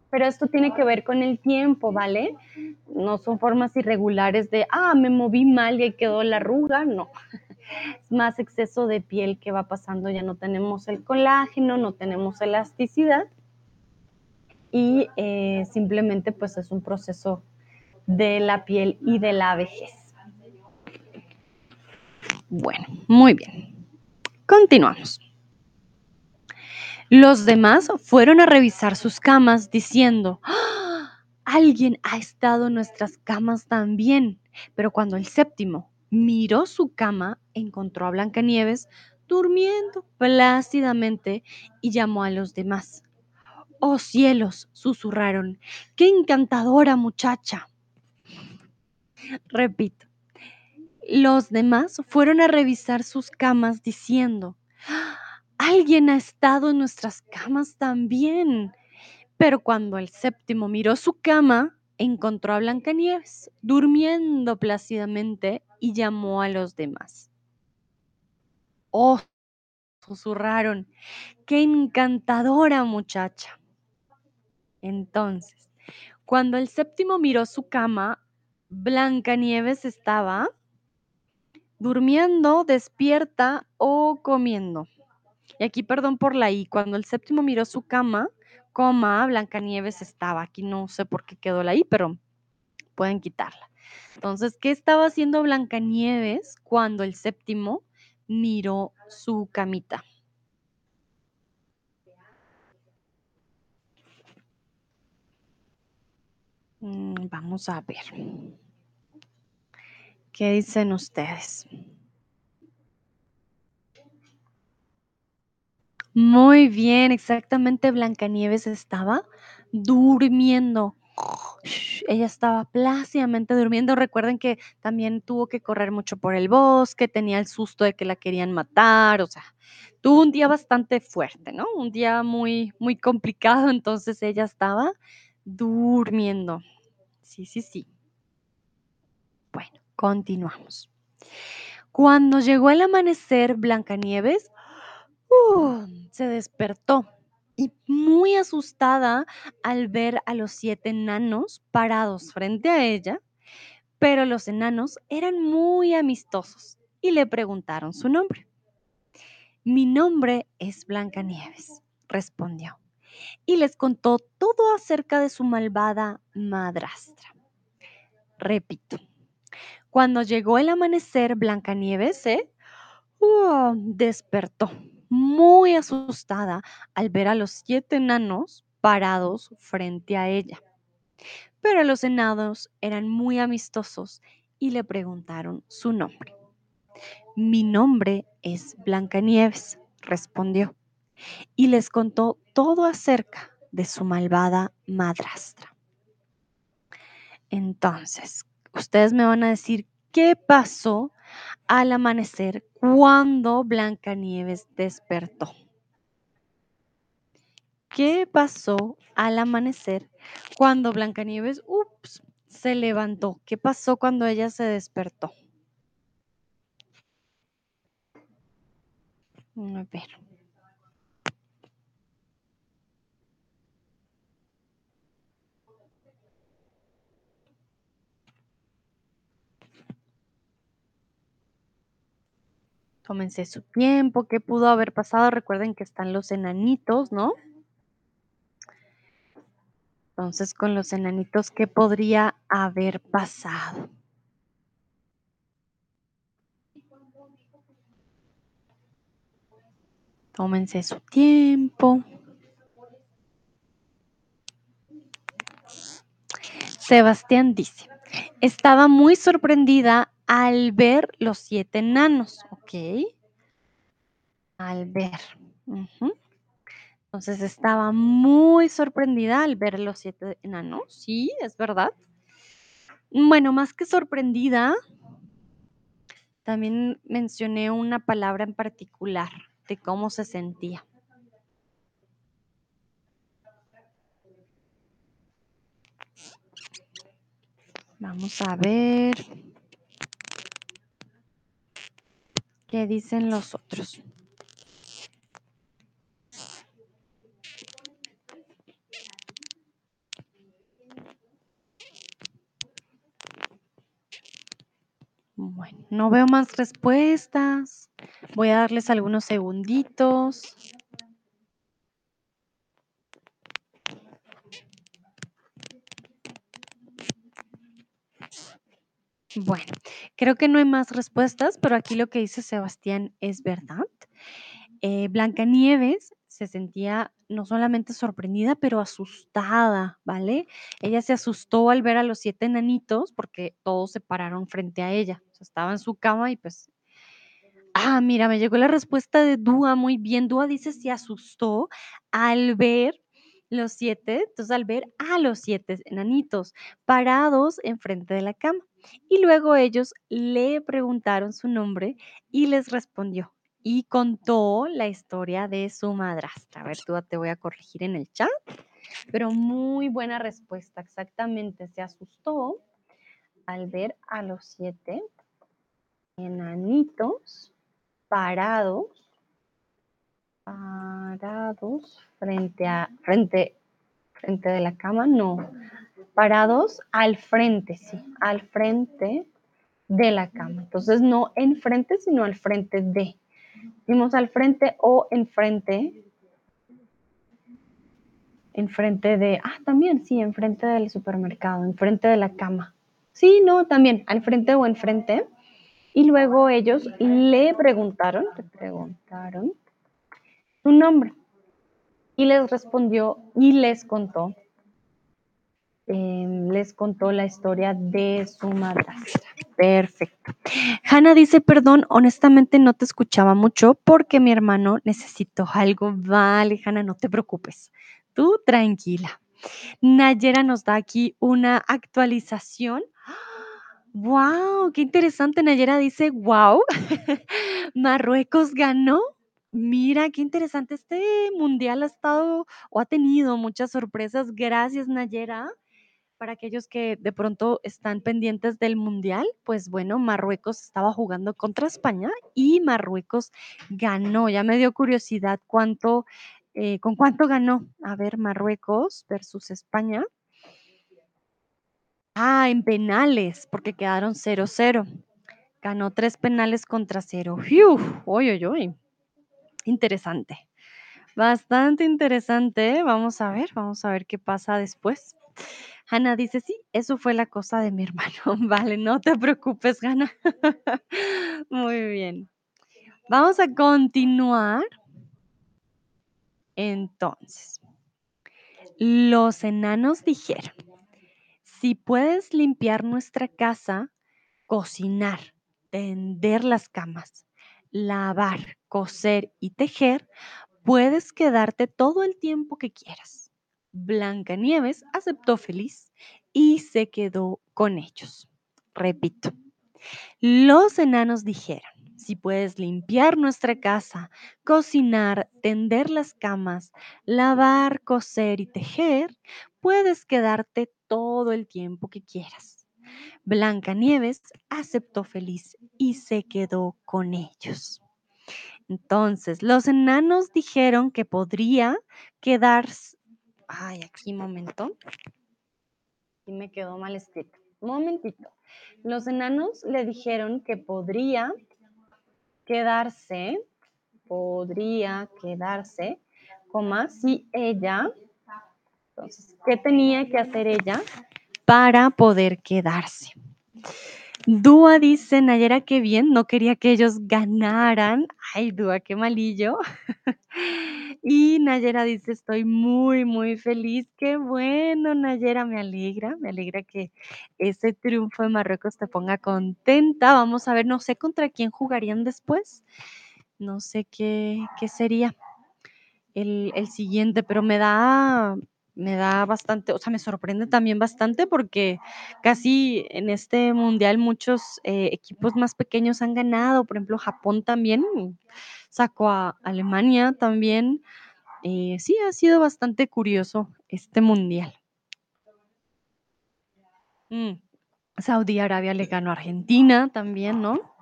Pero 0.09 0.25
esto 0.25 0.47
tiene 0.47 0.73
que 0.73 0.85
ver 0.85 1.05
con 1.05 1.23
el 1.23 1.39
tiempo, 1.39 1.93
¿vale? 1.93 2.35
No 2.95 3.19
son 3.19 3.39
formas 3.39 3.77
irregulares 3.77 4.51
de, 4.51 4.67
ah, 4.71 4.95
me 4.95 5.11
moví 5.11 5.45
mal 5.45 5.79
y 5.79 5.83
ahí 5.83 5.93
quedó 5.93 6.23
la 6.23 6.37
arruga, 6.37 6.87
no. 6.87 7.11
Más 8.11 8.39
exceso 8.39 8.87
de 8.87 9.01
piel 9.01 9.39
que 9.39 9.53
va 9.53 9.69
pasando, 9.69 10.11
ya 10.11 10.23
no 10.23 10.37
tenemos 10.37 10.89
el 10.89 11.05
colágeno, 11.05 11.77
no 11.77 11.93
tenemos 11.93 12.41
elasticidad 12.41 13.27
y 14.71 15.09
eh, 15.17 15.65
simplemente 15.71 16.33
pues 16.33 16.59
es 16.59 16.71
un 16.71 16.83
proceso 16.83 17.43
de 18.07 18.41
la 18.41 18.65
piel 18.65 18.99
y 19.01 19.19
de 19.19 19.33
la 19.33 19.57
vejez. 19.57 20.15
Bueno, 22.49 22.87
muy 23.07 23.35
bien. 23.35 23.87
Continuamos. 24.47 25.21
Los 27.11 27.45
demás 27.45 27.89
fueron 28.03 28.41
a 28.41 28.47
revisar 28.47 28.97
sus 28.97 29.21
camas 29.21 29.71
diciendo, 29.71 30.41
¡Ah! 30.43 30.69
alguien 31.45 31.99
ha 32.03 32.19
estado 32.19 32.67
en 32.67 32.75
nuestras 32.75 33.19
camas 33.19 33.67
también. 33.67 34.39
Pero 34.75 34.91
cuando 34.91 35.17
el 35.17 35.27
séptimo 35.27 35.91
miró 36.11 36.67
su 36.67 36.95
cama, 36.95 37.39
encontró 37.59 38.07
a 38.07 38.11
Blancanieves 38.11 38.89
durmiendo 39.29 40.05
plácidamente 40.17 41.45
y 41.81 41.91
llamó 41.91 42.25
a 42.25 42.31
los 42.31 42.55
demás. 42.55 43.03
¡Oh 43.81 43.99
cielos! 43.99 44.69
susurraron. 44.73 45.59
¡Qué 45.95 46.09
encantadora 46.09 46.97
muchacha! 46.97 47.69
Repito. 49.49 50.07
Los 51.09 51.51
demás 51.51 52.01
fueron 52.09 52.41
a 52.41 52.49
revisar 52.49 53.03
sus 53.03 53.31
camas 53.31 53.83
diciendo. 53.83 54.57
Alguien 55.59 56.11
ha 56.11 56.17
estado 56.17 56.71
en 56.71 56.79
nuestras 56.79 57.23
camas 57.23 57.77
también. 57.77 58.73
Pero 59.37 59.61
cuando 59.61 59.99
el 59.99 60.09
séptimo 60.09 60.69
miró 60.69 60.97
su 60.97 61.15
cama, 61.21 61.79
encontró 61.97 62.55
a 62.55 62.59
Blancanieves 62.59 63.51
durmiendo 63.63 64.59
plácidamente 64.59 65.63
y 65.81 65.93
llamó 65.93 66.43
a 66.43 66.49
los 66.49 66.77
demás. 66.77 67.31
¡Oh! 68.91 69.21
susurraron. 70.07 70.89
¡Qué 71.47 71.63
encantadora 71.63 72.85
muchacha! 72.85 73.61
Entonces, 74.81 75.71
cuando 76.25 76.57
el 76.57 76.69
séptimo 76.69 77.19
miró 77.19 77.47
su 77.47 77.69
cama, 77.69 78.25
Blancanieves 78.71 79.85
estaba 79.85 80.49
durmiendo, 81.79 82.65
despierta 82.65 83.67
o 83.77 84.21
comiendo. 84.23 84.89
Y 85.59 85.65
aquí, 85.65 85.83
perdón 85.83 86.19
por 86.19 86.35
la 86.35 86.51
I, 86.51 86.67
cuando 86.67 86.97
el 86.97 87.05
séptimo 87.05 87.43
miró 87.43 87.65
su 87.65 87.83
cama, 87.83 88.29
coma, 88.73 89.27
Blancanieves 89.27 90.03
estaba. 90.03 90.43
Aquí 90.43 90.63
no 90.63 90.89
sé 90.89 91.05
por 91.05 91.25
qué 91.25 91.37
quedó 91.37 91.63
la 91.63 91.75
I, 91.75 91.85
pero 91.85 92.19
pueden 92.95 93.21
quitarla. 93.21 93.71
Entonces, 94.15 94.59
¿qué 94.61 94.71
estaba 94.71 95.07
haciendo 95.07 95.43
Blancanieves 95.43 96.57
cuando 96.63 97.05
el 97.05 97.15
séptimo 97.15 97.88
miró 98.29 98.93
su 99.09 99.49
camita? 99.53 100.05
Mm, 106.83 107.29
vamos 107.31 107.69
a 107.69 107.81
ver. 107.83 108.05
¿Qué 110.33 110.53
dicen 110.53 110.93
ustedes? 110.93 111.67
Muy 116.13 116.69
bien, 116.69 117.13
exactamente, 117.13 117.91
Blancanieves 117.93 118.67
estaba 118.67 119.23
durmiendo. 119.73 120.98
Ella 122.07 122.27
estaba 122.27 122.65
plácidamente 122.65 123.55
durmiendo. 123.55 123.95
Recuerden 123.95 124.39
que 124.39 124.59
también 124.81 125.21
tuvo 125.21 125.47
que 125.47 125.61
correr 125.61 125.91
mucho 125.91 126.17
por 126.17 126.35
el 126.35 126.49
bosque, 126.49 127.09
tenía 127.09 127.39
el 127.39 127.47
susto 127.47 127.85
de 127.85 127.95
que 127.95 128.05
la 128.05 128.17
querían 128.17 128.53
matar, 128.53 129.21
o 129.21 129.27
sea, 129.27 129.45
tuvo 130.01 130.23
un 130.23 130.33
día 130.33 130.49
bastante 130.49 131.01
fuerte, 131.01 131.53
¿no? 131.53 131.67
Un 131.77 131.91
día 131.91 132.23
muy, 132.23 132.73
muy 132.79 132.97
complicado, 132.97 133.71
entonces 133.71 134.23
ella 134.23 134.45
estaba 134.45 134.93
durmiendo. 135.45 136.61
Sí, 137.23 137.47
sí, 137.47 137.63
sí. 137.63 137.87
Bueno, 139.53 139.79
continuamos. 139.97 140.91
Cuando 141.93 142.41
llegó 142.41 142.71
el 142.71 142.81
amanecer, 142.81 143.55
Blancanieves 143.55 144.51
uh, 145.29 145.85
se 146.11 146.27
despertó 146.27 147.18
y 147.59 147.73
muy 147.89 148.37
asustada 148.37 149.27
al 149.65 149.89
ver 149.89 150.23
a 150.27 150.35
los 150.35 150.53
siete 150.53 150.91
enanos 150.91 151.61
parados 151.73 152.33
frente 152.33 152.71
a 152.71 152.85
ella, 152.85 153.21
pero 153.99 154.25
los 154.25 154.47
enanos 154.47 155.01
eran 155.09 155.43
muy 155.43 155.93
amistosos 155.93 156.79
y 157.01 157.11
le 157.11 157.27
preguntaron 157.27 157.93
su 157.93 158.09
nombre. 158.09 158.47
Mi 159.65 159.87
nombre 159.87 160.47
es 160.61 160.87
Blancanieves, 160.87 161.83
respondió, 162.09 162.79
y 163.45 163.57
les 163.57 163.77
contó 163.77 164.19
todo 164.39 164.73
acerca 164.77 165.21
de 165.21 165.29
su 165.29 165.43
malvada 165.43 166.21
madrastra. 166.35 167.35
Repito, 168.39 168.99
cuando 169.91 170.23
llegó 170.23 170.59
el 170.59 170.69
amanecer, 170.69 171.35
Blancanieves 171.35 172.19
se 172.19 172.53
uh, 173.19 173.73
despertó 173.75 174.71
muy 175.09 175.75
asustada 175.77 176.63
al 176.95 177.11
ver 177.11 177.29
a 177.29 177.35
los 177.35 177.51
siete 177.51 177.97
enanos 177.97 178.65
parados 178.81 179.55
frente 179.59 180.17
a 180.17 180.29
ella. 180.29 180.63
Pero 181.61 181.83
los 181.85 182.05
enanos 182.05 182.71
eran 182.81 183.09
muy 183.09 183.39
amistosos 183.39 184.23
y 184.59 184.71
le 184.71 184.85
preguntaron 184.85 185.65
su 185.69 185.93
nombre. 185.93 186.35
Mi 187.37 187.63
nombre 187.63 188.27
es 188.43 188.77
Blancanieves, 188.85 189.79
respondió, 190.01 190.75
y 191.57 191.69
les 191.69 191.91
contó 191.91 192.39
todo 192.53 192.85
acerca 192.85 193.51
de 193.71 193.85
su 193.85 194.05
malvada 194.05 194.73
madrastra. 194.87 195.75
Entonces, 197.51 198.45
ustedes 198.75 199.13
me 199.13 199.25
van 199.25 199.43
a 199.43 199.51
decir 199.51 199.87
qué 200.13 200.37
pasó 200.37 201.13
al 201.67 201.93
amanecer 201.93 202.65
cuando 202.81 203.65
Blancanieves 203.65 204.67
despertó. 204.77 205.53
¿Qué 207.89 208.27
pasó 208.27 208.97
al 209.17 209.39
amanecer 209.39 210.11
cuando 210.57 210.93
Blancanieves, 210.93 211.63
ups, 211.67 212.23
se 212.47 212.75
levantó? 212.75 213.41
¿Qué 213.45 213.57
pasó 213.57 213.97
cuando 213.97 214.27
ella 214.27 214.51
se 214.51 214.65
despertó? 214.65 215.33
A 219.57 219.85
ver. 219.91 220.28
Tómense 233.09 233.47
su 233.47 233.63
tiempo, 233.63 234.25
¿qué 234.25 234.39
pudo 234.39 234.69
haber 234.69 234.93
pasado? 234.93 235.31
Recuerden 235.31 235.75
que 235.75 235.83
están 235.83 236.13
los 236.13 236.31
enanitos, 236.31 237.11
¿no? 237.11 237.33
Entonces, 240.11 240.53
con 240.53 240.75
los 240.75 240.93
enanitos, 240.93 241.51
¿qué 241.51 241.67
podría 241.67 242.35
haber 242.51 243.01
pasado? 243.01 243.89
Tómense 250.35 250.83
su 250.83 251.01
tiempo. 251.01 252.05
Sebastián 256.79 257.55
dice, 257.55 257.89
estaba 258.43 258.87
muy 258.87 259.17
sorprendida 259.17 260.13
al 260.27 260.73
ver 260.73 261.09
los 261.19 261.39
siete 261.39 261.79
enanos, 261.79 262.45
¿ok? 262.69 263.15
Al 264.59 264.87
ver. 264.87 265.21
Entonces 267.05 267.41
estaba 267.41 267.93
muy 267.93 268.69
sorprendida 268.69 269.43
al 269.43 269.57
ver 269.57 269.81
los 269.81 269.99
siete 269.99 270.39
enanos, 270.43 270.83
sí, 270.89 271.33
es 271.41 271.57
verdad. 271.57 271.93
Bueno, 273.11 273.53
más 273.53 273.73
que 273.73 273.87
sorprendida, 273.87 274.75
también 276.43 277.01
mencioné 277.05 277.71
una 277.71 277.99
palabra 277.99 278.45
en 278.45 278.55
particular 278.55 279.31
de 279.69 279.79
cómo 279.79 280.11
se 280.11 280.25
sentía. 280.25 280.85
Vamos 287.99 288.41
a 288.43 288.55
ver 288.57 289.17
qué 292.69 292.87
dicen 292.87 293.31
los 293.31 293.55
otros. 293.55 294.01
Bueno, 305.37 305.87
no 305.91 306.11
veo 306.11 306.27
más 306.27 306.57
respuestas. 306.57 307.91
Voy 308.35 308.49
a 308.49 308.57
darles 308.57 308.91
algunos 308.91 309.25
segunditos. 309.25 310.57
Bueno, 319.45 319.73
creo 320.17 320.35
que 320.35 320.49
no 320.49 320.59
hay 320.59 320.65
más 320.65 320.91
respuestas, 320.91 321.59
pero 321.59 321.77
aquí 321.77 321.95
lo 321.95 322.09
que 322.09 322.19
dice 322.19 322.43
Sebastián 322.43 323.15
es 323.21 323.43
verdad. 323.43 323.87
Eh, 324.81 325.09
Blancanieves 325.09 326.15
se 326.27 326.47
sentía 326.47 327.13
no 327.29 327.45
solamente 327.45 327.93
sorprendida, 327.93 328.57
pero 328.57 328.81
asustada, 328.81 330.01
¿vale? 330.05 330.49
Ella 330.81 331.03
se 331.03 331.13
asustó 331.13 331.71
al 331.71 331.83
ver 331.83 331.99
a 331.99 332.03
los 332.03 332.19
siete 332.19 332.47
enanitos 332.47 333.13
porque 333.13 333.55
todos 333.63 333.93
se 333.93 334.01
pararon 334.01 334.49
frente 334.49 334.83
a 334.83 334.93
ella. 334.93 335.23
O 335.31 335.35
sea, 335.35 335.45
estaba 335.45 335.73
en 335.73 335.79
su 335.79 335.95
cama 335.95 336.31
y 336.31 336.37
pues... 336.37 336.71
Ah, 337.75 338.01
mira, 338.01 338.29
me 338.29 338.39
llegó 338.39 338.57
la 338.57 338.67
respuesta 338.69 339.23
de 339.23 339.37
Dúa, 339.37 339.77
muy 339.77 339.99
bien. 339.99 340.27
Dúa 340.27 340.47
dice 340.47 340.73
se 340.73 340.91
asustó 340.91 341.69
al 342.11 342.57
ver 342.57 343.01
los 343.51 343.73
siete, 343.73 344.25
entonces 344.29 344.51
al 344.51 344.65
ver 344.65 344.93
a 344.99 345.19
los 345.19 345.41
siete 345.41 345.81
enanitos 345.85 346.55
parados 346.85 347.61
enfrente 347.63 348.15
de 348.15 348.23
la 348.23 348.35
cama. 348.35 348.61
Y 349.09 349.21
luego 349.21 349.57
ellos 349.57 349.95
le 350.09 350.61
preguntaron 350.61 351.33
su 351.33 351.49
nombre 351.49 351.97
y 352.31 352.47
les 352.47 352.69
respondió, 352.69 353.35
y 353.63 353.85
contó 353.85 354.67
la 354.69 354.89
historia 354.89 355.49
de 355.49 355.69
su 355.71 355.93
madrastra. 355.93 356.63
A 356.63 356.65
ver, 356.65 356.79
tú 356.79 356.95
te 357.09 357.17
voy 357.17 357.29
a 357.29 357.37
corregir 357.37 357.83
en 357.83 357.97
el 357.97 358.11
chat, 358.13 358.29
pero 359.11 359.31
muy 359.31 359.89
buena 359.89 360.19
respuesta, 360.19 360.81
exactamente. 360.81 361.69
Se 361.69 361.83
asustó 361.83 362.63
al 363.47 363.67
ver 363.67 363.97
a 364.07 364.23
los 364.23 364.45
siete 364.45 365.03
enanitos 366.17 367.53
parados, 368.09 369.08
parados 370.49 371.99
frente 372.19 372.67
a, 372.67 372.89
frente, 373.03 373.55
frente 374.13 374.49
de 374.49 374.61
la 374.61 374.77
cama, 374.77 375.07
no, 375.07 375.51
parados 376.15 376.81
al 376.91 377.17
frente, 377.17 377.77
sí, 377.77 377.99
al 378.21 378.43
frente 378.43 379.27
de 379.89 380.11
la 380.11 380.29
cama. 380.29 380.63
Entonces, 380.63 381.01
no 381.01 381.33
enfrente, 381.37 381.99
sino 381.99 382.25
al 382.25 382.35
frente 382.35 382.83
de. 382.83 383.17
Dimos 383.87 384.15
al 384.15 384.29
frente 384.29 384.77
o 384.79 385.07
enfrente. 385.11 386.05
Enfrente 388.55 389.19
de, 389.19 389.41
ah, 389.45 389.59
también, 389.65 390.05
sí, 390.05 390.21
enfrente 390.21 390.67
del 390.67 390.91
supermercado, 390.91 391.65
enfrente 391.65 392.09
de 392.09 392.17
la 392.17 392.31
cama. 392.31 392.75
Sí, 393.13 393.41
no, 393.45 393.67
también, 393.67 394.03
al 394.07 394.23
frente 394.23 394.55
o 394.55 394.67
enfrente. 394.67 395.27
Y 395.95 396.05
luego 396.05 396.49
ellos 396.49 396.89
le 396.99 397.55
preguntaron, 397.55 398.25
le 398.37 398.43
preguntaron 398.45 399.53
su 400.63 400.73
nombre. 400.73 401.13
Y 402.17 402.25
les 402.25 402.51
respondió 402.51 403.19
y 403.37 403.53
les 403.53 403.85
contó, 403.85 404.35
em, 405.87 406.51
les 406.51 406.73
contó 406.73 407.13
la 407.13 407.25
historia 407.25 407.75
de 407.75 408.27
su 408.27 408.49
madrastra. 408.49 409.29
Perfecto. 409.57 410.33
Hanna 410.85 411.15
dice, 411.15 411.41
perdón, 411.41 411.85
honestamente 411.89 412.59
no 412.59 412.75
te 412.75 412.85
escuchaba 412.85 413.35
mucho 413.35 413.75
porque 413.85 414.21
mi 414.21 414.33
hermano 414.33 414.79
necesitó 414.85 415.47
algo. 415.53 415.93
Vale, 415.97 416.61
Hanna, 416.65 416.83
no 416.83 416.95
te 416.95 417.09
preocupes. 417.09 417.71
Tú 418.15 418.41
tranquila. 418.45 419.21
Nayera 419.81 420.43
nos 420.43 420.65
da 420.65 420.75
aquí 420.75 421.17
una 421.21 421.59
actualización. 421.69 422.83
¡Wow! 423.93 424.73
¡Qué 424.73 424.83
interesante! 424.83 425.43
Nayera 425.43 425.79
dice, 425.79 426.11
wow, 426.11 426.63
Marruecos 427.75 428.55
ganó. 428.55 429.01
Mira, 429.53 430.11
qué 430.11 430.21
interesante. 430.21 430.75
Este 430.75 431.31
mundial 431.37 431.83
ha 431.83 431.87
estado 431.87 432.47
o 432.71 432.81
ha 432.81 432.85
tenido 432.85 433.37
muchas 433.39 433.71
sorpresas. 433.71 434.35
Gracias, 434.35 434.89
Nayera. 434.89 435.51
Para 436.19 436.33
aquellos 436.33 436.69
que 436.69 436.97
de 436.97 437.13
pronto 437.13 437.61
están 437.63 438.01
pendientes 438.03 438.59
del 438.59 438.77
mundial, 438.77 439.27
pues 439.45 439.71
bueno, 439.71 439.99
Marruecos 439.99 440.63
estaba 440.63 440.93
jugando 440.93 441.33
contra 441.35 441.67
España 441.69 442.11
y 442.35 442.61
Marruecos 442.61 443.33
ganó. 443.71 444.29
Ya 444.29 444.43
me 444.43 444.59
dio 444.59 444.73
curiosidad 444.73 445.41
cuánto, 445.47 446.05
eh, 446.55 446.81
con 446.81 446.97
cuánto 446.97 447.27
ganó. 447.29 447.67
A 447.83 447.97
ver, 447.97 448.19
Marruecos 448.19 449.07
versus 449.09 449.51
España. 449.51 450.05
Ah, 452.15 452.51
en 452.51 452.65
penales, 452.65 453.47
porque 453.51 453.73
quedaron 453.73 454.15
0-0. 454.15 454.85
Ganó 455.63 455.93
tres 455.93 456.17
penales 456.17 456.67
contra 456.67 457.01
cero. 457.01 457.37
¡Uy, 457.39 458.33
uy, 458.33 458.47
uy! 458.47 458.75
Interesante. 459.65 460.49
Bastante 461.17 461.85
interesante. 461.85 462.83
Vamos 462.83 463.21
a 463.21 463.31
ver, 463.31 463.51
vamos 463.55 463.85
a 463.85 463.91
ver 463.91 464.07
qué 464.07 464.19
pasa 464.19 464.57
después. 464.59 465.17
Hanna 465.91 466.17
dice, 466.17 466.41
sí, 466.41 466.61
eso 466.73 466.99
fue 466.99 467.15
la 467.15 467.27
cosa 467.27 467.61
de 467.61 467.73
mi 467.73 467.83
hermano. 467.85 468.37
Vale, 468.49 468.77
no 468.77 469.01
te 469.01 469.17
preocupes, 469.17 469.83
Hanna. 469.83 470.13
Muy 471.51 471.89
bien. 471.89 472.29
Vamos 473.09 473.41
a 473.41 473.53
continuar. 473.55 474.65
Entonces, 476.57 477.61
los 478.79 479.45
enanos 479.45 480.05
dijeron, 480.05 480.53
si 481.45 481.75
puedes 481.75 482.35
limpiar 482.35 482.85
nuestra 482.85 483.29
casa, 483.29 483.93
cocinar, 484.47 485.35
tender 485.71 486.45
las 486.45 486.69
camas, 486.69 487.28
lavar, 487.71 488.59
coser 488.69 489.33
y 489.41 489.51
tejer, 489.51 490.09
puedes 490.63 491.13
quedarte 491.13 491.67
todo 491.67 492.03
el 492.03 492.19
tiempo 492.19 492.57
que 492.57 492.73
quieras. 492.73 493.31
Blancanieves 493.73 494.85
aceptó 494.93 495.37
feliz 495.37 495.93
y 496.33 496.61
se 496.61 496.91
quedó 496.91 497.41
con 497.55 497.79
ellos. 497.79 498.29
Repito, 498.75 499.33
los 500.21 500.79
enanos 500.79 501.25
dijeron, 501.25 501.71
si 501.97 502.17
puedes 502.17 502.59
limpiar 502.59 503.19
nuestra 503.19 503.61
casa, 503.61 504.11
cocinar, 504.45 505.29
tender 505.43 505.91
las 505.91 506.15
camas, 506.15 506.73
lavar, 507.05 507.83
coser 507.83 508.41
y 508.41 508.47
tejer, 508.47 509.17
puedes 509.61 510.05
quedarte 510.05 510.73
todo 510.87 511.33
el 511.33 511.47
tiempo 511.47 511.89
que 511.89 512.03
quieras. 512.03 512.58
Blancanieves 513.25 514.23
aceptó 514.49 515.05
feliz 515.05 515.57
y 515.77 515.95
se 515.95 516.25
quedó 516.25 516.77
con 516.85 517.15
ellos. 517.15 517.83
Entonces, 518.69 519.43
los 519.43 519.67
enanos 519.67 520.33
dijeron 520.33 520.91
que 520.91 521.05
podría 521.05 521.77
quedarse. 522.21 522.99
Ay, 523.47 523.81
aquí 523.83 524.13
momento. 524.13 524.77
Y 526.27 526.33
me 526.33 526.51
quedó 526.51 526.77
mal 526.77 526.95
escrito. 526.95 527.39
Momentito. 527.61 528.29
Los 528.83 529.07
enanos 529.07 529.65
le 529.65 529.85
dijeron 529.85 530.43
que 530.43 530.57
podría 530.57 531.33
quedarse, 532.45 533.39
podría 534.07 535.09
quedarse, 535.21 536.01
coma, 536.51 536.89
si 536.89 537.29
ella, 537.33 537.91
entonces, 538.91 539.37
¿qué 539.45 539.57
tenía 539.57 540.09
que 540.09 540.19
hacer 540.19 540.47
ella 540.47 540.83
para 541.49 541.89
poder 541.89 542.43
quedarse? 542.43 543.15
Dúa 544.27 544.79
dice, 544.79 545.23
Nayera, 545.23 545.63
qué 545.63 545.81
bien, 545.81 546.11
no 546.11 546.27
quería 546.27 546.57
que 546.57 546.73
ellos 546.73 546.99
ganaran. 547.07 548.07
Ay, 548.35 548.51
Dúa, 548.51 548.81
qué 548.81 548.95
malillo. 548.95 549.57
y 551.03 551.39
Nayera 551.41 551.85
dice, 551.85 552.13
estoy 552.13 552.45
muy, 552.45 553.07
muy 553.07 553.39
feliz. 553.39 553.87
Qué 553.97 554.19
bueno, 554.19 554.95
Nayera, 554.95 555.47
me 555.47 555.59
alegra, 555.59 556.17
me 556.21 556.29
alegra 556.29 556.63
que 556.63 556.93
ese 557.39 557.73
triunfo 557.73 558.25
de 558.25 558.29
Marruecos 558.29 558.77
te 558.77 558.87
ponga 558.87 559.17
contenta. 559.17 560.13
Vamos 560.13 560.49
a 560.49 560.53
ver, 560.53 560.67
no 560.67 560.81
sé 560.81 560.97
contra 560.97 561.31
quién 561.31 561.51
jugarían 561.51 562.05
después. 562.05 562.63
No 563.39 563.61
sé 563.61 563.87
qué, 563.87 564.45
qué 564.61 564.69
sería 564.69 565.17
el, 566.13 566.53
el 566.55 566.67
siguiente, 566.67 567.23
pero 567.23 567.43
me 567.43 567.57
da, 567.57 568.37
me 568.79 568.95
da 568.95 569.27
bastante, 569.27 569.73
o 569.73 569.79
sea, 569.79 569.91
me 569.91 569.99
sorprende 569.99 570.47
también 570.47 570.79
bastante 570.79 571.27
porque 571.27 571.81
casi 572.23 572.87
en 572.91 573.11
este 573.11 573.53
mundial 573.53 573.99
muchos 573.99 574.61
eh, 574.63 574.91
equipos 574.93 575.35
más 575.35 575.57
pequeños 575.57 576.01
han 576.01 576.15
ganado, 576.15 576.65
por 576.65 576.77
ejemplo, 576.77 576.97
Japón 576.97 577.43
también 577.43 577.85
sacó 578.71 579.11
a 579.11 579.37
Alemania 579.43 580.13
también. 580.13 580.83
Eh, 581.43 581.77
sí, 581.81 581.97
ha 582.09 582.13
sido 582.13 582.39
bastante 582.39 582.87
curioso 582.89 583.49
este 583.69 584.01
mundial. 584.01 584.55
Mm, 587.11 587.33
Saudi 587.97 588.39
Arabia 588.39 588.75
le 588.75 588.87
ganó 588.87 589.11
a 589.11 589.15
Argentina 589.15 589.91
también, 589.93 590.41
¿no? 590.41 590.78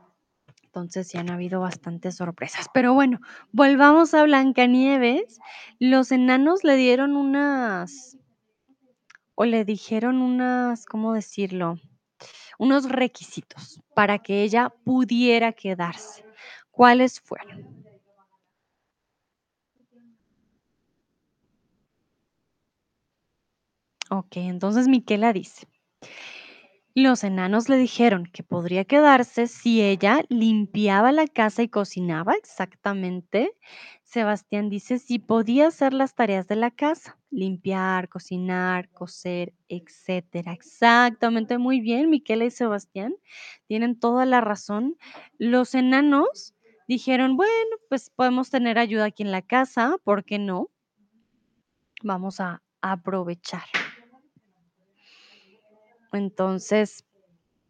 Entonces 0.77 1.09
sí 1.09 1.17
han 1.19 1.31
habido 1.31 1.61
bastantes 1.61 2.17
sorpresas. 2.17 2.67
Pero 2.75 2.93
bueno, 2.95 3.21
volvamos 3.53 4.13
a 4.15 4.25
Blancanieves. 4.25 5.39
Los 5.79 6.13
enanos 6.13 6.65
le 6.65 6.77
dieron 6.77 7.17
unas, 7.17 8.19
o 9.37 9.45
le 9.45 9.65
dijeron 9.65 10.21
unas, 10.21 10.85
¿cómo 10.85 11.13
decirlo? 11.13 11.77
Unos 12.59 12.89
requisitos 12.91 13.81
para 13.95 14.19
que 14.21 14.43
ella 14.43 14.71
pudiera 14.85 15.53
quedarse. 15.53 16.25
¿Cuáles 16.71 17.21
fueron? 17.21 17.85
Ok, 24.11 24.37
entonces 24.39 24.89
Miquela 24.89 25.33
dice, 25.33 25.67
los 27.03 27.25
enanos 27.25 27.69
le 27.69 27.77
dijeron 27.77 28.25
que 28.25 28.43
podría 28.43 28.87
quedarse 28.87 29.49
si 29.49 29.83
ella 29.83 30.23
limpiaba 30.31 31.13
la 31.13 31.27
casa 31.27 31.63
y 31.63 31.69
cocinaba 31.69 32.33
exactamente. 32.33 33.53
Sebastián 34.03 34.71
dice 34.71 34.99
si 34.99 35.19
podía 35.19 35.67
hacer 35.67 35.93
las 35.93 36.15
tareas 36.15 36.49
de 36.49 36.57
la 36.57 36.71
casa, 36.71 37.19
limpiar, 37.31 38.09
cocinar, 38.09 38.89
coser, 38.93 39.53
etcétera. 39.69 40.55
Exactamente, 40.55 41.59
muy 41.59 41.83
bien, 41.83 42.09
Miquela 42.09 42.47
y 42.47 42.51
Sebastián 42.51 43.15
tienen 43.67 44.01
toda 44.01 44.25
la 44.25 44.41
razón. 44.41 44.97
Los 45.39 45.75
enanos 45.75 46.55
dijeron, 46.89 47.37
bueno, 47.37 47.77
pues 47.91 48.09
podemos 48.09 48.49
tener 48.49 48.79
ayuda 48.79 49.05
aquí 49.05 49.23
en 49.23 49.33
la 49.33 49.43
casa, 49.43 49.97
¿por 50.03 50.25
qué 50.25 50.39
no? 50.39 50.71
Vamos 52.03 52.41
a 52.41 52.63
aprovechar. 52.81 53.65
Entonces, 56.13 57.05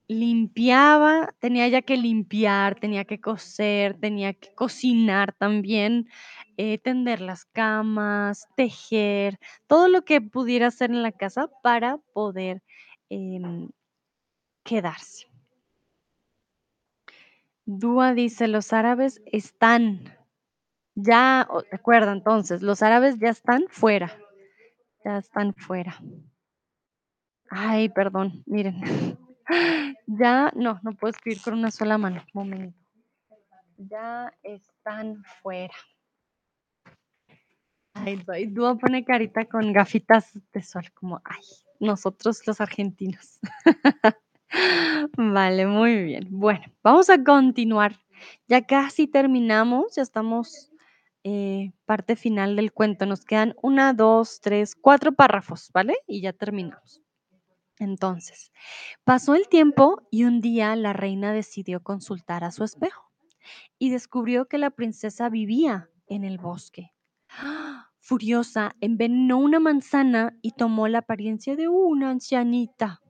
limpiaba, 0.09 1.35
tenía 1.41 1.67
ella 1.67 1.83
que 1.83 1.97
limpiar, 1.97 2.77
tenía 2.81 3.05
que 3.05 3.21
coser, 3.21 3.99
tenía 4.01 4.35
que 4.35 4.55
cocinar 4.55 5.35
también, 5.35 6.09
eh, 6.59 6.79
tender 6.79 7.21
las 7.23 7.45
camas, 7.47 8.49
tejer, 8.57 9.39
todo 9.67 9.89
lo 9.89 10.05
que 10.05 10.21
pudiera 10.23 10.69
hacer 10.69 10.91
en 10.91 11.03
la 11.03 11.13
casa 11.13 11.49
para 11.63 11.99
poder, 12.15 12.63
em, 13.11 13.71
quedarse. 14.65 15.29
Dúa 17.69 18.15
dice: 18.15 18.47
"Los 18.47 18.73
árabes 18.73 19.21
están". 19.27 20.05
Ya, 20.95 21.49
recuerda 21.71 22.13
entonces, 22.13 22.63
los 22.63 22.83
árabes 22.83 23.19
ya 23.19 23.31
están 23.31 23.65
fuera, 23.69 24.13
ya 25.05 25.19
están 25.19 25.55
fuera. 25.55 26.01
Ay, 27.51 27.89
perdón, 27.89 28.43
miren. 28.47 28.81
Ya 30.09 30.53
no, 30.55 30.81
no 30.83 30.93
puedo 30.95 31.11
escribir 31.11 31.41
con 31.43 31.55
una 31.55 31.71
sola 31.71 31.99
mano, 31.99 32.25
momento. 32.33 32.77
Ya 33.77 34.33
están 34.43 35.23
fuera. 35.43 35.75
Ay, 37.95 38.47
Dúa 38.47 38.77
pone 38.77 39.05
carita 39.05 39.45
con 39.47 39.73
gafitas 39.73 40.39
de 40.53 40.63
sol, 40.63 40.85
como, 40.95 41.21
ay, 41.25 41.43
nosotros 41.81 42.47
los 42.47 42.61
argentinos. 42.61 43.39
Vale, 45.17 45.67
muy 45.67 46.05
bien. 46.05 46.29
Bueno, 46.31 46.65
vamos 46.83 47.11
a 47.11 47.23
continuar. 47.23 47.99
Ya 48.49 48.63
casi 48.63 49.07
terminamos, 49.07 49.97
ya 49.97 50.03
estamos, 50.03 50.71
eh, 51.25 51.73
parte 51.85 52.17
final 52.17 52.57
del 52.57 52.73
cuento. 52.73 53.07
Nos 53.07 53.25
quedan 53.25 53.55
una, 53.63 53.93
2, 53.93 54.41
3, 54.41 54.75
4 54.77 55.13
párrafos, 55.13 55.71
¿vale? 55.73 55.97
Y 56.07 56.21
ya 56.21 56.33
terminamos. 56.33 57.06
Entonces, 57.79 58.53
pasó 59.05 59.35
el 59.35 59.49
tiempo 59.49 60.03
y 60.11 60.25
un 60.25 60.41
día 60.41 60.75
la 60.77 60.93
reina 60.93 61.33
decidió 61.33 61.83
consultar 61.83 62.45
a 62.45 62.53
su 62.53 62.65
espejo 62.65 63.13
y 63.79 63.91
descubrió 63.91 64.47
que 64.47 64.59
la 64.59 64.71
princesa 64.71 65.29
vivía 65.29 65.91
en 66.07 66.25
el 66.25 66.39
bosque. 66.39 66.93
¡Ah! 67.29 67.91
Furiosa, 68.01 68.77
envenenó 68.81 69.39
una 69.39 69.59
manzana 69.59 70.39
y 70.41 70.53
tomó 70.53 70.87
la 70.87 70.99
apariencia 70.99 71.57
de 71.57 71.67
una 71.67 72.11
ancianita. 72.11 73.03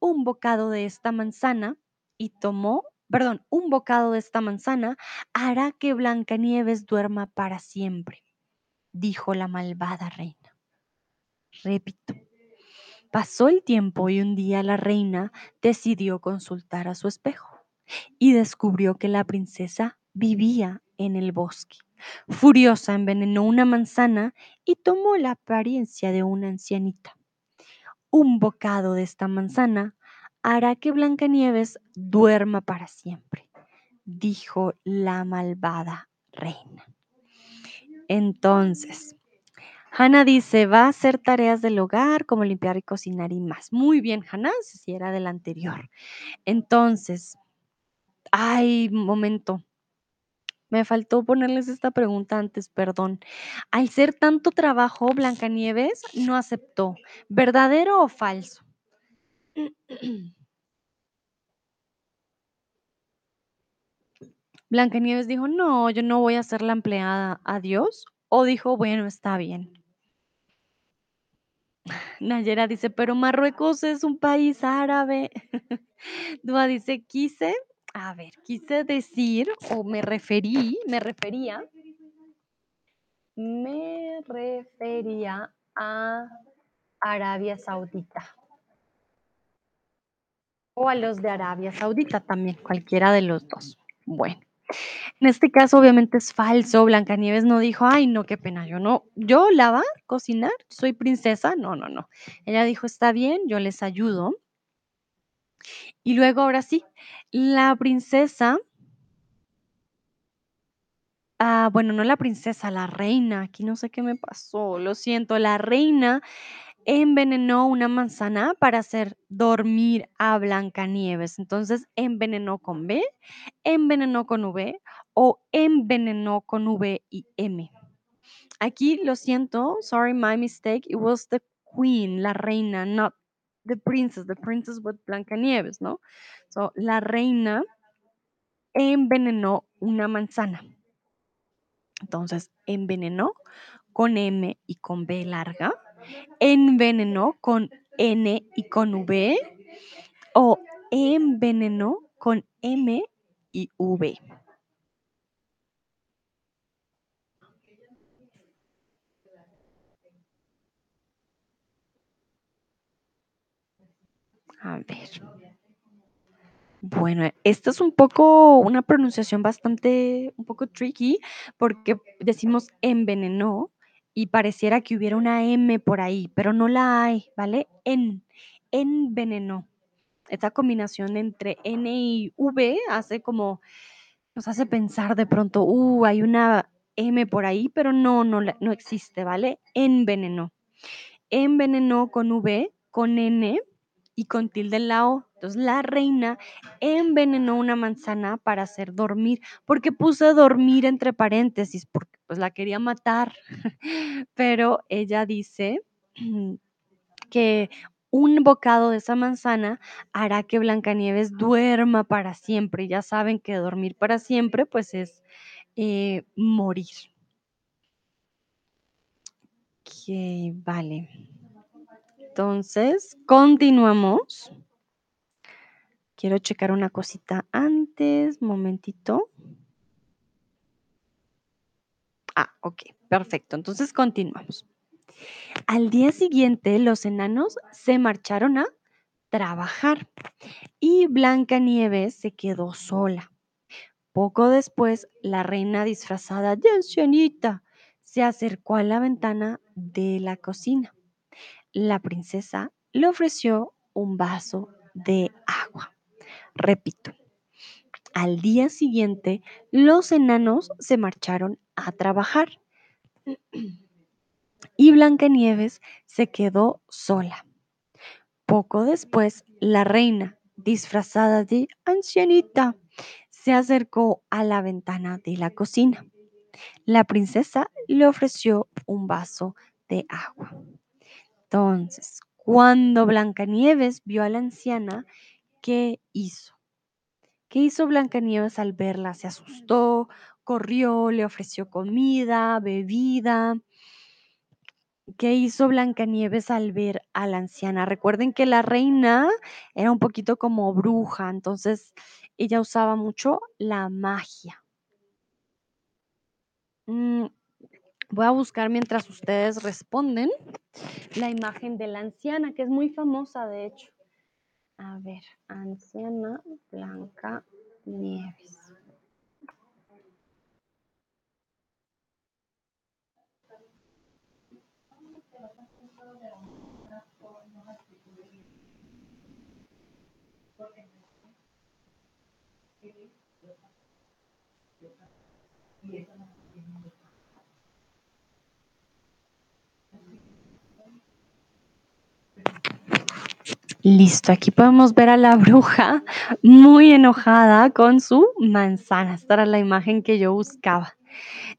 Un 0.00 0.22
bocado 0.22 0.68
de 0.68 0.84
esta 0.84 1.12
manzana 1.12 1.78
y 2.18 2.28
tomó, 2.38 2.84
perdón, 3.10 3.46
un 3.48 3.70
bocado 3.70 4.12
de 4.12 4.18
esta 4.18 4.42
manzana 4.42 4.98
hará 5.32 5.72
que 5.72 5.94
Blancanieves 5.94 6.84
duerma 6.84 7.26
para 7.26 7.58
siempre, 7.58 8.22
dijo 8.92 9.32
la 9.32 9.48
malvada 9.48 10.10
reina. 10.10 10.54
Repito, 11.64 12.14
pasó 13.10 13.48
el 13.48 13.62
tiempo 13.62 14.08
y 14.08 14.20
un 14.20 14.34
día 14.34 14.62
la 14.62 14.76
reina 14.76 15.32
decidió 15.62 16.20
consultar 16.20 16.88
a 16.88 16.94
su 16.94 17.08
espejo 17.08 17.64
y 18.18 18.32
descubrió 18.32 18.96
que 18.96 19.08
la 19.08 19.24
princesa 19.24 19.98
vivía 20.12 20.82
en 20.98 21.16
el 21.16 21.32
bosque. 21.32 21.78
Furiosa 22.28 22.94
envenenó 22.94 23.42
una 23.42 23.64
manzana 23.64 24.34
y 24.64 24.76
tomó 24.76 25.16
la 25.16 25.32
apariencia 25.32 26.12
de 26.12 26.22
una 26.22 26.48
ancianita. 26.48 27.16
Un 28.10 28.38
bocado 28.38 28.94
de 28.94 29.02
esta 29.02 29.28
manzana 29.28 29.96
hará 30.42 30.76
que 30.76 30.92
Blancanieves 30.92 31.78
duerma 31.94 32.60
para 32.60 32.86
siempre, 32.86 33.50
dijo 34.04 34.74
la 34.84 35.24
malvada 35.24 36.08
reina. 36.32 36.86
Entonces, 38.08 39.17
Hannah 39.92 40.24
dice, 40.24 40.66
va 40.66 40.84
a 40.86 40.88
hacer 40.88 41.18
tareas 41.18 41.62
del 41.62 41.78
hogar 41.78 42.26
como 42.26 42.44
limpiar 42.44 42.76
y 42.76 42.82
cocinar 42.82 43.32
y 43.32 43.40
más. 43.40 43.72
Muy 43.72 44.00
bien, 44.00 44.24
Hannah, 44.30 44.52
si 44.62 44.92
era 44.92 45.10
del 45.10 45.26
anterior. 45.26 45.90
Entonces, 46.46 47.36
ay, 48.32 48.90
momento. 48.90 49.62
Me 50.70 50.84
faltó 50.86 51.24
ponerles 51.24 51.68
esta 51.68 51.90
pregunta 51.90 52.38
antes, 52.38 52.68
perdón. 52.70 53.20
Al 53.70 53.88
ser 53.90 54.14
tanto 54.14 54.50
trabajo, 54.50 55.08
Blancanieves 55.14 56.02
no 56.14 56.36
aceptó. 56.36 56.96
¿Verdadero 57.28 58.02
o 58.02 58.08
falso? 58.08 58.64
Blancanieves 64.70 65.26
dijo: 65.28 65.46
"No, 65.46 65.90
yo 65.90 66.02
no 66.02 66.20
voy 66.20 66.34
a 66.36 66.42
ser 66.42 66.62
la 66.62 66.72
empleada, 66.72 67.40
adiós", 67.44 68.06
o 68.28 68.44
dijo: 68.44 68.76
"Bueno, 68.78 69.06
está 69.06 69.36
bien". 69.38 69.77
Nayera 72.20 72.66
dice: 72.66 72.90
"Pero 72.90 73.14
Marruecos 73.14 73.82
es 73.84 74.04
un 74.04 74.18
país 74.18 74.64
árabe". 74.64 75.30
Dúa 76.42 76.66
dice: 76.66 77.04
"Quise, 77.04 77.54
a 77.94 78.14
ver, 78.14 78.32
quise 78.44 78.84
decir 78.84 79.50
o 79.70 79.84
me 79.84 80.02
referí, 80.02 80.78
me 80.86 81.00
refería 81.00 81.64
me 83.36 84.20
refería 84.26 85.54
a 85.76 86.28
Arabia 87.00 87.56
Saudita". 87.56 88.34
O 90.74 90.88
a 90.88 90.94
los 90.94 91.20
de 91.22 91.30
Arabia 91.30 91.72
Saudita 91.72 92.20
también, 92.20 92.56
cualquiera 92.56 93.12
de 93.12 93.22
los 93.22 93.46
2. 93.48 93.78
Bueno, 94.06 94.40
en 95.20 95.28
este 95.28 95.50
caso, 95.50 95.78
obviamente 95.78 96.18
es 96.18 96.32
falso, 96.32 96.84
Blancanieves 96.84 97.44
no 97.44 97.58
dijo: 97.60 97.86
"Ay, 97.86 98.06
no, 98.06 98.24
qué 98.24 98.36
pena, 98.38 98.66
yo 98.68 98.78
no 98.80 99.04
yo 99.16 99.50
lavar, 99.50 99.84
cocinar, 100.06 100.52
soy 100.68 100.92
princesa, 100.92 101.54
no, 101.56 101.76
no, 101.76 101.88
no". 101.88 102.08
Ella 102.46 102.64
dijo: 102.64 102.86
"Está 102.86 103.12
bien, 103.12 103.40
yo 103.48 103.58
les 103.60 103.82
ayudo". 103.82 104.34
Y 106.06 106.14
luego, 106.14 106.42
ahora 106.42 106.62
sí, 106.62 106.84
la 107.30 107.74
princesa 107.76 108.58
ah, 111.40 111.70
bueno, 111.72 111.92
no 111.92 112.02
la 112.04 112.16
princesa, 112.16 112.70
la 112.70 112.86
reina, 112.88 113.42
aquí 113.42 113.62
no 113.64 113.76
sé 113.76 113.90
qué 113.90 114.02
me 114.02 114.16
pasó, 114.16 114.78
lo 114.78 114.94
siento, 114.96 115.38
la 115.38 115.56
reina 115.58 116.20
envenenó 116.90 117.66
una 117.66 117.86
manzana 117.86 118.54
para 118.58 118.78
hacer 118.78 119.18
dormir 119.28 120.08
a 120.18 120.38
Blancanieves. 120.38 121.38
Entonces, 121.38 121.86
¿envenenó 121.96 122.58
con 122.58 122.86
B, 122.86 123.04
envenenó 123.62 124.26
con 124.26 124.46
V 124.46 124.80
o 125.12 125.38
envenenó 125.52 126.40
con 126.40 126.66
V 126.66 127.04
y 127.10 127.26
M? 127.36 127.70
Aquí 128.58 129.00
lo 129.04 129.16
siento, 129.16 129.76
sorry, 129.82 130.14
my 130.14 130.38
mistake, 130.38 130.86
it 130.88 130.96
was 130.96 131.28
the 131.28 131.42
queen, 131.76 132.22
la 132.22 132.32
reina, 132.32 132.86
not 132.86 133.12
the 133.66 133.76
princess, 133.76 134.26
the 134.26 134.34
princess 134.34 134.80
was 134.82 134.96
Blancanieves, 135.06 135.82
¿no? 135.82 136.00
So, 136.48 136.72
la 136.74 137.00
reina 137.00 137.64
envenenó 138.72 139.68
una 139.78 140.08
manzana. 140.08 140.62
Entonces, 142.00 142.50
envenenó 142.64 143.34
con 143.92 144.16
M 144.16 144.58
y 144.64 144.76
con 144.76 145.04
B 145.04 145.26
larga, 145.26 145.74
envenenó 146.40 147.36
con 147.40 147.70
N 147.96 148.44
y 148.54 148.64
con 148.64 148.94
V 148.94 149.36
o 150.34 150.58
envenenó 150.90 152.00
con 152.18 152.44
M 152.62 153.04
y 153.52 153.70
V. 153.78 154.18
A 164.62 164.78
ver. 164.78 165.10
Bueno, 166.80 167.28
esto 167.42 167.70
es 167.70 167.80
un 167.80 167.92
poco 167.92 168.58
una 168.58 168.82
pronunciación 168.82 169.42
bastante 169.42 170.32
un 170.36 170.44
poco 170.44 170.66
tricky, 170.68 171.18
porque 171.56 171.96
decimos 172.20 172.68
envenenó 172.82 173.70
y 174.14 174.26
pareciera 174.26 174.80
que 174.80 174.96
hubiera 174.96 175.16
una 175.16 175.44
M 175.44 175.78
por 175.78 176.00
ahí, 176.00 176.30
pero 176.34 176.52
no 176.52 176.68
la 176.68 177.04
hay, 177.04 177.26
¿vale? 177.36 177.68
En, 177.84 178.24
envenenó. 178.70 179.66
Esta 180.28 180.50
combinación 180.50 181.16
entre 181.16 181.56
N 181.64 181.90
y 181.90 182.32
V 182.36 182.78
hace 182.90 183.22
como 183.22 183.60
nos 184.34 184.46
hace 184.46 184.66
pensar 184.66 185.16
de 185.16 185.26
pronto, 185.26 185.64
uh, 185.64 186.04
hay 186.04 186.22
una 186.22 186.70
M 186.94 187.26
por 187.26 187.44
ahí, 187.44 187.68
pero 187.68 187.92
no, 187.92 188.24
no, 188.24 188.40
no 188.40 188.72
existe, 188.72 189.24
¿vale? 189.24 189.58
Envenenó. 189.74 190.52
Envenenó 191.30 192.10
con 192.10 192.30
V, 192.30 192.72
con 192.90 193.18
N 193.18 193.60
y 194.14 194.24
con 194.26 194.48
tilde 194.48 194.76
en 194.76 194.88
la 194.88 195.08
O. 195.08 195.24
Entonces, 195.34 195.62
la 195.62 195.82
reina 195.82 196.38
envenenó 196.80 197.56
una 197.56 197.76
manzana 197.76 198.36
para 198.36 198.62
hacer 198.62 198.94
dormir. 198.94 199.40
porque 199.64 199.92
puse 199.92 200.32
dormir 200.34 200.84
entre 200.86 201.12
paréntesis? 201.12 201.86
Porque 201.86 202.17
pues 202.28 202.38
la 202.38 202.50
quería 202.52 202.78
matar. 202.78 203.32
Pero 204.34 204.84
ella 204.88 205.26
dice 205.26 205.80
que 207.30 207.70
un 208.10 208.44
bocado 208.44 208.90
de 208.90 208.98
esa 208.98 209.16
manzana 209.16 209.80
hará 210.12 210.44
que 210.44 210.60
Blancanieves 210.60 211.32
duerma 211.32 212.04
para 212.04 212.34
siempre. 212.34 212.86
Ya 212.86 213.02
saben 213.02 213.40
que 213.40 213.56
dormir 213.56 213.96
para 213.96 214.20
siempre, 214.20 214.66
pues 214.66 214.94
es 214.94 215.24
eh, 215.74 216.24
morir. 216.36 216.86
Ok, 219.80 220.62
vale. 220.64 221.08
Entonces, 222.18 223.16
continuamos. 223.26 224.52
quiero 226.18 226.38
checar 226.38 226.72
una 226.72 226.90
cosita 226.90 227.46
antes, 227.52 228.42
momentito. 228.42 229.30
Ah, 232.40 232.54
ok, 232.60 232.82
perfecto. 233.08 233.56
Entonces 233.56 233.92
continuamos. 233.92 234.64
Al 235.66 235.90
día 235.90 236.12
siguiente, 236.12 236.78
los 236.78 237.04
enanos 237.04 237.58
se 237.72 237.98
marcharon 237.98 238.58
a 238.58 238.66
trabajar 239.28 240.08
y 240.78 241.08
Blancanieves 241.08 242.14
se 242.14 242.30
quedó 242.30 242.74
sola. 242.74 243.32
Poco 244.12 244.50
después, 244.50 245.08
la 245.20 245.42
reina 245.42 245.82
disfrazada 245.82 246.54
de 246.54 246.70
ancianita 246.70 247.64
se 248.04 248.22
acercó 248.22 248.76
a 248.76 248.84
la 248.84 249.00
ventana 249.00 249.60
de 249.74 250.20
la 250.20 250.36
cocina. 250.36 250.94
La 251.72 251.98
princesa 251.98 252.70
le 252.92 253.08
ofreció 253.08 253.74
un 253.94 254.16
vaso 254.16 254.68
de 254.94 255.32
agua. 255.44 255.92
Repito, 256.54 257.10
al 258.14 258.40
día 258.40 258.68
siguiente, 258.68 259.42
los 259.70 260.12
enanos 260.12 260.70
se 260.78 260.96
marcharon 260.96 261.58
a 261.76 261.92
trabajar 261.92 262.60
y 264.76 264.92
Blancanieves 264.92 265.80
se 266.06 266.30
quedó 266.30 266.82
sola. 266.88 267.46
Poco 268.46 268.84
después, 268.84 269.44
la 269.60 269.84
reina, 269.84 270.38
disfrazada 270.56 271.44
de 271.44 271.68
ancianita, 271.84 272.76
se 273.30 273.52
acercó 273.52 274.22
a 274.30 274.42
la 274.44 274.62
ventana 274.62 275.18
de 275.24 275.36
la 275.36 275.50
cocina. 275.50 276.06
La 276.84 277.04
princesa 277.04 277.70
le 277.86 278.06
ofreció 278.06 278.68
un 278.86 279.06
vaso 279.06 279.54
de 279.88 280.06
agua. 280.08 280.52
Entonces, 281.44 282.20
cuando 282.36 283.06
Blancanieves 283.06 284.02
vio 284.04 284.22
a 284.22 284.28
la 284.28 284.38
anciana, 284.38 285.06
¿qué 285.60 286.00
hizo? 286.12 286.57
¿Qué 287.48 287.60
hizo 287.60 287.86
Blancanieves 287.86 288.58
al 288.58 288.74
verla? 288.74 289.14
Se 289.14 289.26
asustó, 289.26 290.08
corrió, 290.44 291.10
le 291.10 291.24
ofreció 291.24 291.70
comida, 291.70 292.60
bebida. 292.60 293.56
¿Qué 295.16 295.32
hizo 295.34 295.68
Blancanieves 295.68 296.50
al 296.50 296.72
ver 296.72 297.00
a 297.14 297.26
la 297.26 297.38
anciana? 297.38 297.86
Recuerden 297.86 298.34
que 298.34 298.44
la 298.44 298.60
reina 298.60 299.30
era 299.74 299.90
un 299.90 299.98
poquito 299.98 300.36
como 300.36 300.74
bruja, 300.74 301.30
entonces 301.30 301.94
ella 302.36 302.60
usaba 302.60 302.96
mucho 302.96 303.40
la 303.56 303.88
magia. 303.88 304.62
Mm, 306.86 307.26
voy 308.10 308.26
a 308.26 308.30
buscar 308.30 308.68
mientras 308.68 309.08
ustedes 309.08 309.62
responden 309.62 310.30
la 311.14 311.30
imagen 311.30 311.78
de 311.78 311.86
la 311.86 312.00
anciana, 312.00 312.52
que 312.52 312.62
es 312.62 312.68
muy 312.68 312.90
famosa, 312.90 313.46
de 313.46 313.66
hecho. 313.66 313.88
A 314.78 314.98
ver, 315.00 315.22
anciana 315.48 316.42
Blanca 316.70 317.44
Nieves. 317.84 318.58
Listo, 343.82 344.32
aquí 344.32 344.50
podemos 344.50 344.92
ver 344.92 345.08
a 345.08 345.16
la 345.16 345.36
bruja 345.36 346.02
muy 346.42 346.90
enojada 346.90 347.70
con 347.70 348.00
su 348.00 348.26
manzana. 348.40 349.14
Esta 349.14 349.34
era 349.34 349.46
la 349.46 349.60
imagen 349.60 350.02
que 350.02 350.18
yo 350.18 350.32
buscaba. 350.32 350.96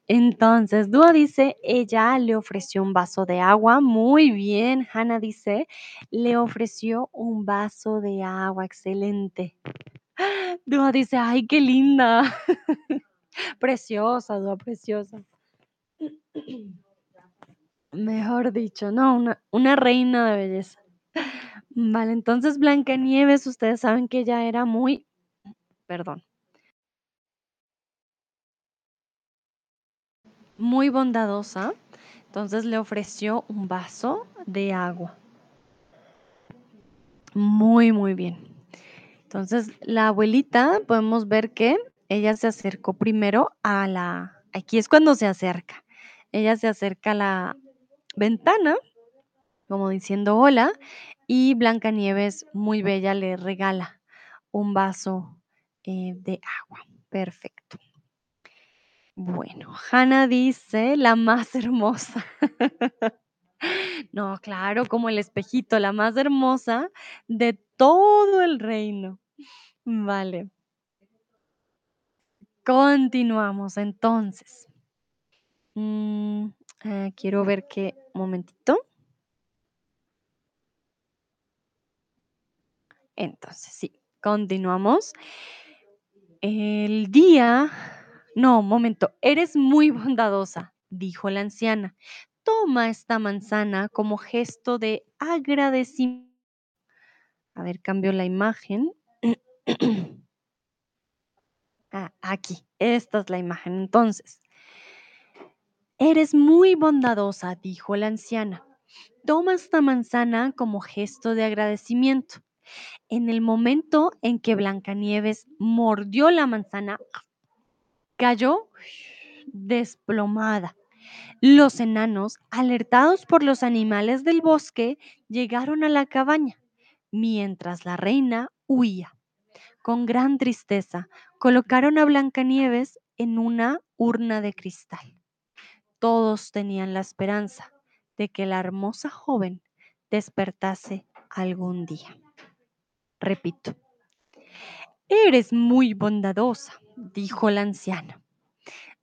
Entonces, 0.06 0.92
Dúa 0.92 1.14
dice, 1.14 1.56
ella 1.64 2.20
le 2.20 2.36
ofreció 2.36 2.84
un 2.84 2.92
vaso 2.92 3.26
de 3.26 3.40
agua. 3.40 3.80
Muy 3.80 4.32
bien. 4.32 4.86
Hannah 4.92 5.20
dice, 5.22 5.68
le 6.12 6.36
ofreció 6.36 7.10
un 7.14 7.46
vaso 7.46 8.02
de 8.02 8.22
agua. 8.22 8.66
Excelente. 8.66 9.56
Dúa 10.66 10.92
dice, 10.92 11.16
ay, 11.16 11.48
qué 11.48 11.62
linda. 11.62 12.24
preciosa, 13.60 14.40
Dúa, 14.40 14.58
preciosa. 14.58 15.24
Mejor 17.94 18.52
dicho, 18.52 18.92
no, 18.92 19.16
una, 19.16 19.42
una 19.52 19.78
reina 19.78 20.30
de 20.30 20.38
belleza. 20.38 20.79
Vale, 21.70 22.12
entonces 22.12 22.58
Blancanieves, 22.58 23.48
ustedes 23.48 23.82
saben 23.82 24.08
que 24.08 24.20
ella 24.20 24.46
era 24.46 24.66
muy, 24.66 25.06
perdón, 25.86 26.24
muy 30.58 30.90
bondadosa. 30.90 31.74
Entonces 32.28 32.64
le 32.64 32.78
ofreció 32.78 33.44
un 33.48 33.68
vaso 33.68 34.28
de 34.46 34.72
agua. 34.72 35.16
Muy, 37.34 37.92
muy 37.92 38.14
bien. 38.14 38.38
Entonces 39.24 39.72
la 39.82 40.10
abuelita, 40.10 40.80
podemos 40.88 41.28
ver 41.28 41.52
que 41.52 41.78
ella 42.08 42.36
se 42.36 42.48
acercó 42.48 42.94
primero 42.94 43.52
a 43.64 43.88
la, 43.88 44.44
aquí 44.54 44.78
es 44.78 44.88
cuando 44.88 45.16
se 45.16 45.26
acerca. 45.26 45.84
Ella 46.32 46.56
se 46.56 46.68
acerca 46.68 47.12
a 47.12 47.16
la 47.16 47.58
ventana, 48.16 48.76
como 49.70 49.90
diciendo 49.90 50.36
hola, 50.36 50.74
y 51.28 51.54
Blancanieves, 51.54 52.48
muy 52.54 52.82
bella, 52.82 53.14
le 53.14 53.38
regala 53.38 54.02
un 54.52 54.74
vaso 54.74 55.40
eh, 55.84 56.14
de 56.16 56.42
agua. 56.64 56.86
Perfecto. 57.10 57.78
Bueno, 59.16 59.74
Hannah 59.92 60.28
dice 60.28 60.98
la 60.98 61.16
más 61.16 61.54
hermosa. 61.56 62.26
no, 64.12 64.38
claro, 64.42 64.86
como 64.86 65.08
el 65.08 65.20
espejito, 65.20 65.78
la 65.78 65.92
más 65.92 66.18
hermosa 66.18 66.90
de 67.28 67.54
todo 67.78 68.42
el 68.42 68.60
reino. 68.60 69.20
Vale. 69.86 70.50
Continuamos 72.66 73.78
entonces. 73.78 74.68
Mm, 75.76 76.48
eh, 76.86 77.14
quiero 77.16 77.46
ver 77.46 77.68
qué 77.68 77.96
momentito. 78.14 78.89
Entonces, 83.20 83.74
sí, 83.74 84.02
continuamos. 84.22 85.14
El 86.42 87.12
día... 87.12 87.70
No, 88.36 88.62
momento, 88.62 89.12
eres 89.22 89.58
muy 89.58 89.90
bondadosa, 89.90 90.74
dijo 90.90 91.30
la 91.30 91.42
anciana. 91.42 91.98
Toma 92.44 92.90
esta 92.90 93.20
manzana 93.20 93.90
como 93.90 94.18
gesto 94.18 94.80
de 94.80 95.04
agradecimiento. 95.20 96.30
A 97.56 97.64
ver, 97.64 97.82
cambio 97.82 98.14
la 98.14 98.24
imagen. 98.24 98.94
ah, 101.92 102.14
aquí, 102.22 102.66
esta 102.78 103.20
es 103.20 103.30
la 103.30 103.40
imagen. 103.40 103.74
Entonces, 103.74 104.42
eres 105.98 106.34
muy 106.34 106.76
bondadosa, 106.76 107.56
dijo 107.56 107.98
la 107.98 108.08
anciana. 108.08 108.66
Toma 109.26 109.56
esta 109.56 109.82
manzana 109.82 110.54
como 110.56 110.80
gesto 110.80 111.36
de 111.36 111.44
agradecimiento. 111.44 112.42
En 113.10 113.30
el 113.30 113.42
momento 113.42 114.12
en 114.22 114.40
que 114.40 114.56
Blancanieves 114.56 115.48
mordió 115.58 116.32
la 116.32 116.48
manzana, 116.48 117.00
cayó 118.18 118.70
desplomada. 119.48 120.76
Los 121.42 121.80
enanos, 121.80 122.38
alertados 122.52 123.26
por 123.26 123.44
los 123.44 123.64
animales 123.64 124.24
del 124.24 124.42
bosque, 124.42 124.98
llegaron 125.28 125.84
a 125.84 125.90
la 125.90 126.06
cabaña, 126.06 126.60
mientras 127.12 127.86
la 127.86 127.98
reina 127.98 128.50
huía. 128.68 129.16
Con 129.82 130.06
gran 130.06 130.38
tristeza, 130.38 131.08
colocaron 131.40 131.98
a 131.98 132.06
Blancanieves 132.06 133.00
en 133.18 133.40
una 133.40 133.80
urna 133.98 134.42
de 134.42 134.54
cristal. 134.54 135.16
Todos 136.00 136.52
tenían 136.52 136.94
la 136.94 137.00
esperanza 137.00 137.72
de 138.18 138.30
que 138.30 138.46
la 138.46 138.60
hermosa 138.60 139.10
joven 139.10 139.62
despertase 140.12 141.06
algún 141.30 141.86
día. 141.86 142.18
Repito, 143.20 143.76
eres 145.10 145.52
muy 145.52 145.94
bondadosa, 145.94 146.74
dijo 146.96 147.50
la 147.50 147.62
anciana. 147.62 148.22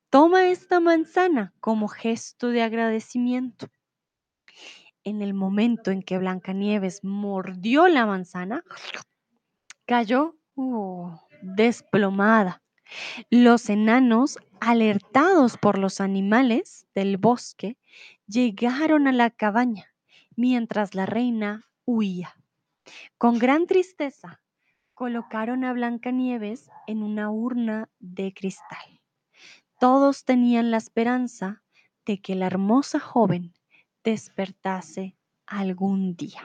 Toma 0.09 0.49
esta 0.49 0.81
manzana 0.81 1.53
como 1.61 1.89
gesto 1.89 2.49
de 2.49 2.63
agradecimiento. 2.63 3.69
En 5.05 5.21
el 5.21 5.35
momento 5.35 5.91
en 5.91 6.03
que 6.03 6.19
Blancanieves 6.19 7.05
mordió 7.05 7.89
la 7.89 8.07
manzana, 8.07 8.65
cayó 9.85 10.37
uh, 10.55 11.11
desplomada. 11.43 12.63
Los 13.31 13.69
enanos, 13.69 14.39
alertados 14.61 15.59
por 15.59 15.77
los 15.77 16.01
animales 16.01 16.87
del 16.95 17.19
bosque, 17.19 17.77
llegaron 18.27 19.09
a 19.09 19.13
la 19.13 19.31
cabaña 19.31 19.95
mientras 20.37 20.95
la 20.95 21.07
reina 21.07 21.69
huía. 21.85 22.37
Con 23.19 23.39
gran 23.39 23.67
tristeza, 23.67 24.41
colocaron 24.95 25.65
a 25.65 25.73
Blancanieves 25.73 26.71
en 26.87 27.03
una 27.03 27.31
urna 27.31 27.89
de 27.99 28.33
cristal. 28.33 29.01
Todos 29.79 30.25
tenían 30.25 30.71
la 30.71 30.79
esperanza 30.79 31.63
de 32.07 32.19
que 32.19 32.35
la 32.35 32.47
hermosa 32.47 32.99
joven 32.99 33.53
despertase 34.03 35.17
algún 35.47 36.17
día. 36.17 36.43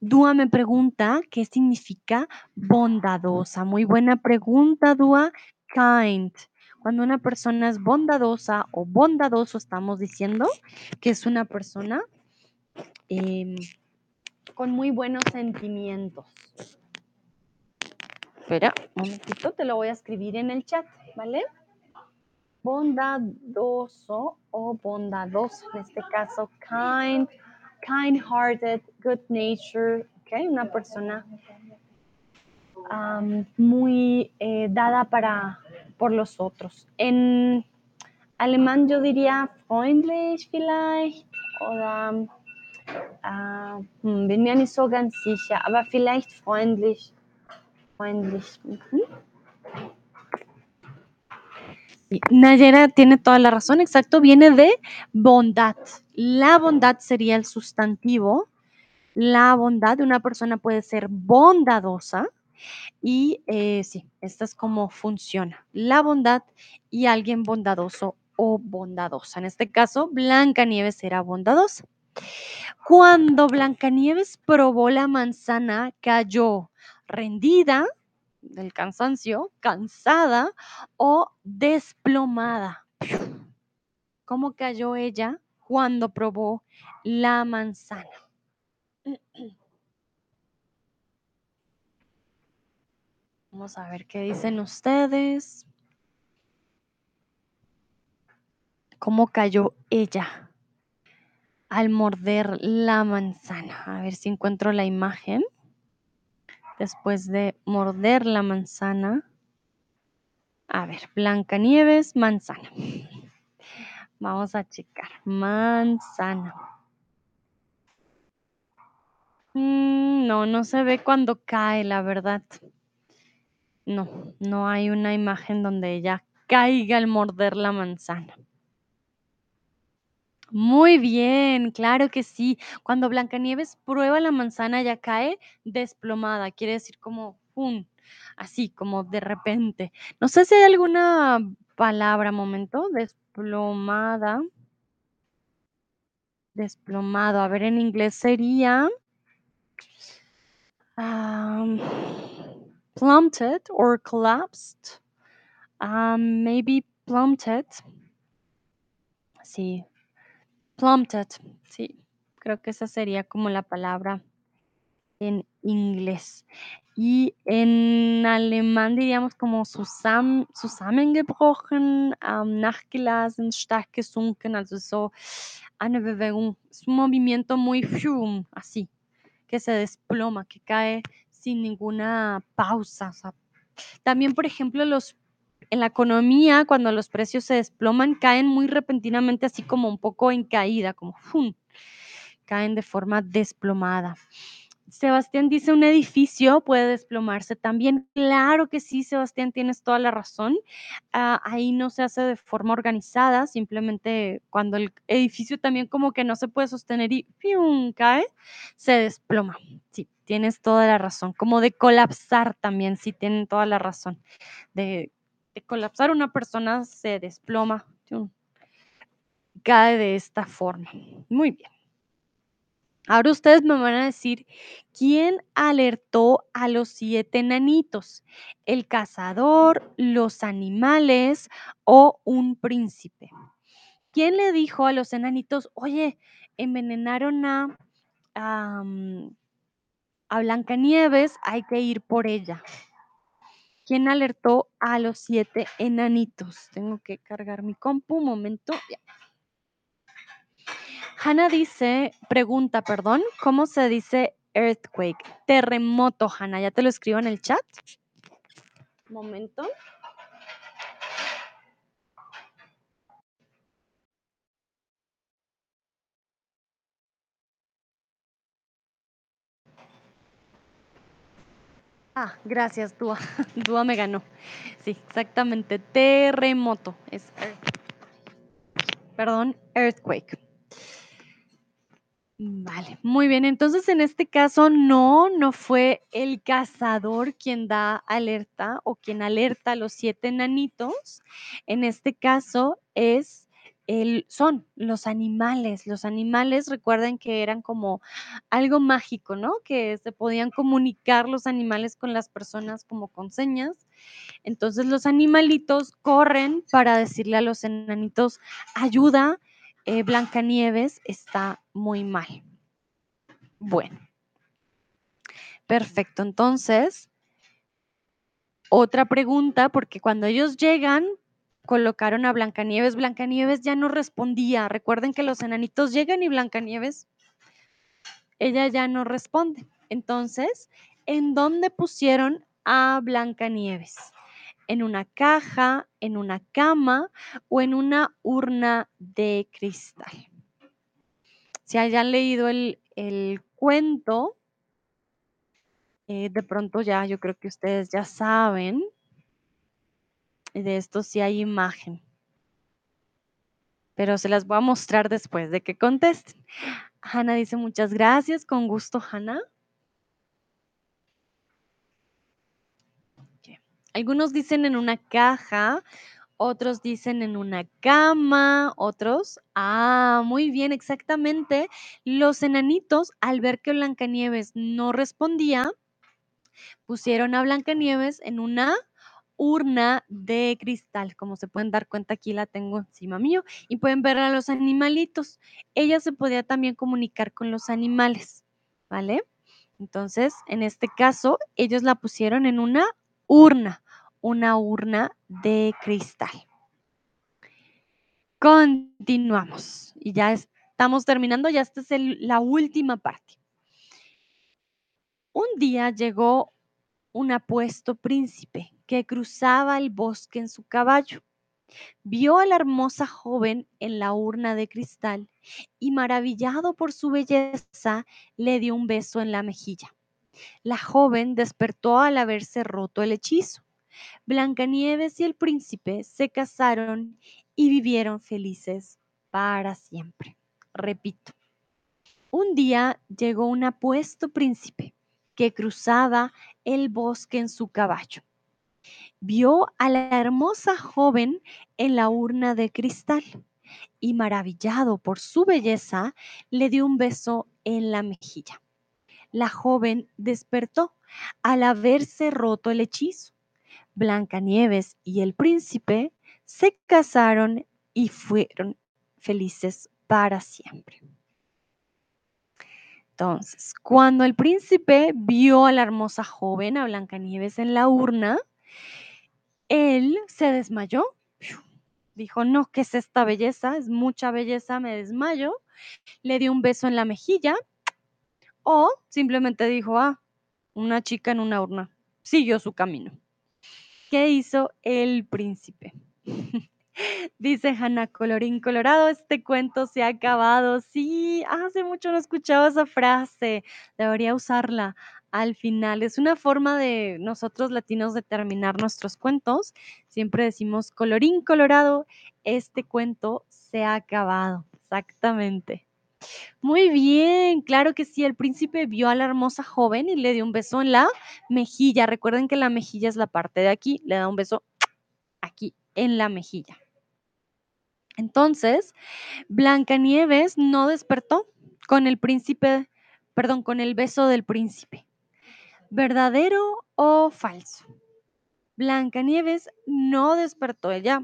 Dúa 0.00 0.34
me 0.34 0.46
pregunta 0.46 1.22
qué 1.30 1.44
significa 1.44 2.28
bondadosa. 2.54 3.64
Muy 3.64 3.84
buena 3.84 4.16
pregunta, 4.16 4.94
Dúa. 4.94 5.32
Kind. 5.72 6.32
Cuando 6.80 7.02
una 7.02 7.18
persona 7.18 7.68
es 7.68 7.78
bondadosa 7.78 8.66
o 8.70 8.84
bondadoso, 8.84 9.58
estamos 9.58 9.98
diciendo 9.98 10.48
que 11.00 11.10
es 11.10 11.26
una 11.26 11.44
persona 11.44 12.02
em, 13.08 13.56
con 14.60 14.72
muy 14.72 14.90
buenos 14.90 15.22
sentimientos. 15.32 16.26
Espera, 18.40 18.74
un 18.94 19.04
momentito, 19.04 19.52
te 19.52 19.64
lo 19.64 19.76
voy 19.76 19.88
a 19.88 19.92
escribir 19.92 20.36
en 20.36 20.50
el 20.50 20.66
chat, 20.66 20.84
¿vale? 21.16 21.46
Bondadoso 22.62 24.36
o 24.50 24.74
bondadoso, 24.74 25.64
en 25.72 25.80
este 25.80 26.02
caso, 26.12 26.50
kind, 26.60 27.26
kind-hearted, 27.80 28.82
good 29.02 29.20
nature, 29.30 30.06
¿ok? 30.20 30.50
Una 30.50 30.70
persona 30.70 31.24
muy 33.56 34.30
eh, 34.40 34.68
dada 34.68 35.04
para, 35.04 35.58
por 35.96 36.12
los 36.12 36.38
otros. 36.38 36.86
En 36.98 37.64
alemán 38.36 38.90
yo 38.90 39.00
diría 39.00 39.48
freundlich 39.66 40.50
vielleicht 40.50 41.26
oder 41.62 42.28
äh, 43.22 43.82
bin 44.02 44.42
mir 44.42 44.54
nicht 44.54 44.72
so 44.72 44.88
ganz 44.88 45.14
sicher, 45.22 45.64
aber 45.66 45.84
vielleicht 45.90 46.32
freundlich. 46.32 47.12
Freundlich. 47.96 48.58
Mhm. 48.64 49.02
Nayera 52.30 52.88
tiene 52.88 53.18
toda 53.18 53.38
la 53.38 53.50
razón, 53.50 53.80
exacto, 53.80 54.20
viene 54.20 54.50
de 54.50 54.72
bondad. 55.12 55.76
La 56.14 56.58
bondad 56.58 56.98
sería 56.98 57.36
el 57.36 57.44
sustantivo. 57.44 58.48
La 59.14 59.54
bondad 59.54 59.96
de 59.96 60.02
una 60.02 60.20
persona 60.20 60.56
puede 60.56 60.82
ser 60.82 61.06
bondadosa 61.08 62.26
y 63.00 63.42
eh, 63.46 63.82
sí, 63.84 64.06
esta 64.20 64.44
es 64.44 64.54
como 64.54 64.90
funciona. 64.90 65.64
La 65.72 66.02
bondad 66.02 66.42
y 66.90 67.06
alguien 67.06 67.44
bondadoso 67.44 68.16
o 68.36 68.58
bondadosa. 68.58 69.38
En 69.40 69.46
este 69.46 69.70
caso, 69.70 70.08
Blancanieves 70.12 71.02
era 71.04 71.20
bondadosa. 71.20 71.84
Cuando 72.86 73.46
Blancanieves 73.46 74.36
probó 74.38 74.90
la 74.90 75.06
manzana, 75.06 75.92
cayó 76.00 76.70
rendida 77.06 77.86
del 78.40 78.72
cansancio, 78.72 79.52
cansada 79.60 80.52
o 80.96 81.30
desplomada. 81.44 82.86
¿Cómo 84.24 84.52
cayó 84.52 84.96
ella 84.96 85.40
cuando 85.60 86.08
probó 86.08 86.64
la 87.04 87.44
manzana? 87.44 88.10
Vamos 93.52 93.76
a 93.78 93.90
ver 93.90 94.06
qué 94.06 94.20
dicen 94.22 94.60
ustedes. 94.60 95.66
¿Cómo 98.98 99.26
cayó 99.28 99.74
ella 99.90 100.49
al 101.70 101.88
morder 101.88 102.58
la 102.60 103.04
manzana? 103.04 103.84
A 103.86 104.02
ver 104.02 104.14
si 104.14 104.28
encuentro 104.28 104.72
la 104.72 104.84
imagen. 104.84 105.42
Después 106.78 107.26
de 107.26 107.54
morder 107.64 108.26
la 108.26 108.42
manzana. 108.42 109.24
A 110.68 110.86
ver, 110.86 111.08
Blancanieves, 111.14 112.16
manzana. 112.16 112.70
Vamos 114.20 114.54
a 114.54 114.68
checar. 114.68 115.08
Manzana. 115.24 116.54
Mm, 119.54 120.26
no, 120.26 120.46
no 120.46 120.64
se 120.64 120.82
ve 120.82 120.98
cuando 120.98 121.40
cae, 121.44 121.84
la 121.84 122.02
verdad. 122.02 122.42
No, 123.86 124.08
no 124.38 124.68
hay 124.68 124.90
una 124.90 125.14
imagen 125.14 125.62
donde 125.62 125.94
ella 125.94 126.24
caiga 126.46 126.96
al 126.96 127.06
morder 127.06 127.56
la 127.56 127.72
manzana. 127.72 128.36
Muy 130.50 130.98
bien, 130.98 131.70
claro 131.70 132.08
que 132.10 132.22
sí. 132.22 132.58
Cuando 132.82 133.08
Blancanieves 133.08 133.76
prueba 133.84 134.20
la 134.20 134.30
manzana, 134.32 134.82
ya 134.82 134.96
cae 134.96 135.38
desplomada. 135.64 136.50
Quiere 136.50 136.74
decir 136.74 136.98
como, 136.98 137.38
¡pum! 137.54 137.84
Así, 138.36 138.68
como 138.70 139.04
de 139.04 139.20
repente. 139.20 139.92
No 140.20 140.28
sé 140.28 140.44
si 140.44 140.54
hay 140.54 140.64
alguna 140.64 141.38
palabra, 141.76 142.32
momento, 142.32 142.88
desplomada. 142.92 144.40
Desplomado. 146.54 147.40
A 147.40 147.48
ver, 147.48 147.62
en 147.64 147.80
inglés 147.80 148.14
sería 148.14 148.88
um, 150.98 151.78
plummeted 152.94 153.62
or 153.70 153.98
collapsed. 153.98 155.00
Maybe 155.80 156.84
plummeted. 157.06 157.66
Sí, 159.42 159.84
plummeted. 160.80 161.28
Sí, 161.68 162.00
creo 162.36 162.60
que 162.60 162.70
esa 162.70 162.86
sería 162.86 163.22
como 163.22 163.50
la 163.50 163.62
palabra 163.62 164.22
en 165.20 165.46
inglés. 165.62 166.46
Y 166.96 167.34
en 167.44 168.24
alemán 168.26 168.96
diríamos 168.96 169.34
como 169.34 169.64
zusammen, 169.64 170.46
zusammengebrochen, 170.54 172.14
nachgelassen, 172.46 173.48
stark 173.48 173.90
gesunken, 173.92 174.56
also 174.56 174.78
so 174.78 175.12
eine 175.78 176.00
Bewegung, 176.00 176.56
es 176.70 176.86
un 176.86 176.96
movimiento 176.96 177.56
muy 177.56 177.82
fium, 177.82 178.44
así, 178.50 178.88
que 179.46 179.60
se 179.60 179.72
desploma, 179.72 180.44
que 180.46 180.60
cae 180.60 181.02
sin 181.30 181.62
ninguna 181.62 182.42
pausa. 182.54 183.12
también, 184.02 184.34
por 184.34 184.46
ejemplo, 184.46 184.84
los 184.84 185.16
en 185.70 185.80
la 185.80 185.86
economía, 185.86 186.64
cuando 186.64 186.92
los 186.92 187.08
precios 187.08 187.44
se 187.44 187.54
desploman, 187.54 188.14
caen 188.14 188.46
muy 188.46 188.66
repentinamente, 188.66 189.46
así 189.46 189.62
como 189.62 189.88
un 189.88 189.98
poco 189.98 190.32
en 190.32 190.44
caída, 190.44 190.94
como 190.94 191.14
¡fum! 191.18 191.54
caen 192.44 192.74
de 192.74 192.82
forma 192.82 193.22
desplomada. 193.22 194.16
Sebastián 194.90 195.48
dice, 195.48 195.72
un 195.72 195.84
edificio 195.84 196.62
puede 196.62 196.88
desplomarse 196.88 197.54
también. 197.54 198.08
Claro 198.14 198.68
que 198.68 198.80
sí, 198.80 199.04
Sebastián, 199.04 199.52
tienes 199.52 199.82
toda 199.82 200.00
la 200.00 200.10
razón. 200.10 200.56
Ah, 201.12 201.40
ahí 201.44 201.72
no 201.72 201.90
se 201.90 202.02
hace 202.02 202.22
de 202.22 202.36
forma 202.36 202.72
organizada, 202.72 203.46
simplemente 203.46 204.42
cuando 204.50 204.76
el 204.76 204.92
edificio 205.06 205.58
también 205.58 205.86
como 205.86 206.12
que 206.12 206.24
no 206.24 206.34
se 206.36 206.48
puede 206.48 206.68
sostener 206.68 207.12
y 207.12 207.24
¡pium! 207.38 207.92
cae, 207.92 208.26
se 208.76 208.92
desploma. 208.92 209.56
Sí, 209.92 210.08
tienes 210.24 210.60
toda 210.60 210.86
la 210.86 210.98
razón. 210.98 211.32
Como 211.34 211.60
de 211.60 211.72
colapsar 211.72 212.54
también, 212.56 212.96
sí, 212.96 213.12
tienen 213.12 213.46
toda 213.46 213.66
la 213.66 213.78
razón. 213.78 214.18
De, 214.74 215.12
de 215.54 215.62
colapsar 215.62 216.10
una 216.10 216.32
persona 216.32 216.84
se 216.84 217.18
desploma, 217.18 217.86
cae 219.62 219.98
de 219.98 220.16
esta 220.16 220.46
forma. 220.46 220.90
Muy 221.28 221.52
bien. 221.52 221.70
Ahora 223.08 223.32
ustedes 223.32 223.62
me 223.62 223.74
van 223.74 223.94
a 223.94 224.04
decir, 224.04 224.46
¿quién 224.96 225.42
alertó 225.54 226.44
a 226.52 226.68
los 226.68 226.90
siete 226.90 227.38
enanitos? 227.40 228.24
¿El 228.66 228.86
cazador, 228.86 229.92
los 229.96 230.44
animales 230.44 231.48
o 231.84 232.20
un 232.24 232.56
príncipe? 232.56 233.30
¿Quién 234.12 234.36
le 234.36 234.52
dijo 234.52 234.86
a 234.86 234.92
los 234.92 235.12
enanitos, 235.12 235.70
oye, 235.74 236.18
envenenaron 236.56 237.44
a, 237.46 237.78
am, 238.34 239.34
a 240.28 240.40
Blancanieves, 240.40 241.36
hay 241.42 241.62
que 241.64 241.80
ir 241.80 242.02
por 242.02 242.26
ella? 242.26 242.62
¿Quién 243.90 244.06
alertó 244.06 244.70
a 244.78 245.00
los 245.00 245.18
siete 245.18 245.66
enanitos? 245.78 246.68
Tengo 246.72 247.00
que 247.02 247.18
cargar 247.18 247.64
mi 247.64 247.74
compu, 247.74 248.18
un 248.18 248.24
momento. 248.24 248.72
Hanna 251.18 251.48
dice, 251.48 252.12
pregunta, 252.28 252.82
perdón, 252.82 253.20
¿cómo 253.42 253.66
se 253.66 253.88
dice 253.88 254.36
earthquake? 254.54 255.18
Terremoto, 255.44 256.28
Hanna. 256.30 256.60
Ya 256.60 256.70
te 256.70 256.82
lo 256.82 256.88
escribo 256.88 257.18
en 257.18 257.26
el 257.26 257.42
chat. 257.42 257.58
Momento. 259.08 259.68
Ah, 272.14 272.34
gracias, 272.44 272.98
Dúa. 272.98 273.18
Dúa 273.54 273.84
me 273.84 273.96
ganó. 273.96 274.22
Sí, 274.84 274.96
exactamente. 275.08 275.78
Terremoto. 275.78 276.94
Es 277.10 277.32
Perdón, 279.16 279.54
earthquake. 279.74 280.38
Vale, 282.38 282.98
muy 283.02 283.28
bien. 283.28 283.44
Entonces, 283.44 283.86
en 283.90 284.00
este 284.00 284.26
caso, 284.26 284.70
no, 284.70 285.28
no 285.28 285.52
fue 285.52 286.06
el 286.10 286.42
cazador 286.42 287.34
quien 287.34 287.68
da 287.68 287.96
alerta 288.06 288.80
o 288.84 288.96
quien 288.96 289.20
alerta 289.20 289.72
a 289.72 289.76
los 289.76 289.92
siete 289.92 290.28
enanitos. 290.28 291.20
En 291.66 291.84
este 291.84 292.14
caso 292.14 292.78
es 292.94 293.46
son 294.28 294.66
los 294.76 295.06
animales. 295.06 295.86
Los 295.86 296.04
animales, 296.04 296.68
recuerden 296.68 297.18
que 297.18 297.42
eran 297.42 297.62
como 297.62 298.00
algo 298.48 298.80
mágico, 298.80 299.36
¿no? 299.36 299.54
Que 299.64 299.98
se 299.98 300.12
podían 300.12 300.50
comunicar 300.50 301.28
los 301.28 301.46
animales 301.46 301.96
con 301.96 302.12
las 302.12 302.28
personas 302.28 302.84
como 302.84 303.08
con 303.08 303.30
señas. 303.30 303.86
Entonces 304.44 304.86
los 304.86 305.06
animalitos 305.06 305.92
corren 306.02 306.64
para 306.70 306.96
decirle 306.98 307.36
a 307.36 307.42
los 307.42 307.64
enanitos, 307.64 308.40
ayuda, 308.74 309.38
eh, 309.86 310.02
Blancanieves 310.02 311.00
está 311.04 311.62
muy 311.72 312.04
mal. 312.04 312.42
Bueno, 313.58 313.98
perfecto. 315.66 316.22
Entonces, 316.22 317.10
otra 318.70 319.04
pregunta, 319.04 319.68
porque 319.68 320.00
cuando 320.00 320.26
ellos 320.26 320.56
llegan, 320.56 321.06
colocaron 321.66 322.26
a 322.26 322.32
Blancanieves. 322.32 322.96
Blancanieves 322.96 323.60
ya 323.60 323.76
no 323.76 323.88
respondía. 323.88 324.68
Recuerden 324.68 325.12
que 325.12 325.22
los 325.22 325.42
enanitos 325.42 325.92
llegan 325.92 326.22
y 326.22 326.28
Blancanieves, 326.28 327.06
ella 328.38 328.66
ya 328.68 328.88
no 328.88 329.04
responde. 329.04 329.66
Entonces, 329.88 330.70
¿en 331.06 331.34
dónde 331.34 331.70
pusieron 331.70 332.44
a 332.64 333.00
Blancanieves? 333.02 333.96
¿En 334.66 334.82
una 334.82 335.04
caja, 335.04 335.88
en 336.00 336.16
una 336.16 336.40
cama 336.52 337.10
o 337.48 337.60
en 337.60 337.74
una 337.74 338.14
urna 338.22 338.88
de 338.98 339.48
cristal? 339.52 340.28
Si 341.64 341.78
hayan 341.78 342.10
leído 342.10 342.48
el, 342.48 342.80
el 342.96 343.42
cuento, 343.56 344.36
eh, 346.08 346.28
de 346.30 346.42
pronto 346.42 346.82
ya, 346.82 347.06
yo 347.06 347.20
creo 347.20 347.38
que 347.38 347.46
ustedes 347.46 347.90
ya 347.90 348.04
saben. 348.04 348.82
De 350.54 350.76
esto 350.76 351.02
sí 351.02 351.20
hay 351.20 351.40
imagen. 351.40 352.02
Pero 353.94 354.18
se 354.18 354.28
las 354.28 354.46
voy 354.46 354.58
a 354.58 354.60
mostrar 354.60 355.08
después 355.08 355.50
de 355.50 355.62
que 355.62 355.76
contesten. 355.76 356.44
Hanna 357.02 357.34
dice 357.34 357.56
muchas 357.56 357.92
gracias, 357.92 358.44
con 358.44 358.68
gusto, 358.68 359.00
Hanna. 359.00 359.40
Algunos 363.92 364.32
dicen 364.32 364.64
en 364.64 364.76
una 364.76 364.96
caja, 364.96 365.82
otros 366.36 366.80
dicen 366.80 367.22
en 367.22 367.36
una 367.36 367.64
cama, 367.80 368.72
otros, 368.76 369.40
ah, 369.54 370.22
muy 370.24 370.50
bien, 370.50 370.72
exactamente. 370.72 371.68
Los 372.04 372.42
enanitos, 372.42 373.12
al 373.20 373.40
ver 373.40 373.60
que 373.60 373.72
Blancanieves 373.72 374.52
no 374.54 374.92
respondía, 374.92 375.70
pusieron 376.86 377.34
a 377.34 377.42
Blancanieves 377.42 378.20
en 378.22 378.38
una 378.38 378.74
urna 379.40 380.04
de 380.08 380.58
cristal. 380.60 381.16
Como 381.16 381.34
se 381.34 381.48
pueden 381.48 381.70
dar 381.70 381.88
cuenta, 381.88 382.12
aquí 382.12 382.34
la 382.34 382.44
tengo 382.44 382.76
encima 382.76 383.18
mío 383.18 383.42
y 383.68 383.78
pueden 383.78 384.02
ver 384.02 384.18
a 384.18 384.30
los 384.30 384.50
animalitos. 384.50 385.40
Ella 385.74 385.98
se 385.98 386.12
podía 386.12 386.42
también 386.42 386.74
comunicar 386.74 387.32
con 387.32 387.50
los 387.50 387.70
animales, 387.70 388.44
¿vale? 388.90 389.24
Entonces, 389.78 390.34
en 390.46 390.62
este 390.62 390.88
caso, 390.94 391.38
ellos 391.56 391.82
la 391.82 391.94
pusieron 391.94 392.44
en 392.44 392.60
una 392.60 392.84
urna, 393.26 393.82
una 394.20 394.58
urna 394.58 395.16
de 395.28 395.72
cristal. 395.80 396.46
Continuamos 398.38 399.94
y 399.96 400.12
ya 400.12 400.34
estamos 400.34 401.06
terminando, 401.06 401.48
ya 401.48 401.62
esta 401.62 401.80
es 401.80 401.88
la 402.20 402.40
última 402.40 402.98
parte. 402.98 403.38
Un 405.32 405.46
día 405.56 405.88
llegó 405.88 406.52
un 407.12 407.32
apuesto 407.32 407.94
príncipe 407.94 408.70
que 408.90 409.06
cruzaba 409.06 409.78
el 409.78 409.88
bosque 409.88 410.40
en 410.40 410.48
su 410.48 410.64
caballo. 410.64 411.22
Vio 412.02 412.38
a 412.38 412.46
la 412.46 412.56
hermosa 412.56 413.06
joven 413.06 413.68
en 413.78 414.00
la 414.00 414.12
urna 414.14 414.56
de 414.56 414.66
cristal 414.66 415.28
y 415.78 415.92
maravillado 415.92 416.74
por 416.74 416.92
su 416.92 417.10
belleza 417.10 418.04
le 418.36 418.58
dio 418.58 418.74
un 418.74 418.88
beso 418.88 419.20
en 419.20 419.30
la 419.30 419.44
mejilla. 419.44 419.94
La 420.64 420.76
joven 420.76 421.36
despertó 421.36 422.00
al 422.00 422.18
haberse 422.18 422.64
roto 422.64 423.04
el 423.04 423.12
hechizo. 423.12 423.62
Blancanieves 424.26 425.20
y 425.20 425.22
el 425.22 425.34
príncipe 425.34 426.02
se 426.02 426.28
casaron 426.28 427.16
y 427.54 427.68
vivieron 427.70 428.20
felices 428.20 428.98
para 429.30 429.76
siempre. 429.76 430.36
Repito, 430.74 431.30
un 432.32 432.56
día 432.56 433.00
llegó 433.06 433.46
un 433.46 433.62
apuesto 433.62 434.30
príncipe 434.30 434.96
que 435.36 435.54
cruzaba 435.54 436.32
el 436.64 436.88
bosque 436.88 437.38
en 437.38 437.48
su 437.48 437.68
caballo. 437.68 438.22
Vio 439.20 439.66
a 439.76 439.90
la 439.90 440.18
hermosa 440.18 440.78
joven 440.78 441.42
en 441.76 441.94
la 441.94 442.08
urna 442.08 442.54
de 442.54 442.72
cristal 442.72 443.22
y 444.00 444.14
maravillado 444.14 444.96
por 444.96 445.18
su 445.18 445.44
belleza, 445.44 446.14
le 446.48 446.70
dio 446.70 446.86
un 446.86 446.96
beso 446.96 447.46
en 447.64 447.90
la 447.90 448.02
mejilla. 448.02 448.62
La 449.30 449.50
joven 449.50 450.08
despertó 450.16 450.94
al 451.42 451.62
haberse 451.62 452.30
roto 452.30 452.70
el 452.70 452.80
hechizo. 452.80 453.34
Blancanieves 453.94 454.96
y 455.04 455.20
el 455.20 455.34
príncipe 455.34 456.12
se 456.44 456.78
casaron 456.86 457.66
y 457.92 458.08
fueron 458.08 458.78
felices 459.18 459.90
para 460.06 460.40
siempre. 460.40 461.02
Entonces, 463.10 463.74
cuando 463.74 464.24
el 464.24 464.34
príncipe 464.34 465.12
vio 465.14 465.66
a 465.66 465.72
la 465.72 465.82
hermosa 465.82 466.24
joven, 466.24 466.78
a 466.78 466.86
Blancanieves 466.86 467.58
en 467.58 467.74
la 467.74 467.86
urna, 467.86 468.38
él 469.70 470.18
se 470.26 470.52
desmayó. 470.52 471.04
Dijo, 472.14 472.44
no, 472.44 472.66
¿qué 472.66 472.82
es 472.82 472.94
esta 472.94 473.24
belleza? 473.24 473.78
Es 473.78 473.88
mucha 473.88 474.30
belleza, 474.30 474.80
me 474.80 474.96
desmayo. 474.96 475.54
Le 476.22 476.38
dio 476.38 476.52
un 476.52 476.60
beso 476.60 476.86
en 476.88 476.96
la 476.96 477.06
mejilla 477.06 477.54
o 478.62 478.90
simplemente 479.08 479.66
dijo, 479.68 479.98
ah, 479.98 480.20
una 480.74 481.00
chica 481.00 481.30
en 481.30 481.40
una 481.40 481.62
urna. 481.62 481.88
Siguió 482.22 482.58
su 482.58 482.72
camino. 482.74 483.12
¿Qué 484.10 484.28
hizo 484.28 484.70
el 484.82 485.24
príncipe? 485.26 485.94
Dice 487.38 487.70
Hanna 487.70 488.08
Colorín 488.08 488.60
Colorado, 488.60 489.08
este 489.08 489.42
cuento 489.42 489.86
se 489.86 490.02
ha 490.02 490.08
acabado. 490.08 490.80
Sí, 490.80 491.44
hace 491.48 491.84
mucho 491.84 492.10
no 492.10 492.18
escuchaba 492.18 492.68
esa 492.68 492.84
frase. 492.86 493.64
Debería 493.96 494.34
usarla 494.34 494.96
al 495.32 495.54
final. 495.54 496.02
Es 496.02 496.18
una 496.18 496.36
forma 496.36 496.78
de 496.78 497.18
nosotros 497.20 497.70
latinos 497.70 498.14
de 498.14 498.22
terminar 498.22 498.80
nuestros 498.80 499.16
cuentos. 499.16 499.74
Siempre 500.08 500.44
decimos 500.44 500.90
Colorín 500.90 501.42
Colorado, 501.42 502.06
este 502.44 502.84
cuento 502.84 503.44
se 503.48 503.84
ha 503.84 503.94
acabado. 503.94 504.64
Exactamente. 504.84 505.86
Muy 506.60 506.90
bien, 506.90 507.62
claro 507.62 507.94
que 507.94 508.04
sí, 508.04 508.24
el 508.24 508.34
príncipe 508.34 508.86
vio 508.86 509.08
a 509.08 509.14
la 509.14 509.24
hermosa 509.24 509.62
joven 509.62 510.08
y 510.08 510.16
le 510.16 510.34
dio 510.34 510.44
un 510.44 510.52
beso 510.52 510.82
en 510.82 510.92
la 510.92 511.08
mejilla. 511.48 512.06
Recuerden 512.06 512.48
que 512.48 512.56
la 512.56 512.68
mejilla 512.68 513.08
es 513.08 513.16
la 513.16 513.26
parte 513.26 513.60
de 513.60 513.68
aquí, 513.68 514.02
le 514.04 514.16
da 514.16 514.28
un 514.28 514.36
beso 514.36 514.62
aquí 515.40 515.74
en 515.94 516.18
la 516.18 516.28
mejilla. 516.28 516.76
Entonces, 518.16 518.92
Blancanieves 519.48 520.58
no 520.58 520.88
despertó 520.88 521.46
con 521.88 522.06
el 522.06 522.18
príncipe, 522.18 522.90
perdón, 523.32 523.62
con 523.62 523.80
el 523.80 523.94
beso 523.94 524.26
del 524.26 524.44
príncipe. 524.44 525.06
¿Verdadero 525.90 526.84
o 526.94 527.30
falso? 527.30 527.84
Blancanieves 528.76 529.68
no 529.86 530.36
despertó 530.36 530.92
ella. 530.92 531.20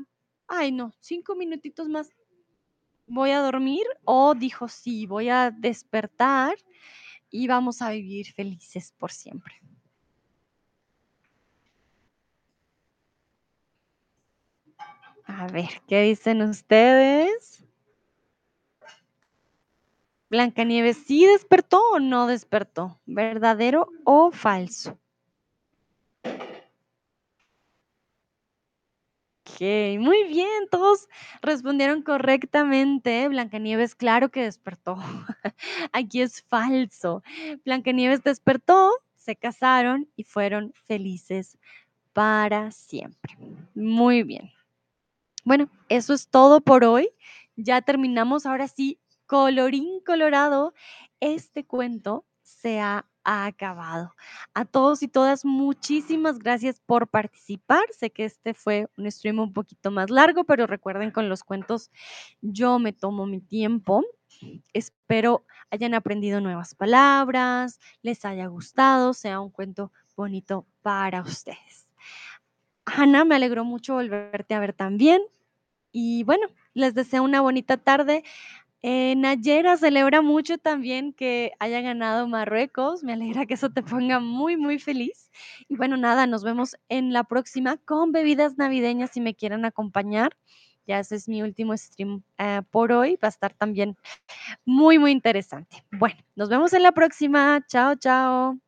Ay, 0.48 0.72
no, 0.72 0.92
cinco 1.00 1.36
minutitos 1.36 1.88
más 1.88 2.10
voy 3.06 3.30
a 3.30 3.40
dormir 3.40 3.86
o 4.04 4.34
dijo, 4.34 4.68
sí, 4.68 5.06
voy 5.06 5.28
a 5.28 5.50
despertar 5.50 6.56
y 7.30 7.46
vamos 7.46 7.80
a 7.82 7.90
vivir 7.90 8.32
felices 8.32 8.92
por 8.98 9.12
siempre. 9.12 9.54
A 15.24 15.46
ver, 15.48 15.82
¿qué 15.86 16.02
dicen 16.02 16.42
ustedes? 16.42 17.65
Blancanieves, 20.28 20.96
¿sí 21.06 21.24
despertó 21.26 21.80
o 21.92 22.00
no 22.00 22.26
despertó? 22.26 23.00
¿Verdadero 23.06 23.88
o 24.04 24.30
falso? 24.32 24.98
muy 29.98 30.24
bien, 30.24 30.68
todos 30.70 31.08
respondieron 31.40 32.02
correctamente. 32.02 33.26
Blancanieves, 33.28 33.94
claro 33.94 34.30
que 34.30 34.42
despertó. 34.42 34.96
Aquí 35.92 36.20
es 36.20 36.42
falso. 36.42 37.22
Blancanieves 37.64 38.22
despertó, 38.22 38.90
se 39.14 39.36
casaron 39.36 40.08
y 40.16 40.24
fueron 40.24 40.72
felices 40.86 41.58
para 42.12 42.70
siempre. 42.70 43.36
Muy 43.74 44.22
bien. 44.22 44.50
Bueno, 45.44 45.70
eso 45.88 46.12
es 46.12 46.28
todo 46.28 46.60
por 46.60 46.84
hoy. 46.84 47.08
Ya 47.56 47.80
terminamos 47.80 48.44
ahora 48.44 48.68
sí, 48.68 48.98
colorín 49.26 50.00
colorado. 50.04 50.74
este 51.20 51.64
cuento 51.66 52.24
se 52.42 52.80
ha 52.80 53.06
acabado. 53.24 54.14
A 54.54 54.64
todos 54.64 55.02
y 55.02 55.08
todas, 55.08 55.44
muchísimas 55.44 56.38
gracias 56.38 56.80
por 56.80 57.08
participar. 57.08 57.84
Sé 57.90 58.10
que 58.10 58.24
este 58.24 58.54
fue 58.54 58.88
un 58.96 59.10
stream 59.10 59.40
un 59.40 59.52
poquito 59.52 59.90
más 59.90 60.10
largo, 60.10 60.44
pero 60.44 60.66
recuerden 60.66 61.10
con 61.10 61.28
los 61.28 61.42
cuentos 61.42 61.90
yo 62.40 62.78
me 62.78 62.92
tomo 62.92 63.26
mi 63.26 63.40
tiempo. 63.40 64.04
Espero 64.72 65.44
hayan 65.70 65.94
aprendido 65.94 66.40
nuevas 66.40 66.74
palabras, 66.74 67.80
les 68.02 68.24
haya 68.24 68.46
gustado, 68.46 69.12
sea 69.12 69.40
un 69.40 69.50
cuento 69.50 69.92
bonito 70.14 70.66
para 70.82 71.22
ustedes. 71.22 71.86
Ana, 72.84 73.24
me 73.24 73.34
alegró 73.34 73.64
mucho 73.64 73.94
volverte 73.94 74.54
a 74.54 74.60
ver 74.60 74.72
también. 74.72 75.22
Y 75.90 76.24
bueno, 76.24 76.46
les 76.74 76.94
deseo 76.94 77.22
una 77.22 77.40
bonita 77.40 77.76
tarde. 77.76 78.22
Eh, 78.88 79.16
Nayera 79.16 79.76
celebra 79.76 80.22
mucho 80.22 80.58
también 80.58 81.12
que 81.12 81.50
haya 81.58 81.80
ganado 81.80 82.28
Marruecos. 82.28 83.02
Me 83.02 83.14
alegra 83.14 83.44
que 83.44 83.54
eso 83.54 83.68
te 83.70 83.82
ponga 83.82 84.20
muy, 84.20 84.56
muy 84.56 84.78
feliz. 84.78 85.28
Y 85.68 85.76
bueno, 85.76 85.96
nada, 85.96 86.28
nos 86.28 86.44
vemos 86.44 86.76
en 86.88 87.12
la 87.12 87.24
próxima 87.24 87.78
con 87.78 88.12
bebidas 88.12 88.58
navideñas 88.58 89.10
si 89.10 89.20
me 89.20 89.34
quieren 89.34 89.64
acompañar. 89.64 90.36
Ya 90.86 91.00
ese 91.00 91.16
es 91.16 91.28
mi 91.28 91.42
último 91.42 91.76
stream 91.76 92.22
eh, 92.38 92.62
por 92.70 92.92
hoy. 92.92 93.16
Va 93.16 93.26
a 93.26 93.30
estar 93.30 93.52
también 93.54 93.96
muy, 94.66 94.98
muy 95.00 95.12
interesante. 95.12 95.84
Bueno, 95.92 96.16
nos 96.36 96.48
vemos 96.48 96.72
en 96.72 96.84
la 96.84 96.92
próxima. 96.92 97.64
Chao, 97.68 97.96
chao. 97.96 98.65